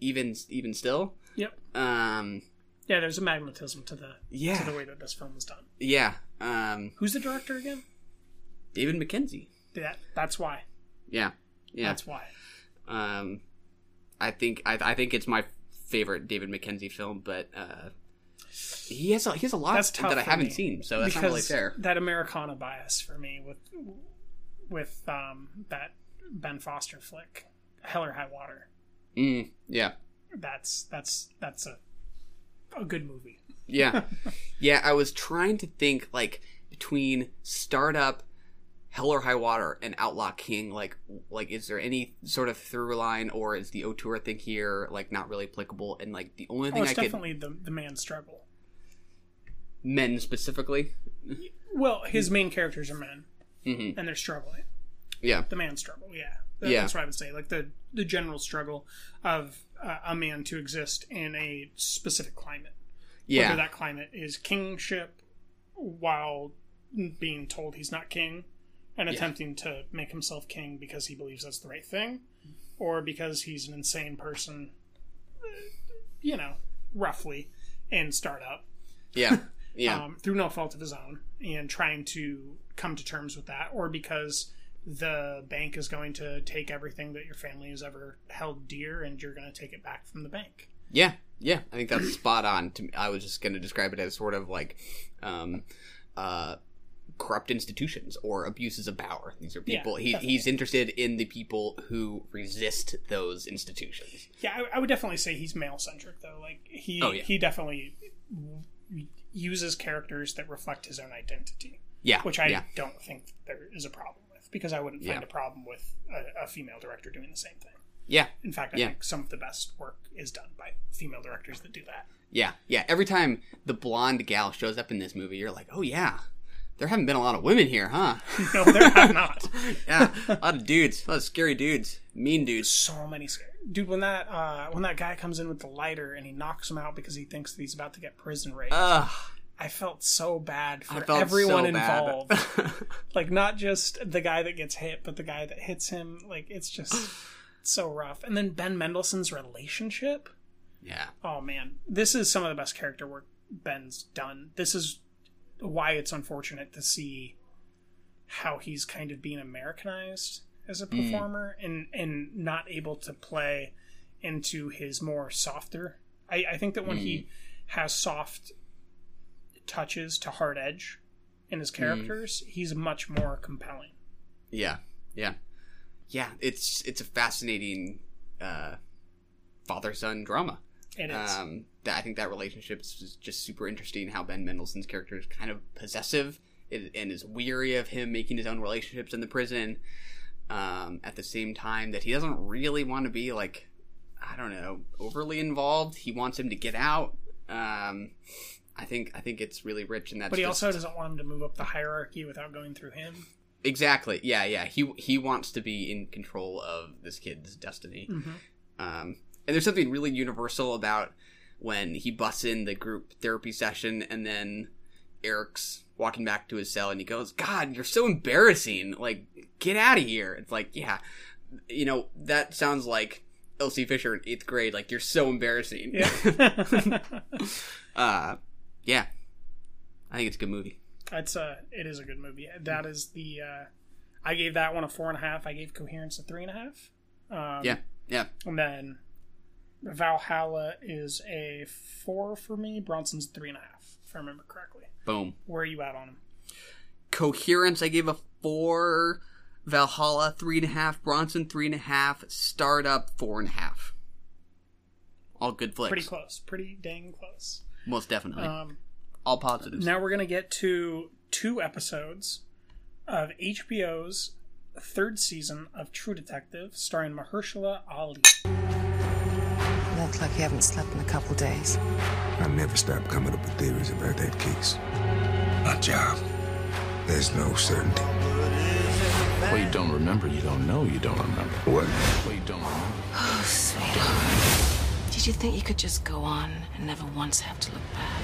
Even 0.00 0.34
even 0.48 0.74
still. 0.74 1.12
Yep. 1.36 1.52
Um, 1.76 2.42
Yeah, 2.88 2.98
there's 2.98 3.18
a 3.18 3.20
magnetism 3.20 3.84
to 3.84 3.94
the 3.94 4.16
Yeah. 4.30 4.58
to 4.58 4.68
the 4.72 4.76
way 4.76 4.82
that 4.84 4.98
this 4.98 5.12
film 5.12 5.34
is 5.36 5.44
done. 5.44 5.62
yeah. 5.78 6.14
Um, 6.40 6.90
Who's 6.96 7.12
the 7.12 7.20
director 7.20 7.56
again? 7.56 7.84
David 8.74 8.96
Mackenzie. 8.96 9.48
That 9.74 9.98
that's 10.14 10.38
why. 10.38 10.62
Yeah. 11.08 11.30
Yeah. 11.72 11.88
That's 11.88 12.06
why. 12.06 12.22
Um, 12.88 13.40
I 14.20 14.30
think 14.30 14.62
I, 14.66 14.78
I 14.80 14.94
think 14.94 15.14
it's 15.14 15.26
my 15.26 15.44
favorite 15.86 16.28
David 16.28 16.50
Mackenzie 16.50 16.88
film, 16.88 17.20
but 17.24 17.48
uh, 17.56 17.90
he 18.50 19.12
has 19.12 19.26
a, 19.26 19.32
he 19.32 19.40
has 19.40 19.52
a 19.52 19.56
lot 19.56 19.76
that 20.02 20.18
I 20.18 20.22
haven't 20.22 20.46
me, 20.46 20.50
seen, 20.50 20.82
so 20.82 21.00
that's 21.00 21.14
because 21.14 21.22
not 21.22 21.28
really 21.28 21.40
fair. 21.40 21.74
That 21.78 21.96
Americana 21.96 22.54
bias 22.54 23.00
for 23.00 23.16
me 23.18 23.42
with 23.46 23.58
with 24.68 25.02
um, 25.08 25.48
that 25.68 25.92
Ben 26.30 26.58
Foster 26.58 27.00
flick, 27.00 27.46
Hell 27.82 28.04
or 28.04 28.12
High 28.12 28.28
Water. 28.30 28.68
Mm, 29.16 29.50
yeah. 29.68 29.92
That's 30.34 30.84
that's 30.84 31.30
that's 31.40 31.66
a 31.66 31.76
a 32.76 32.84
good 32.84 33.06
movie. 33.06 33.40
Yeah. 33.66 34.02
yeah, 34.60 34.80
I 34.82 34.92
was 34.92 35.12
trying 35.12 35.58
to 35.58 35.66
think 35.66 36.08
like 36.12 36.40
between 36.68 37.28
Starred 37.42 37.96
Up, 37.96 38.22
Hell 38.90 39.06
or 39.10 39.20
High 39.20 39.36
Water, 39.36 39.78
and 39.82 39.94
Outlaw 39.98 40.32
King, 40.32 40.70
like 40.72 40.96
like 41.30 41.50
is 41.50 41.68
there 41.68 41.78
any 41.80 42.14
sort 42.24 42.48
of 42.48 42.56
through 42.56 42.96
line 42.96 43.30
or 43.30 43.54
is 43.56 43.70
the 43.70 43.84
Auteur 43.84 44.18
thing 44.18 44.38
here 44.38 44.88
like 44.90 45.12
not 45.12 45.28
really 45.28 45.44
applicable? 45.46 45.96
And 46.00 46.12
like 46.12 46.36
the 46.36 46.46
only 46.50 46.70
Oh, 46.70 46.72
thing 46.72 46.82
it's 46.82 46.90
I 46.92 46.94
could 46.94 47.02
definitely 47.02 47.32
the 47.34 47.56
the 47.62 47.70
man's 47.70 48.00
struggle. 48.00 48.44
men 49.82 50.18
specifically. 50.20 50.94
Well, 51.74 52.02
his 52.06 52.30
main 52.30 52.50
characters 52.50 52.90
are 52.90 52.96
men, 52.96 53.24
Mhm. 53.64 53.94
and 53.96 54.06
they're 54.08 54.14
struggling. 54.16 54.64
Yeah. 55.22 55.44
The 55.48 55.56
man 55.56 55.76
struggle, 55.76 56.08
yeah. 56.14 56.38
That- 56.58 56.70
Yeah. 56.70 56.80
That's 56.82 56.94
what 56.94 57.02
I 57.02 57.04
would 57.06 57.14
say. 57.14 57.32
Like 57.32 57.48
the 57.48 57.70
the 57.92 58.04
general 58.04 58.38
struggle 58.38 58.86
of 59.24 59.64
uh, 59.82 59.98
a 60.04 60.14
man 60.14 60.44
to 60.44 60.58
exist 60.58 61.04
in 61.10 61.34
a 61.34 61.70
specific 61.76 62.34
climate. 62.34 62.74
Yeah. 63.26 63.50
Whether 63.50 63.56
that 63.62 63.72
climate 63.72 64.10
is 64.12 64.36
kingship, 64.36 65.22
while 65.74 66.52
being 67.18 67.46
told 67.46 67.76
he's 67.76 67.90
not 67.92 68.10
king, 68.10 68.44
and 69.00 69.08
Yeah. 69.08 69.14
attempting 69.14 69.54
to 69.56 69.84
make 69.92 70.10
himself 70.10 70.46
king 70.46 70.76
because 70.76 71.06
he 71.06 71.14
believes 71.14 71.44
that's 71.44 71.58
the 71.58 71.68
right 71.68 71.84
thing, 71.84 72.20
or 72.78 73.00
because 73.00 73.42
he's 73.42 73.66
an 73.66 73.72
insane 73.74 74.16
person, 74.16 74.70
uh, 75.42 75.46
you 76.20 76.36
know, 76.36 76.56
roughly, 76.94 77.48
in 77.90 78.12
Starred 78.12 78.42
Up 78.42 78.64
Yeah. 79.14 79.38
Yeah. 79.74 80.04
um, 80.04 80.16
through 80.20 80.34
no 80.34 80.48
fault 80.48 80.74
of 80.74 80.80
his 80.80 80.92
own, 80.92 81.20
and 81.40 81.70
trying 81.70 82.04
to 82.06 82.56
come 82.76 82.94
to 82.96 83.04
terms 83.04 83.36
with 83.36 83.46
that, 83.46 83.70
or 83.72 83.88
because 83.88 84.52
the 84.84 85.44
bank 85.48 85.76
is 85.76 85.88
going 85.88 86.12
to 86.14 86.40
take 86.42 86.70
everything 86.70 87.12
that 87.12 87.24
your 87.24 87.34
family 87.36 87.70
has 87.70 87.82
ever 87.82 88.18
held 88.28 88.66
dear, 88.68 89.02
and 89.02 89.22
you're 89.22 89.32
going 89.34 89.50
to 89.50 89.58
take 89.58 89.72
it 89.72 89.82
back 89.82 90.06
from 90.08 90.24
the 90.24 90.28
bank. 90.28 90.68
Yeah, 90.90 91.12
yeah, 91.38 91.60
I 91.72 91.76
think 91.76 91.88
that's 91.88 92.12
spot 92.12 92.44
on. 92.44 92.72
To 92.72 92.82
me, 92.82 92.90
I 92.96 93.08
was 93.10 93.22
just 93.22 93.40
going 93.40 93.52
to 93.54 93.60
describe 93.60 93.92
it 93.92 93.98
as 94.00 94.14
sort 94.16 94.34
of 94.34 94.48
like 94.50 94.76
um, 95.22 95.62
uh, 96.16 96.56
corrupt 97.20 97.50
institutions 97.50 98.16
or 98.24 98.44
abuses 98.46 98.88
of 98.88 98.96
power. 98.96 99.34
These 99.40 99.54
are 99.54 99.62
Yeah, 99.66 99.78
people 99.78 99.96
he, 99.96 100.14
he's 100.14 100.46
interested 100.46 100.88
in 100.90 101.16
the 101.18 101.26
people 101.26 101.78
who 101.88 102.24
resist 102.32 102.96
those 103.08 103.46
institutions. 103.46 104.28
Yeah, 104.40 104.62
I, 104.72 104.76
I 104.76 104.78
would 104.80 104.88
definitely 104.88 105.18
say 105.18 105.34
he's 105.34 105.54
male 105.54 105.78
centric 105.78 106.20
though. 106.22 106.38
Like 106.40 106.60
he 106.68 107.00
Oh, 107.02 107.12
yeah. 107.12 107.22
he 107.22 107.38
definitely 107.38 107.94
uses 109.32 109.74
characters 109.76 110.34
that 110.34 110.48
reflect 110.48 110.86
his 110.86 110.98
own 110.98 111.12
identity. 111.12 111.80
Yeah, 112.02 112.22
which 112.22 112.38
I 112.38 112.46
yeah. 112.46 112.62
don't 112.74 113.00
think 113.02 113.34
there 113.46 113.68
is 113.74 113.84
a 113.84 113.90
problem 113.90 114.24
with 114.32 114.50
because 114.50 114.72
I 114.72 114.80
wouldn't 114.80 115.02
find 115.04 115.20
Yeah. 115.20 115.24
a 115.24 115.30
problem 115.30 115.64
with 115.66 115.94
a, 116.10 116.44
a 116.44 116.46
female 116.46 116.80
director 116.80 117.10
doing 117.10 117.30
the 117.30 117.36
same 117.36 117.56
thing. 117.60 117.72
Yeah, 118.06 118.26
In 118.42 118.52
fact, 118.52 118.74
I 118.74 118.78
yeah. 118.78 118.86
think 118.86 119.04
some 119.04 119.20
of 119.20 119.28
the 119.28 119.36
best 119.36 119.72
work 119.78 119.98
is 120.16 120.32
done 120.32 120.48
by 120.58 120.72
female 120.90 121.22
directors 121.22 121.60
that 121.60 121.72
do 121.72 121.82
that. 121.84 122.06
Yeah, 122.32 122.52
yeah. 122.66 122.84
Every 122.88 123.04
time 123.04 123.42
the 123.66 123.74
blonde 123.74 124.26
gal 124.26 124.50
shows 124.50 124.78
up 124.78 124.90
in 124.90 124.98
this 124.98 125.14
movie, 125.14 125.36
you're 125.36 125.52
like, 125.52 125.68
oh 125.70 125.82
yeah, 125.82 126.18
there 126.80 126.88
haven't 126.88 127.06
been 127.06 127.14
a 127.14 127.20
lot 127.22 127.36
of 127.36 127.44
women 127.44 127.68
here, 127.68 127.86
huh? 127.88 128.16
No, 128.54 128.64
there 128.64 128.90
have 128.90 129.12
not. 129.14 129.48
yeah, 129.86 130.10
a 130.28 130.38
lot 130.42 130.56
of 130.56 130.66
dudes, 130.66 131.06
a 131.06 131.10
lot 131.12 131.16
of 131.18 131.22
scary 131.22 131.54
dudes, 131.54 132.00
mean 132.14 132.44
dudes. 132.44 132.68
so 132.68 133.06
many 133.06 133.28
scary 133.28 133.46
dude 133.70 133.86
when 133.88 134.00
that 134.00 134.26
uh 134.30 134.68
when 134.72 134.82
that 134.82 134.96
guy 134.96 135.14
comes 135.14 135.38
in 135.38 135.46
with 135.46 135.58
the 135.60 135.66
lighter 135.66 136.14
and 136.14 136.24
he 136.24 136.32
knocks 136.32 136.70
him 136.70 136.78
out 136.78 136.96
because 136.96 137.14
he 137.14 137.24
thinks 137.26 137.52
that 137.52 137.60
he's 137.60 137.74
about 137.74 137.92
to 137.92 138.00
get 138.00 138.16
prison 138.16 138.54
raped 138.54 138.72
Ugh. 138.74 139.08
i 139.58 139.68
felt 139.68 140.02
so 140.02 140.38
bad 140.38 140.82
for 140.82 141.04
everyone 141.12 141.66
so 141.66 141.72
bad. 141.72 141.98
involved 141.98 142.32
like 143.14 143.30
not 143.30 143.58
just 143.58 143.98
the 144.10 144.22
guy 144.22 144.42
that 144.42 144.56
gets 144.56 144.76
hit 144.76 145.00
but 145.04 145.16
the 145.16 145.22
guy 145.22 145.44
that 145.44 145.58
hits 145.58 145.90
him 145.90 146.20
like 146.26 146.46
it's 146.48 146.70
just 146.70 147.10
so 147.62 147.92
rough 147.92 148.24
and 148.24 148.34
then 148.34 148.48
ben 148.48 148.78
mendelsohn's 148.78 149.30
relationship 149.30 150.30
Yeah. 150.82 151.08
oh 151.22 151.42
man 151.42 151.72
this 151.86 152.14
is 152.14 152.32
some 152.32 152.42
of 152.42 152.48
the 152.48 152.54
best 152.60 152.74
character 152.74 153.06
work 153.06 153.26
ben's 153.50 154.04
done 154.14 154.52
this 154.56 154.74
is 154.74 155.00
why 155.60 155.92
it's 155.92 156.12
unfortunate 156.12 156.72
to 156.72 156.82
see 156.82 157.36
how 158.26 158.58
he's 158.58 158.84
kind 158.84 159.10
of 159.10 159.20
being 159.20 159.38
americanized 159.38 160.42
as 160.68 160.80
a 160.80 160.86
Mm. 160.86 161.10
performer 161.12 161.56
and 161.60 161.86
and 161.92 162.36
not 162.36 162.64
able 162.70 162.96
to 162.96 163.12
play 163.12 163.72
into 164.22 164.68
his 164.68 165.00
more 165.02 165.30
softer 165.30 165.96
i, 166.28 166.44
I 166.52 166.56
think 166.56 166.74
that 166.74 166.86
when 166.86 166.98
he 166.98 167.26
has 167.66 167.92
soft 167.94 168.52
touches 169.66 170.18
to 170.18 170.30
hard 170.30 170.58
edge 170.58 170.98
in 171.50 171.58
his 171.60 171.70
characters 171.70 172.42
he's 172.46 172.74
much 172.74 173.08
more 173.08 173.36
compelling 173.36 173.90
Yeah, 174.50 174.78
yeah, 175.14 175.34
yeah. 176.08 176.30
It's 176.40 176.82
it's 176.82 177.00
a 177.00 177.04
fascinating 177.04 178.00
uh, 178.40 178.76
father 179.66 179.92
son 179.94 180.24
drama. 180.24 180.58
It 180.96 181.10
is. 181.10 181.30
Um, 181.36 181.64
that 181.84 181.96
I 181.96 182.00
think 182.02 182.16
that 182.16 182.30
relationship 182.30 182.80
is 182.80 183.16
just 183.20 183.44
super 183.44 183.68
interesting. 183.68 184.08
How 184.08 184.22
Ben 184.22 184.44
Mendelsohn's 184.44 184.86
character 184.86 185.16
is 185.16 185.26
kind 185.26 185.50
of 185.50 185.58
possessive 185.74 186.38
and 186.70 187.10
is 187.10 187.24
weary 187.24 187.76
of 187.76 187.88
him 187.88 188.12
making 188.12 188.36
his 188.36 188.46
own 188.46 188.60
relationships 188.60 189.12
in 189.14 189.20
the 189.20 189.26
prison. 189.26 189.78
Um, 190.48 191.00
at 191.04 191.14
the 191.14 191.22
same 191.22 191.54
time, 191.54 191.92
that 191.92 192.02
he 192.02 192.12
doesn't 192.12 192.44
really 192.46 192.82
want 192.82 193.04
to 193.06 193.10
be 193.10 193.32
like 193.32 193.68
I 194.20 194.36
don't 194.36 194.50
know 194.50 194.80
overly 194.98 195.38
involved. 195.40 195.96
He 195.96 196.12
wants 196.12 196.38
him 196.38 196.50
to 196.50 196.56
get 196.56 196.74
out. 196.74 197.16
Um, 197.48 198.10
I 198.76 198.84
think 198.84 199.12
I 199.14 199.20
think 199.20 199.40
it's 199.40 199.64
really 199.64 199.84
rich, 199.84 200.10
and 200.12 200.20
that's 200.20 200.30
but 200.30 200.38
he 200.38 200.44
just- 200.44 200.62
also 200.62 200.72
doesn't 200.76 200.96
want 200.96 201.12
him 201.12 201.18
to 201.18 201.24
move 201.24 201.42
up 201.42 201.56
the 201.56 201.64
hierarchy 201.64 202.24
without 202.24 202.52
going 202.52 202.74
through 202.74 202.90
him 202.90 203.26
Exactly. 203.62 204.20
Yeah, 204.22 204.44
yeah. 204.44 204.64
He 204.64 204.92
he 204.96 205.18
wants 205.18 205.52
to 205.52 205.60
be 205.60 205.90
in 205.92 206.06
control 206.06 206.60
of 206.62 207.02
this 207.02 207.18
kid's 207.18 207.56
destiny. 207.56 208.08
Mhm. 208.10 208.32
Um, 208.78 209.16
and 209.46 209.54
there's 209.54 209.64
something 209.64 209.90
really 209.90 210.10
universal 210.10 210.74
about 210.74 211.12
when 211.58 211.94
he 211.94 212.10
busts 212.10 212.44
in 212.44 212.64
the 212.64 212.74
group 212.74 213.12
therapy 213.20 213.52
session, 213.52 214.02
and 214.02 214.26
then 214.26 214.68
Eric's 215.22 215.84
walking 215.96 216.24
back 216.24 216.48
to 216.48 216.56
his 216.56 216.70
cell, 216.70 216.90
and 216.90 217.00
he 217.00 217.04
goes, 217.04 217.32
"God, 217.32 217.74
you're 217.74 217.84
so 217.84 218.06
embarrassing! 218.06 218.94
Like, 218.98 219.24
get 219.58 219.76
out 219.76 219.98
of 219.98 220.04
here!" 220.04 220.34
It's 220.34 220.52
like, 220.52 220.70
yeah, 220.72 220.98
you 221.68 221.84
know, 221.84 222.06
that 222.16 222.54
sounds 222.54 222.86
like 222.86 223.24
Elsie 223.58 223.84
Fisher 223.84 224.14
in 224.14 224.22
eighth 224.26 224.46
grade. 224.46 224.72
Like, 224.74 224.90
you're 224.90 225.00
so 225.00 225.28
embarrassing. 225.28 225.92
Yeah. 225.94 226.98
uh, 227.96 228.36
yeah. 228.84 229.06
I 230.10 230.16
think 230.16 230.26
it's 230.28 230.36
a 230.36 230.40
good 230.40 230.48
movie. 230.48 230.80
It's 231.12 231.36
a 231.36 231.58
it 231.70 231.86
is 231.86 231.98
a 231.98 232.04
good 232.04 232.18
movie. 232.18 232.48
That 232.60 232.86
is 232.86 233.08
the 233.08 233.40
uh, 233.42 233.64
I 234.24 234.34
gave 234.34 234.54
that 234.54 234.74
one 234.74 234.84
a 234.84 234.88
four 234.88 235.08
and 235.08 235.18
a 235.18 235.20
half. 235.20 235.46
I 235.46 235.52
gave 235.52 235.74
Coherence 235.74 236.18
a 236.18 236.22
three 236.22 236.42
and 236.42 236.50
a 236.50 236.54
half. 236.54 236.90
Um, 237.30 237.64
Yeah, 237.64 237.76
yeah. 238.08 238.26
And 238.46 238.58
then 238.58 238.98
Valhalla 239.82 240.74
is 240.82 241.22
a 241.28 241.64
four 241.68 242.36
for 242.36 242.56
me. 242.56 242.80
Bronson's 242.80 243.26
three 243.26 243.48
and 243.48 243.58
a 243.58 243.60
half, 243.60 243.96
if 244.06 244.14
I 244.14 244.18
remember 244.18 244.44
correctly. 244.46 244.82
Boom. 245.04 245.34
Where 245.46 245.62
are 245.62 245.66
you 245.66 245.80
at 245.82 245.94
on 245.94 246.08
him? 246.08 246.16
Coherence, 247.10 247.82
I 247.82 247.88
gave 247.88 248.08
a 248.08 248.16
four. 248.42 249.20
Valhalla, 249.66 250.34
three 250.38 250.58
and 250.58 250.64
a 250.64 250.68
half. 250.70 251.02
Bronson, 251.02 251.46
three 251.46 251.66
and 251.66 251.74
a 251.74 251.78
half. 251.78 252.24
Starred 252.28 252.86
Up, 252.86 253.10
four 253.18 253.40
and 253.40 253.48
a 253.48 253.52
half. 253.52 253.94
All 255.40 255.52
good 255.52 255.74
flicks. 255.74 255.90
Pretty 255.90 256.06
close. 256.06 256.40
Pretty 256.44 256.78
dang 256.80 257.14
close. 257.18 257.62
Most 257.86 258.08
definitely. 258.08 258.44
Um, 258.44 258.76
All 259.24 259.38
positives. 259.38 259.84
Now 259.84 259.98
we're 260.00 260.10
gonna 260.10 260.26
get 260.26 260.50
to 260.52 261.10
two 261.30 261.62
episodes 261.62 262.40
of 263.08 263.30
HBO's 263.40 264.32
third 264.78 265.18
season 265.18 265.68
of 265.74 265.92
True 265.92 266.14
Detective, 266.14 266.76
starring 266.76 267.12
Mahershala 267.14 267.80
Ali. 267.90 268.20
You 270.00 270.06
look 270.06 270.20
like 270.22 270.34
you 270.36 270.42
haven't 270.44 270.62
slept 270.62 270.90
in 270.94 271.00
a 271.00 271.04
couple 271.04 271.34
days. 271.34 271.76
I 272.38 272.48
never 272.48 272.74
stop 272.74 273.04
coming 273.08 273.34
up 273.34 273.44
with 273.44 273.52
theories 273.58 273.90
about 273.90 274.16
that 274.16 274.38
case. 274.38 274.78
My 275.62 275.76
job. 275.78 276.18
There's 277.06 277.34
no 277.36 277.52
certainty. 277.52 278.02
What 279.50 279.60
you 279.60 279.68
don't 279.70 279.92
remember, 279.92 280.26
you 280.26 280.40
don't 280.40 280.66
know 280.66 280.84
you 280.84 280.98
don't 281.00 281.18
remember. 281.18 281.52
What? 281.66 281.84
What 281.84 282.34
you 282.34 282.40
don't 282.46 282.62
remember. 282.62 282.86
Oh, 283.12 283.42
sweetheart. 283.44 285.12
Did 285.12 285.26
you 285.26 285.34
think 285.34 285.54
you 285.54 285.60
could 285.60 285.76
just 285.76 286.02
go 286.02 286.20
on 286.20 286.50
and 286.76 286.86
never 286.86 287.04
once 287.14 287.40
have 287.40 287.60
to 287.60 287.70
look 287.70 287.82
back? 287.92 288.22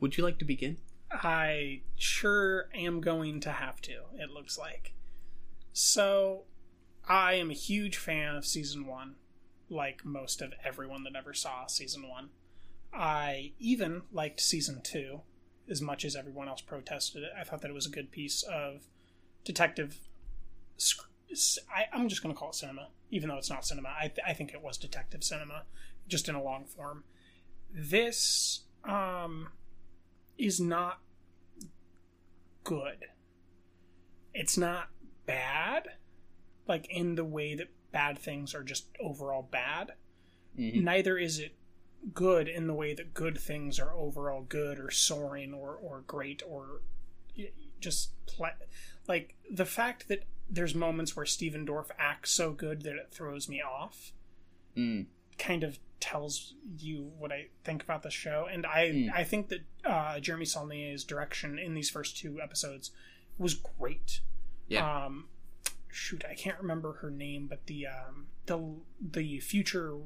Would 0.00 0.16
you 0.16 0.22
like 0.22 0.38
to 0.38 0.44
begin? 0.44 0.76
I 1.10 1.80
sure 1.96 2.68
am 2.72 3.00
going 3.00 3.40
to 3.40 3.50
have 3.50 3.80
to, 3.80 4.02
it 4.16 4.30
looks 4.30 4.56
like. 4.56 4.94
So, 5.72 6.44
I 7.08 7.32
am 7.32 7.50
a 7.50 7.54
huge 7.54 7.96
fan 7.96 8.36
of 8.36 8.46
season 8.46 8.86
one, 8.86 9.16
like 9.70 10.04
most 10.04 10.42
of 10.42 10.52
everyone 10.64 11.04
that 11.04 11.16
ever 11.16 11.32
saw 11.32 11.66
season 11.66 12.08
one. 12.08 12.30
I 12.92 13.52
even 13.58 14.02
liked 14.12 14.40
season 14.40 14.80
two 14.82 15.20
as 15.68 15.80
much 15.80 16.04
as 16.04 16.16
everyone 16.16 16.48
else 16.48 16.60
protested 16.60 17.22
it. 17.22 17.30
I 17.38 17.44
thought 17.44 17.62
that 17.62 17.70
it 17.70 17.74
was 17.74 17.86
a 17.86 17.90
good 17.90 18.10
piece 18.10 18.42
of 18.42 18.88
detective. 19.44 20.00
sc- 20.76 21.06
I, 21.72 21.86
I'm 21.92 22.08
just 22.08 22.22
going 22.22 22.34
to 22.34 22.38
call 22.38 22.50
it 22.50 22.56
cinema, 22.56 22.88
even 23.10 23.28
though 23.28 23.38
it's 23.38 23.50
not 23.50 23.64
cinema. 23.64 23.94
I, 23.96 24.08
th- 24.08 24.26
I 24.26 24.32
think 24.32 24.52
it 24.52 24.62
was 24.62 24.76
detective 24.76 25.22
cinema, 25.22 25.62
just 26.08 26.28
in 26.28 26.34
a 26.34 26.42
long 26.42 26.64
form. 26.64 27.04
This 27.72 28.64
um, 28.84 29.48
is 30.36 30.60
not 30.60 30.98
good. 32.64 33.06
It's 34.34 34.58
not 34.58 34.88
bad, 35.26 35.88
like 36.66 36.88
in 36.90 37.14
the 37.14 37.24
way 37.24 37.54
that 37.54 37.68
bad 37.92 38.18
things 38.18 38.54
are 38.54 38.62
just 38.62 38.86
overall 39.00 39.42
bad. 39.42 39.92
Mhm. 40.58 40.82
Neither 40.82 41.18
is 41.18 41.38
it 41.38 41.54
good 42.14 42.48
in 42.48 42.66
the 42.66 42.74
way 42.74 42.94
that 42.94 43.12
good 43.14 43.38
things 43.38 43.78
are 43.78 43.92
overall 43.94 44.42
good 44.42 44.78
or 44.78 44.90
soaring 44.90 45.52
or, 45.52 45.74
or 45.76 46.00
great 46.06 46.42
or 46.46 46.80
just 47.80 48.12
ple- 48.26 48.46
like 49.08 49.34
the 49.50 49.64
fact 49.66 50.08
that 50.08 50.24
there's 50.48 50.74
moments 50.74 51.16
where 51.16 51.24
Stephen 51.26 51.66
Dorff 51.66 51.90
acts 51.98 52.30
so 52.30 52.52
good 52.52 52.82
that 52.82 52.96
it 52.96 53.08
throws 53.10 53.48
me 53.48 53.62
off 53.62 54.12
Mm. 54.76 55.06
kind 55.38 55.64
of 55.64 55.78
tells 55.98 56.54
you 56.78 57.12
what 57.18 57.32
I 57.32 57.48
think 57.64 57.82
about 57.82 58.02
the 58.02 58.10
show, 58.10 58.46
and 58.50 58.64
I 58.66 58.90
Mm. 58.90 59.12
I 59.12 59.24
think 59.24 59.48
that 59.48 59.60
uh, 59.84 60.20
Jeremy 60.20 60.44
Saulnier's 60.44 61.04
direction 61.04 61.58
in 61.58 61.74
these 61.74 61.88
first 61.90 62.16
two 62.18 62.40
episodes 62.40 62.90
was 63.38 63.54
great. 63.54 64.20
Yeah. 64.68 65.06
Um, 65.06 65.28
shoot, 65.92 66.24
I 66.28 66.34
can't 66.34 66.58
remember 66.60 66.94
her 66.94 67.10
name, 67.10 67.46
but 67.48 67.66
the 67.66 67.86
um, 67.86 68.26
the 68.46 68.60
the 69.00 69.40
future 69.40 69.96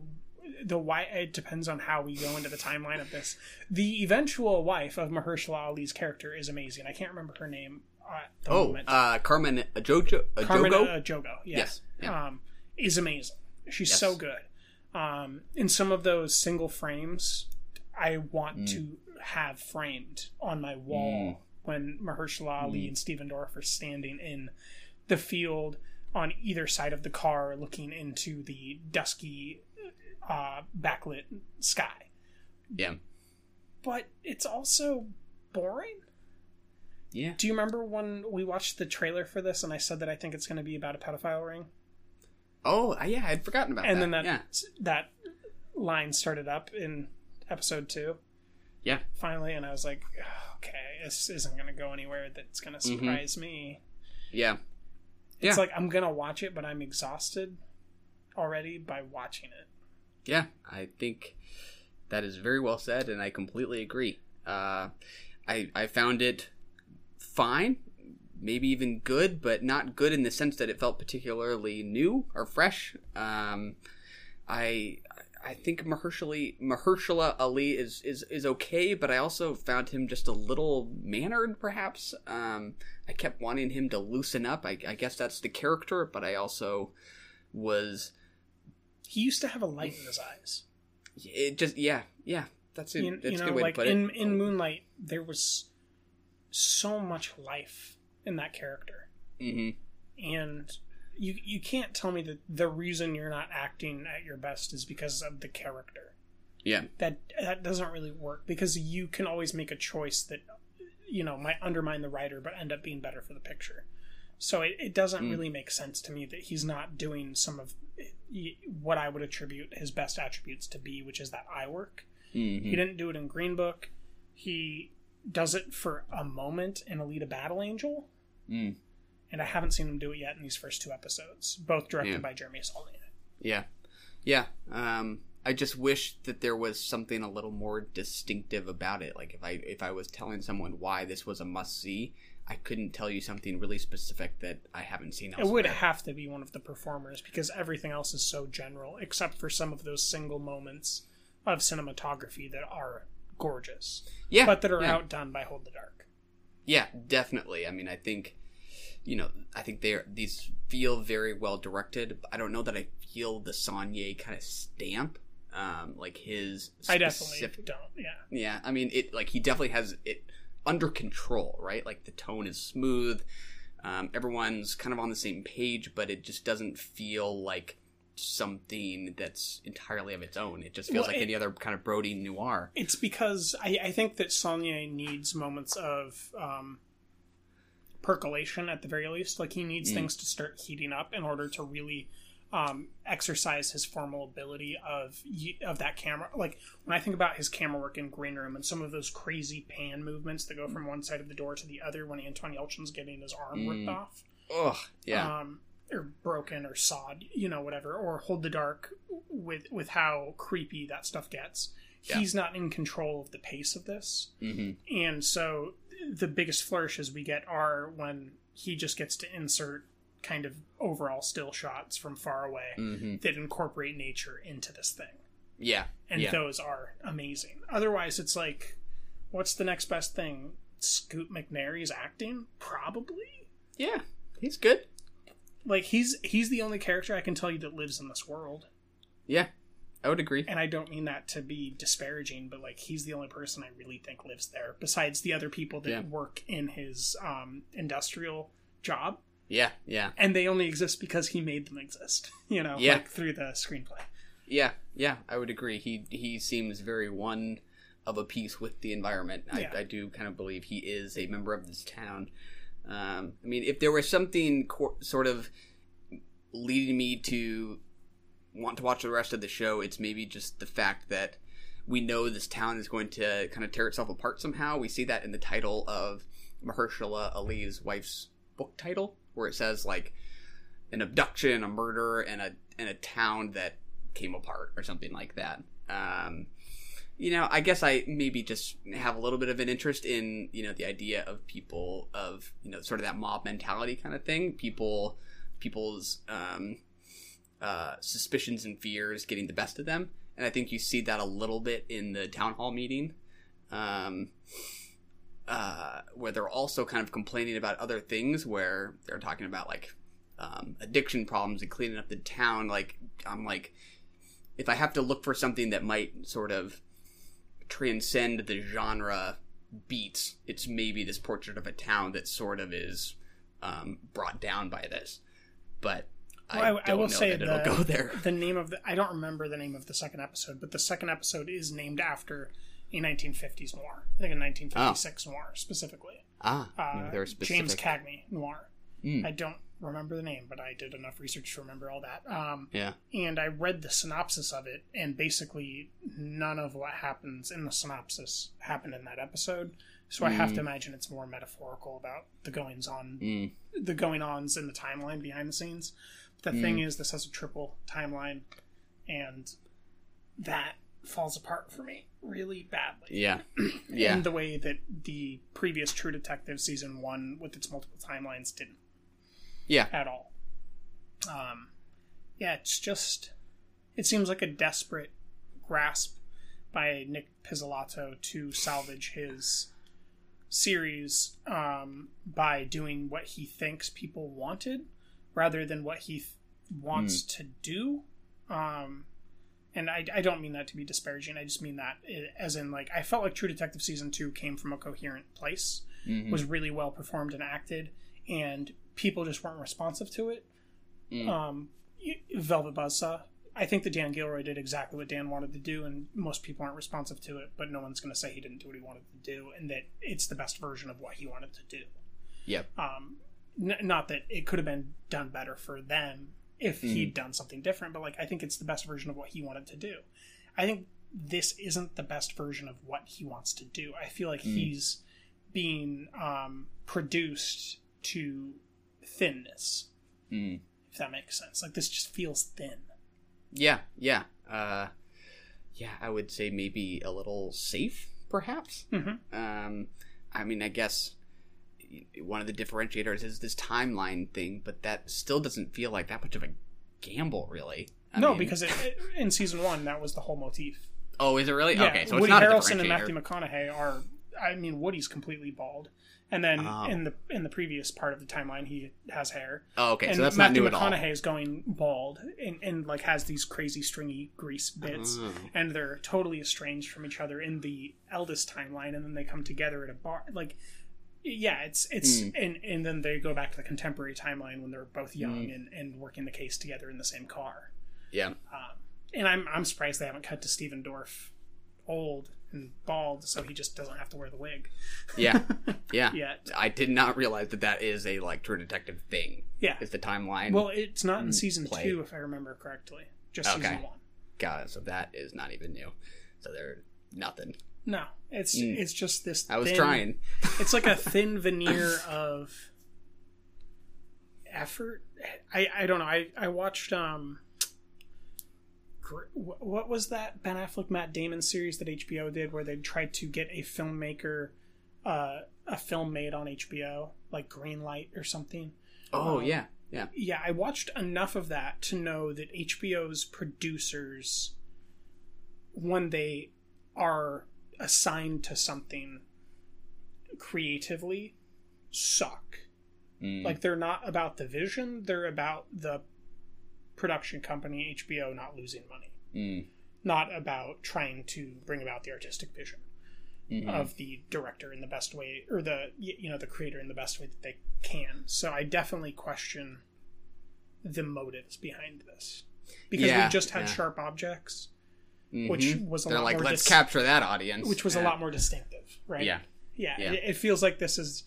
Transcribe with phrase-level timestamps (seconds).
[0.63, 3.37] the why it depends on how we go into the timeline of this.
[3.71, 6.87] The eventual wife of Mahershala Ali's character is amazing.
[6.87, 8.89] I can't remember her name at the Oh, moment.
[8.89, 10.25] uh, Carmen Jojo.
[10.37, 10.99] Uh, Carmen Jogo?
[10.99, 12.27] uh, Jogo, yes, Yes, yeah.
[12.27, 12.41] um,
[12.77, 13.37] is amazing.
[13.71, 13.99] She's Yes.
[13.99, 14.41] so good.
[14.95, 17.47] Um, in some of those single frames,
[17.99, 18.71] I want Mm.
[18.73, 22.89] to have framed on my wall when Mahershala Ali Mm.
[22.89, 24.51] and Stephen Dorff are standing in
[25.09, 25.77] the field
[26.15, 29.63] on either side of the car, looking into the dusky,
[30.29, 31.25] uh, backlit
[31.61, 32.11] sky.
[32.75, 32.95] Yeah.
[33.83, 35.07] But it's also
[35.53, 35.97] boring.
[37.13, 37.35] Yeah.
[37.37, 40.17] Do you remember when we watched the trailer for this and I said that I
[40.17, 41.67] think it's going to be about a pedophile ring?
[42.65, 44.05] Oh, yeah, I'd forgotten about and that.
[44.05, 44.61] And then that yeah.
[44.81, 45.11] that
[45.77, 47.09] line started up in
[47.51, 48.17] episode two.
[48.83, 48.99] Yeah.
[49.15, 50.03] Finally, and I was like,
[50.57, 50.71] okay,
[51.05, 52.29] this isn't going to go anywhere.
[52.35, 52.99] That's going to Mhm.
[52.99, 53.81] surprise me.
[54.33, 54.57] Yeah.
[55.41, 55.61] It's Yeah.
[55.63, 57.57] like I'm going to watch it, but I'm exhausted
[58.37, 59.67] already by watching it.
[60.25, 61.37] Yeah, I think
[62.09, 64.21] that is very well said, and I completely agree.
[64.47, 64.89] Uh,
[65.47, 66.49] I I found it
[67.19, 67.77] fine,
[68.41, 72.47] maybe even good, but not good in the sense that it felt particularly new or
[72.47, 72.97] fresh.
[73.15, 73.77] Um,
[74.49, 74.99] I
[75.47, 80.27] I think Mahershala Mahershala Ali is, is is okay, but I also found him just
[80.27, 82.15] a little mannered, perhaps.
[82.27, 82.75] Um,
[83.09, 84.65] I kept wanting him to loosen up.
[84.65, 86.91] I, I guess that's the character, but I also
[87.53, 88.13] was
[89.07, 90.63] He used to have a light in his eyes.
[91.25, 93.05] it just yeah yeah that's it.
[93.05, 94.17] You, that's you a good way like to put in it.
[94.17, 95.67] in Moonlight, there was
[96.51, 99.09] so much life in that character.
[99.41, 99.71] hmm
[100.17, 100.79] and
[101.17, 104.85] you you can't tell me that the reason you're not acting at your best is
[104.85, 106.13] because of the character.
[106.63, 106.85] Yeah.
[106.99, 110.41] That that doesn't really work because you can always make a choice that
[111.09, 113.85] you know might undermine the writer but end up being better for the picture.
[114.39, 115.31] So it, it doesn't Mm.
[115.31, 117.75] really make sense to me that he's not doing some of
[118.83, 122.05] what I would attribute his best attributes to be, which is that eye work.
[122.35, 122.63] Mhm.
[122.63, 123.91] He didn't do it in Green Book.
[124.35, 124.91] He
[125.31, 128.09] does it for a moment in Alita Battle Angel
[128.51, 128.75] Mm.
[129.35, 132.13] And I haven't seen them do it yet in these first two episodes, both directed
[132.13, 132.19] Yeah.
[132.19, 133.01] by Jeremy Saulnier.
[133.41, 133.65] Yeah,
[134.23, 134.45] yeah.
[134.71, 139.17] Um, I just wish that there was something a little more distinctive about it.
[139.17, 142.15] Like if I if I was telling someone why this was a must see,
[142.47, 145.35] I couldn't tell you something really specific that I haven't seen.
[145.37, 148.99] It would have to be one of the performers because everything else is so general,
[148.99, 151.03] except for some of those single moments
[151.45, 154.05] of cinematography that are gorgeous.
[154.31, 154.95] Yeah, but that are yeah.
[154.95, 156.07] outdone by Hold the Dark.
[156.65, 157.67] Yeah, definitely.
[157.67, 158.37] I mean, I think,
[159.05, 162.19] you know, I think they are these feel very well directed.
[162.33, 165.19] I don't know that I feel the Saulnier kind of stamp,
[165.53, 166.71] um, like his.
[166.89, 167.79] I definitely don't.
[167.97, 168.05] Yeah.
[168.31, 170.25] Yeah, I mean, it like he definitely has it
[170.67, 171.85] under control, right?
[171.85, 173.23] Like the tone is smooth.
[173.85, 177.77] Um, everyone's kind of on the same page, but it just doesn't feel like
[178.17, 180.63] something that's entirely of its own.
[180.63, 182.71] It just feels Well, like it- any other kind of Brody noir.
[182.75, 186.79] It's because I, I think that Saulnier needs moments of um,
[188.05, 189.41] percolation at the very least.
[189.41, 189.95] Like he needs Mm.
[189.95, 192.09] things to start heating up in order to really
[192.53, 195.21] um, exercise his formal ability of
[195.67, 196.29] of that camera.
[196.37, 199.11] Like when I think about his camera work in Green Room and some of those
[199.11, 202.21] crazy pan movements that go from one side of the door to the other when
[202.21, 203.89] Anton Yelchin's getting his arm ripped Mm.
[203.97, 204.23] off.
[204.55, 205.41] Ugh, yeah.
[205.41, 208.93] Um, or broken or sawed, you know, whatever, or hold the dark
[209.29, 211.71] with with how creepy that stuff gets.
[212.05, 212.19] Yeah.
[212.19, 215.75] He's not in control of the pace of this, hmm and so
[216.13, 219.85] the biggest flourishes we get are when he just gets to insert
[220.23, 223.21] kind of overall still shots from far away Mhm.
[223.23, 225.19] that incorporate nature into this thing,
[225.59, 226.31] Yeah, and yeah.
[226.31, 227.63] those are amazing.
[227.69, 228.77] Otherwise, it's like,
[229.31, 230.57] what's the next best thing?
[230.81, 233.47] Scoot McNairy's acting, probably.
[233.77, 234.01] Yeah,
[234.41, 234.87] he's good.
[235.67, 238.67] Like he's he's the only character I can tell you that lives in this world.
[239.27, 239.49] Yeah,
[240.05, 240.45] I would agree.
[240.47, 243.69] And I don't mean that to be disparaging, but like he's the only person I
[243.79, 246.01] really think lives there, besides the other people that Yeah.
[246.03, 248.51] work in his um, industrial
[248.83, 252.31] job, Yeah, yeah, and they only exist because he made them exist.
[252.49, 252.95] You know, Yeah.
[252.95, 254.03] like through the screenplay.
[254.47, 255.17] yeah, yeah.
[255.29, 255.79] I would agree.
[255.79, 257.59] He he seems very one
[258.07, 259.45] of a piece with the environment.
[259.57, 259.71] Yeah.
[259.75, 262.29] I, I do kind of believe he is a member of this town.
[262.87, 265.49] Um, I mean, if there was something cor- sort of
[266.53, 267.79] leading me to
[268.55, 271.37] want to watch the rest of the show, it's maybe just the fact that
[271.87, 274.79] we know this town is going to kind of tear itself apart somehow.
[274.79, 276.25] We see that in the title of
[276.65, 280.15] Mahershala Ali's wife's book title, where it says like
[280.93, 283.75] an abduction, a murder, and a and a town that
[284.15, 285.63] came apart or something like that.
[285.89, 286.47] Um,
[287.17, 290.49] you know, I guess I maybe just have a little bit of an interest in,
[290.53, 294.15] you know, the idea of people of, you know, sort of that mob mentality kind
[294.15, 294.53] of thing.
[294.53, 295.17] People,
[295.61, 296.79] people's, um,
[297.65, 300.11] uh, suspicions and fears getting the best of them.
[300.37, 303.15] And I think you see that a little bit in the town hall meeting.
[303.73, 304.29] Um,
[305.49, 309.95] uh, where they're also kind of complaining about other things where they're talking about like
[310.39, 312.69] um, addiction problems and cleaning up the town.
[312.69, 313.73] Like, I'm like,
[314.57, 316.81] if I have to look for something that might sort of
[317.69, 319.39] transcend the genre
[319.89, 323.17] beats, it's maybe this portrait of a town that sort of is
[323.63, 325.21] um, brought down by this.
[325.81, 326.09] But
[326.55, 328.11] Well, I, I will say that it'll the, go there.
[328.23, 330.79] the name of the I don't remember the name of the second episode, but the
[330.79, 332.51] second episode is named after
[332.93, 334.05] a 1950s noir.
[334.19, 336.25] I think a 1956 noir specifically.
[336.41, 337.75] Ah, Uh, they're James.
[337.75, 338.69] Cagney noir.
[339.05, 339.25] Mm.
[339.27, 342.23] I don't remember the name, but I did enough research to remember all that.
[342.31, 342.93] Um, Yeah.
[343.13, 347.73] And I read the synopsis of it, and basically none of what happens in the
[347.73, 349.75] synopsis happened in that episode.
[350.09, 350.55] So I have Mm.
[350.55, 353.51] to imagine it's more metaphorical about the goings on, Mm.
[353.85, 355.93] the going ons in the timeline behind the scenes.
[356.45, 356.87] The thing Mm.
[356.87, 358.43] is, this has a triple timeline,
[359.09, 359.51] and
[360.39, 363.09] that falls apart for me really badly.
[363.11, 363.41] Yeah.
[363.89, 364.17] Yeah.
[364.17, 368.77] In the way that the previous True Detective season one with its multiple timelines didn't
[369.67, 369.89] Yeah.
[369.93, 370.33] at all.
[371.31, 371.69] Um,
[372.39, 373.31] yeah, it's just
[373.97, 375.13] it seems like a desperate
[375.67, 376.17] grasp
[376.73, 379.69] by Nic Pizzolatto to salvage his
[380.49, 384.81] series um, by doing what he thinks people wanted
[385.35, 386.25] rather than what he
[386.83, 387.29] wants Mm.
[387.37, 388.03] to do.
[388.49, 389.07] Um,
[389.75, 391.37] and I, I don't mean that to be disparaging.
[391.37, 391.97] I just mean that
[392.39, 395.83] as in like I felt like True Detective season two came from a coherent place,
[396.07, 396.31] Mhm.
[396.31, 397.91] was really well performed and acted,
[398.29, 400.45] and people just weren't responsive to it.
[401.11, 401.29] Mm.
[401.29, 401.71] Um,
[402.35, 403.23] Velvet Buzzsaw.
[403.57, 406.65] I think that Dan Gilroy did exactly what Dan wanted to do, and most people
[406.65, 407.53] aren't responsive to it.
[407.57, 409.71] But no one's going to say he didn't do what he wanted to do, and
[409.71, 411.85] that it's the best version of what he wanted to do.
[412.47, 412.77] Yep.
[412.79, 413.17] Um,
[413.61, 417.15] n- not that it could have been done better for them if he'd Mhm.
[417.15, 419.67] done something different, but like I think it's the best version of what he wanted
[419.69, 420.03] to do.
[420.57, 423.93] I think this isn't the best version of what he wants to do.
[423.95, 424.55] I feel like Mm.
[424.55, 425.03] he's
[425.53, 428.55] being um, produced to
[429.05, 429.89] thinness,
[430.31, 430.61] Mm.
[430.91, 431.63] if that makes sense.
[431.63, 432.83] Like this just feels thin.
[433.53, 434.89] Yeah, yeah, uh,
[435.77, 435.97] yeah.
[436.01, 438.87] I would say maybe a little safe, perhaps.
[438.91, 439.21] Mhm.
[439.33, 439.89] Um,
[440.33, 441.13] I mean, I guess
[442.23, 446.23] one of the differentiators is this timeline thing, but that still doesn't feel like that
[446.23, 446.49] much of a
[447.01, 447.89] gamble, really.
[448.13, 450.89] I no, mean- because it, it, in season one that was the whole motif.
[451.21, 451.75] oh, is it really?
[451.75, 452.89] Yeah, okay, so Woody it's not Harrelson a and.
[452.89, 454.03] Matthew McConaughey are.
[454.41, 455.91] I mean, Woody's completely bald,
[456.33, 456.87] and then Oh.
[456.87, 459.63] in the in the previous part of the timeline, he has hair.
[459.77, 460.91] Oh, okay, so and that's not Matthew new at all.
[460.91, 465.33] McConaughey is going bald and, and like has these crazy stringy grease bits, Oh.
[465.55, 469.45] and they're totally estranged from each other in the eldest timeline, and then they come
[469.45, 470.25] together at a bar.
[470.33, 470.57] Like,
[471.25, 472.29] yeah, it's it's Hmm.
[472.35, 475.51] and and then they go back to the contemporary timeline when they're both young Hmm.
[475.53, 477.73] and, and working the case together in the same car.
[478.13, 478.29] Yeah.
[478.29, 478.77] Um,
[479.13, 481.31] and I'm I'm surprised they haven't cut to Stephen Dorff
[481.89, 484.69] old and bald, so he just doesn't have to wear the wig.
[485.17, 485.43] Yeah,
[485.93, 486.13] yeah.
[486.13, 486.51] Yet.
[486.57, 489.43] I did not realize that that is a like True Detective thing.
[489.61, 489.77] Yeah.
[489.81, 490.53] is the timeline.
[490.53, 491.85] Well, it's not in mm, season play.
[491.85, 493.05] two, if I remember correctly.
[493.33, 493.63] Just Okay.
[493.63, 493.99] season one.
[494.39, 494.71] Got it.
[494.71, 495.91] So that is not even new.
[496.41, 497.55] So they're nothing.
[497.87, 498.79] No, it's Mm.
[498.79, 499.49] it's just this.
[499.51, 500.19] I was thin- trying.
[500.61, 502.71] it's like a thin veneer of
[504.51, 505.03] effort.
[505.53, 506.05] I I don't know.
[506.07, 507.41] I I watched um.
[509.35, 513.27] What was that Ben Affleck Matt Damon series that HBO did where they tried to
[513.27, 514.51] get a filmmaker,
[515.05, 518.73] uh, a film made on HBO like Greenlight or something.
[519.13, 520.07] Oh Um, yeah, yeah.
[520.15, 524.55] yeah, I watched enough of that to know that HBO's producers,
[525.73, 526.51] when they
[526.97, 527.45] are
[527.81, 529.21] assigned to something
[530.39, 531.35] creatively,
[531.91, 532.59] suck.
[533.23, 533.45] Mm.
[533.45, 536.03] Like they're not about the vision; they're about the
[536.97, 539.67] production company HBO not losing money, Mm.
[540.05, 542.81] not about trying to bring about the artistic vision
[543.51, 543.69] Mhm.
[543.69, 546.95] of the director in the best way, or the you know the creator in the
[546.95, 548.23] best way that they can.
[548.27, 549.83] So I definitely question
[550.85, 552.45] the motives behind this
[552.91, 553.75] because Yeah, we just had yeah.
[553.75, 554.69] sharp objects,
[555.35, 555.89] which Mhm.
[555.89, 557.69] was a They're lot like, more let's dis- capture that audience.
[557.69, 559.25] which was a lot more distinctive, right?
[559.25, 559.41] Yeah.
[559.75, 559.97] yeah.
[559.99, 560.13] Yeah.
[560.13, 561.25] It, it feels like this is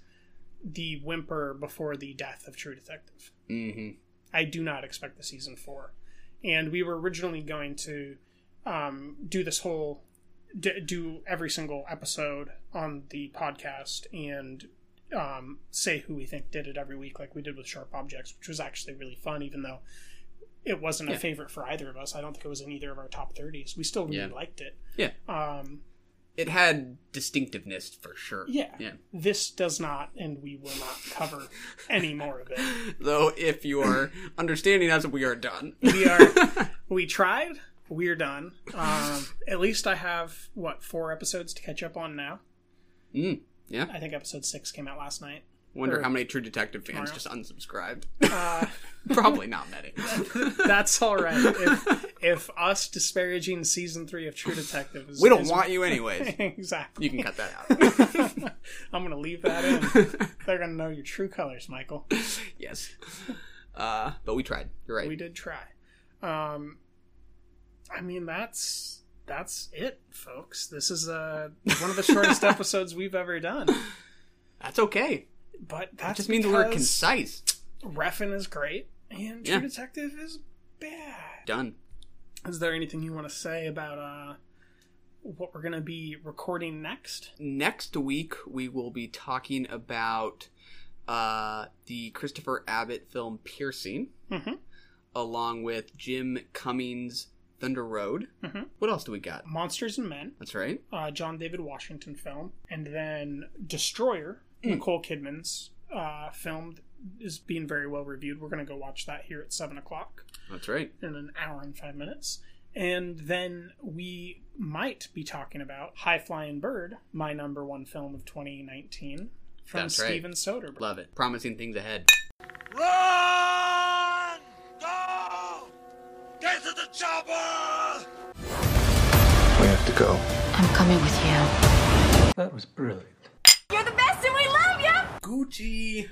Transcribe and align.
the 0.64 1.00
whimper 1.04 1.54
before 1.54 1.98
the 1.98 2.14
death 2.14 2.48
of 2.48 2.56
True 2.56 2.74
Detective. 2.76 3.32
Mm-hmm. 3.50 3.98
I 4.34 4.44
do 4.46 4.64
not 4.64 4.84
expect 4.84 5.18
the 5.18 5.24
season 5.24 5.56
four, 5.56 5.94
and 6.44 6.72
we 6.72 6.84
were 6.84 7.00
originally 7.00 7.42
going 7.42 7.76
to 7.76 8.18
um, 8.66 9.16
do 9.28 9.44
this 9.44 9.60
whole 9.60 10.04
d- 10.60 10.80
do 10.82 11.22
every 11.28 11.50
single 11.50 11.86
episode 11.90 12.50
on 12.74 13.04
the 13.10 13.32
podcast 13.36 14.06
and 14.14 14.68
um, 15.16 15.60
say 15.72 16.00
who 16.00 16.16
we 16.16 16.26
think 16.26 16.52
did 16.52 16.68
it 16.68 16.76
every 16.78 16.98
week, 16.98 17.18
like 17.20 17.34
we 17.36 17.42
did 17.42 17.56
with 17.56 17.66
Sharp 17.68 17.90
Objects, 17.94 18.34
which 18.38 18.48
was 18.50 18.60
actually 18.60 18.94
really 18.96 19.16
fun, 19.16 19.42
even 19.42 19.62
though 19.62 19.80
it 20.68 20.82
wasn't 20.82 21.10
a 21.10 21.18
favorite 21.18 21.50
for 21.52 21.66
either 21.66 21.90
of 21.90 21.98
us. 21.98 22.14
I 22.16 22.22
don't 22.22 22.34
think 22.34 22.46
it 22.46 22.50
was 22.50 22.62
in 22.62 22.72
either 22.72 22.92
of 22.92 22.98
our 22.98 23.08
top 23.08 23.36
thirties. 23.36 23.76
We 23.78 23.84
still 23.84 24.06
really 24.06 24.18
Yeah. 24.18 24.28
liked 24.28 24.62
it. 24.62 24.78
Yeah. 24.98 25.12
Um, 25.28 25.82
It 26.36 26.50
had 26.50 26.98
distinctiveness 27.12 27.96
for 27.96 28.16
sure. 28.16 28.46
yeah. 28.48 28.76
Yeah. 28.78 28.92
This 29.12 29.50
does 29.50 29.80
not, 29.80 30.12
and 30.16 30.42
we 30.44 30.56
will 30.56 30.76
not 30.80 30.98
cover 31.12 31.48
any 31.90 32.14
more 32.14 32.40
of 32.42 32.52
it. 32.52 32.96
Though, 33.00 33.32
if 33.36 33.66
you 33.66 33.82
are 33.82 34.12
understanding 34.38 34.92
us, 34.92 35.06
we 35.08 35.24
are 35.24 35.36
done. 35.36 35.74
We 35.82 36.06
are. 36.10 36.70
we 36.90 37.06
tried. 37.08 37.54
We're 37.90 38.16
done. 38.18 38.52
Um, 38.74 39.26
at 39.48 39.60
least 39.60 39.88
I 39.88 39.96
have 39.96 40.50
what 40.54 40.84
four 40.84 41.12
episodes 41.12 41.54
to 41.56 41.62
catch 41.64 41.82
up 41.82 41.96
on 41.98 42.16
now. 42.16 42.42
Mm, 43.16 43.40
yeah. 43.70 43.88
I 43.92 44.00
think 44.00 44.14
episode 44.14 44.46
six 44.46 44.72
came 44.72 44.88
out 44.88 44.98
last 45.00 45.22
night. 45.22 45.44
Wonder 45.78 46.00
Or- 46.00 46.02
how 46.02 46.10
many 46.10 46.26
True 46.26 46.42
Detective 46.42 46.86
fans 46.86 47.12
just 47.12 47.28
unsubscribed. 47.28 48.04
Uh, 48.22 48.66
Probably 49.14 49.46
not 49.48 49.68
many. 49.70 49.94
That's 50.66 51.02
all 51.02 51.16
right. 51.16 51.38
If, 51.38 52.06
if 52.22 52.50
us 52.58 52.90
disparaging 52.90 53.64
season 53.64 54.08
three 54.08 54.28
of 54.28 54.36
True 54.36 54.56
Detective 54.56 55.10
is, 55.10 55.22
We 55.22 55.30
don't 55.30 55.44
is- 55.44 55.52
want 55.52 55.70
you 55.70 55.84
anyways. 55.84 56.36
exactly. 56.40 57.06
You 57.06 57.12
can 57.12 57.24
cut 57.24 57.38
that 57.38 57.54
out. 57.54 58.52
I'm 58.92 59.04
gonna 59.04 59.20
leave 59.20 59.44
that 59.44 59.64
in. 59.64 60.28
They're 60.46 60.58
gonna 60.58 60.74
know 60.74 60.90
your 60.90 61.06
true 61.06 61.30
colors, 61.30 61.70
Michael. 61.70 62.06
yes. 62.58 62.90
Uh, 63.76 64.14
but 64.26 64.36
we 64.36 64.42
tried. 64.44 64.70
You're 64.88 64.98
right. 64.98 65.08
We 65.08 65.16
did 65.16 65.36
try. 65.36 65.62
Um, 66.24 66.80
I 67.96 68.02
mean, 68.02 68.26
that's 68.26 69.04
that's 69.28 69.70
it, 69.72 70.02
folks. 70.10 70.68
This 70.68 70.90
is 70.90 71.08
uh, 71.08 71.50
one 71.80 71.90
of 71.92 71.96
the 71.96 72.04
shortest 72.04 72.44
episodes 72.44 72.96
we've 72.96 73.14
ever 73.16 73.40
done. 73.40 73.68
That's 74.60 74.80
okay. 74.80 75.28
But 75.66 75.98
That 75.98 76.16
just 76.16 76.30
means 76.30 76.46
we're 76.46 76.70
concise. 76.70 77.44
Refn 77.84 78.34
is 78.34 78.48
great, 78.48 78.90
and 79.12 79.46
True 79.46 79.56
Yeah. 79.56 79.60
Detective 79.62 80.12
is 80.20 80.40
bad. 80.80 81.46
Done. 81.46 81.76
Is 82.48 82.60
there 82.60 82.74
anything 82.74 83.02
you 83.02 83.14
want 83.14 83.28
to 83.28 83.34
say 83.36 83.68
about 83.68 83.98
uh, 84.00 84.36
what 85.22 85.54
we're 85.54 85.62
gonna 85.62 85.82
be 85.82 86.16
recording 86.24 86.82
next? 86.82 87.32
Next 87.40 87.96
week, 87.98 88.34
we 88.48 88.68
will 88.70 88.92
be 88.92 89.08
talking 89.08 89.68
about 89.70 90.50
uh, 91.08 91.68
the 91.86 92.10
Christopher 92.12 92.64
Abbott 92.68 93.08
film 93.12 93.40
Piercing, 93.44 94.10
Mm-hmm. 94.32 94.54
along 95.16 95.64
with 95.64 95.96
Jim 95.98 96.38
Cummings' 96.54 97.28
Thunder 97.60 97.86
Road. 97.86 98.28
Mhm. 98.44 98.68
What 98.80 98.90
else 98.92 99.04
do 99.06 99.12
we 99.14 99.20
got? 99.20 99.46
Monsters 99.48 99.98
and 99.98 100.08
Men, 100.10 100.34
That's 100.38 100.54
right. 100.54 100.82
uh, 100.92 101.10
John 101.12 101.38
David 101.38 101.60
Washington 101.62 102.14
film, 102.14 102.52
and 102.70 102.86
then 102.88 103.50
Destroyer, 103.66 104.44
Mm. 104.64 104.72
Nicole 104.72 105.02
Kidman's 105.02 105.72
uh, 105.94 106.30
film, 106.32 106.76
is 107.20 107.38
being 107.38 107.68
very 107.68 107.88
well 107.88 108.04
reviewed. 108.04 108.42
We're 108.42 108.50
gonna 108.50 108.66
go 108.66 108.76
watch 108.76 109.06
that 109.06 109.26
here 109.26 109.42
at 109.42 109.54
seven 109.54 109.78
o'clock 109.78 110.24
That's 110.52 110.68
right. 110.68 110.92
in 111.02 111.16
an 111.16 111.32
hour 111.40 111.62
and 111.62 111.78
five 111.78 111.96
minutes. 111.96 112.40
And 112.76 113.18
then 113.20 113.72
we 113.82 114.42
might 114.58 115.08
be 115.14 115.24
talking 115.24 115.62
about 115.62 115.94
High 115.96 116.20
Flying 116.20 116.60
Bird, 116.60 116.98
my 117.12 117.34
number 117.34 117.66
one 117.66 117.86
film 117.86 118.14
of 118.14 118.24
2019, 118.26 119.30
from 119.66 119.82
That's 119.82 120.00
right. 120.00 120.08
Steven 120.08 120.32
Soderbergh. 120.34 120.80
Love 120.80 121.00
it. 121.00 121.16
Promising 121.16 121.58
things 121.58 121.76
ahead. 121.76 122.12
Run! 122.76 124.40
Go! 124.80 125.68
Get 126.40 126.62
to 126.64 126.72
the 126.72 126.88
chopper! 126.94 128.06
We 129.60 129.68
have 129.68 129.86
to 129.88 129.92
go. 129.94 130.20
I'm 130.54 130.68
coming 130.76 131.02
with 131.02 131.26
you. 131.26 132.34
That 132.36 132.52
was 132.54 132.66
brilliant. 132.66 133.08
You're 133.72 133.84
the 133.84 133.92
best 133.92 134.24
and 134.24 134.36
we 134.36 134.48
love 134.50 134.82
you! 134.82 135.17
Gucci. 135.28 136.06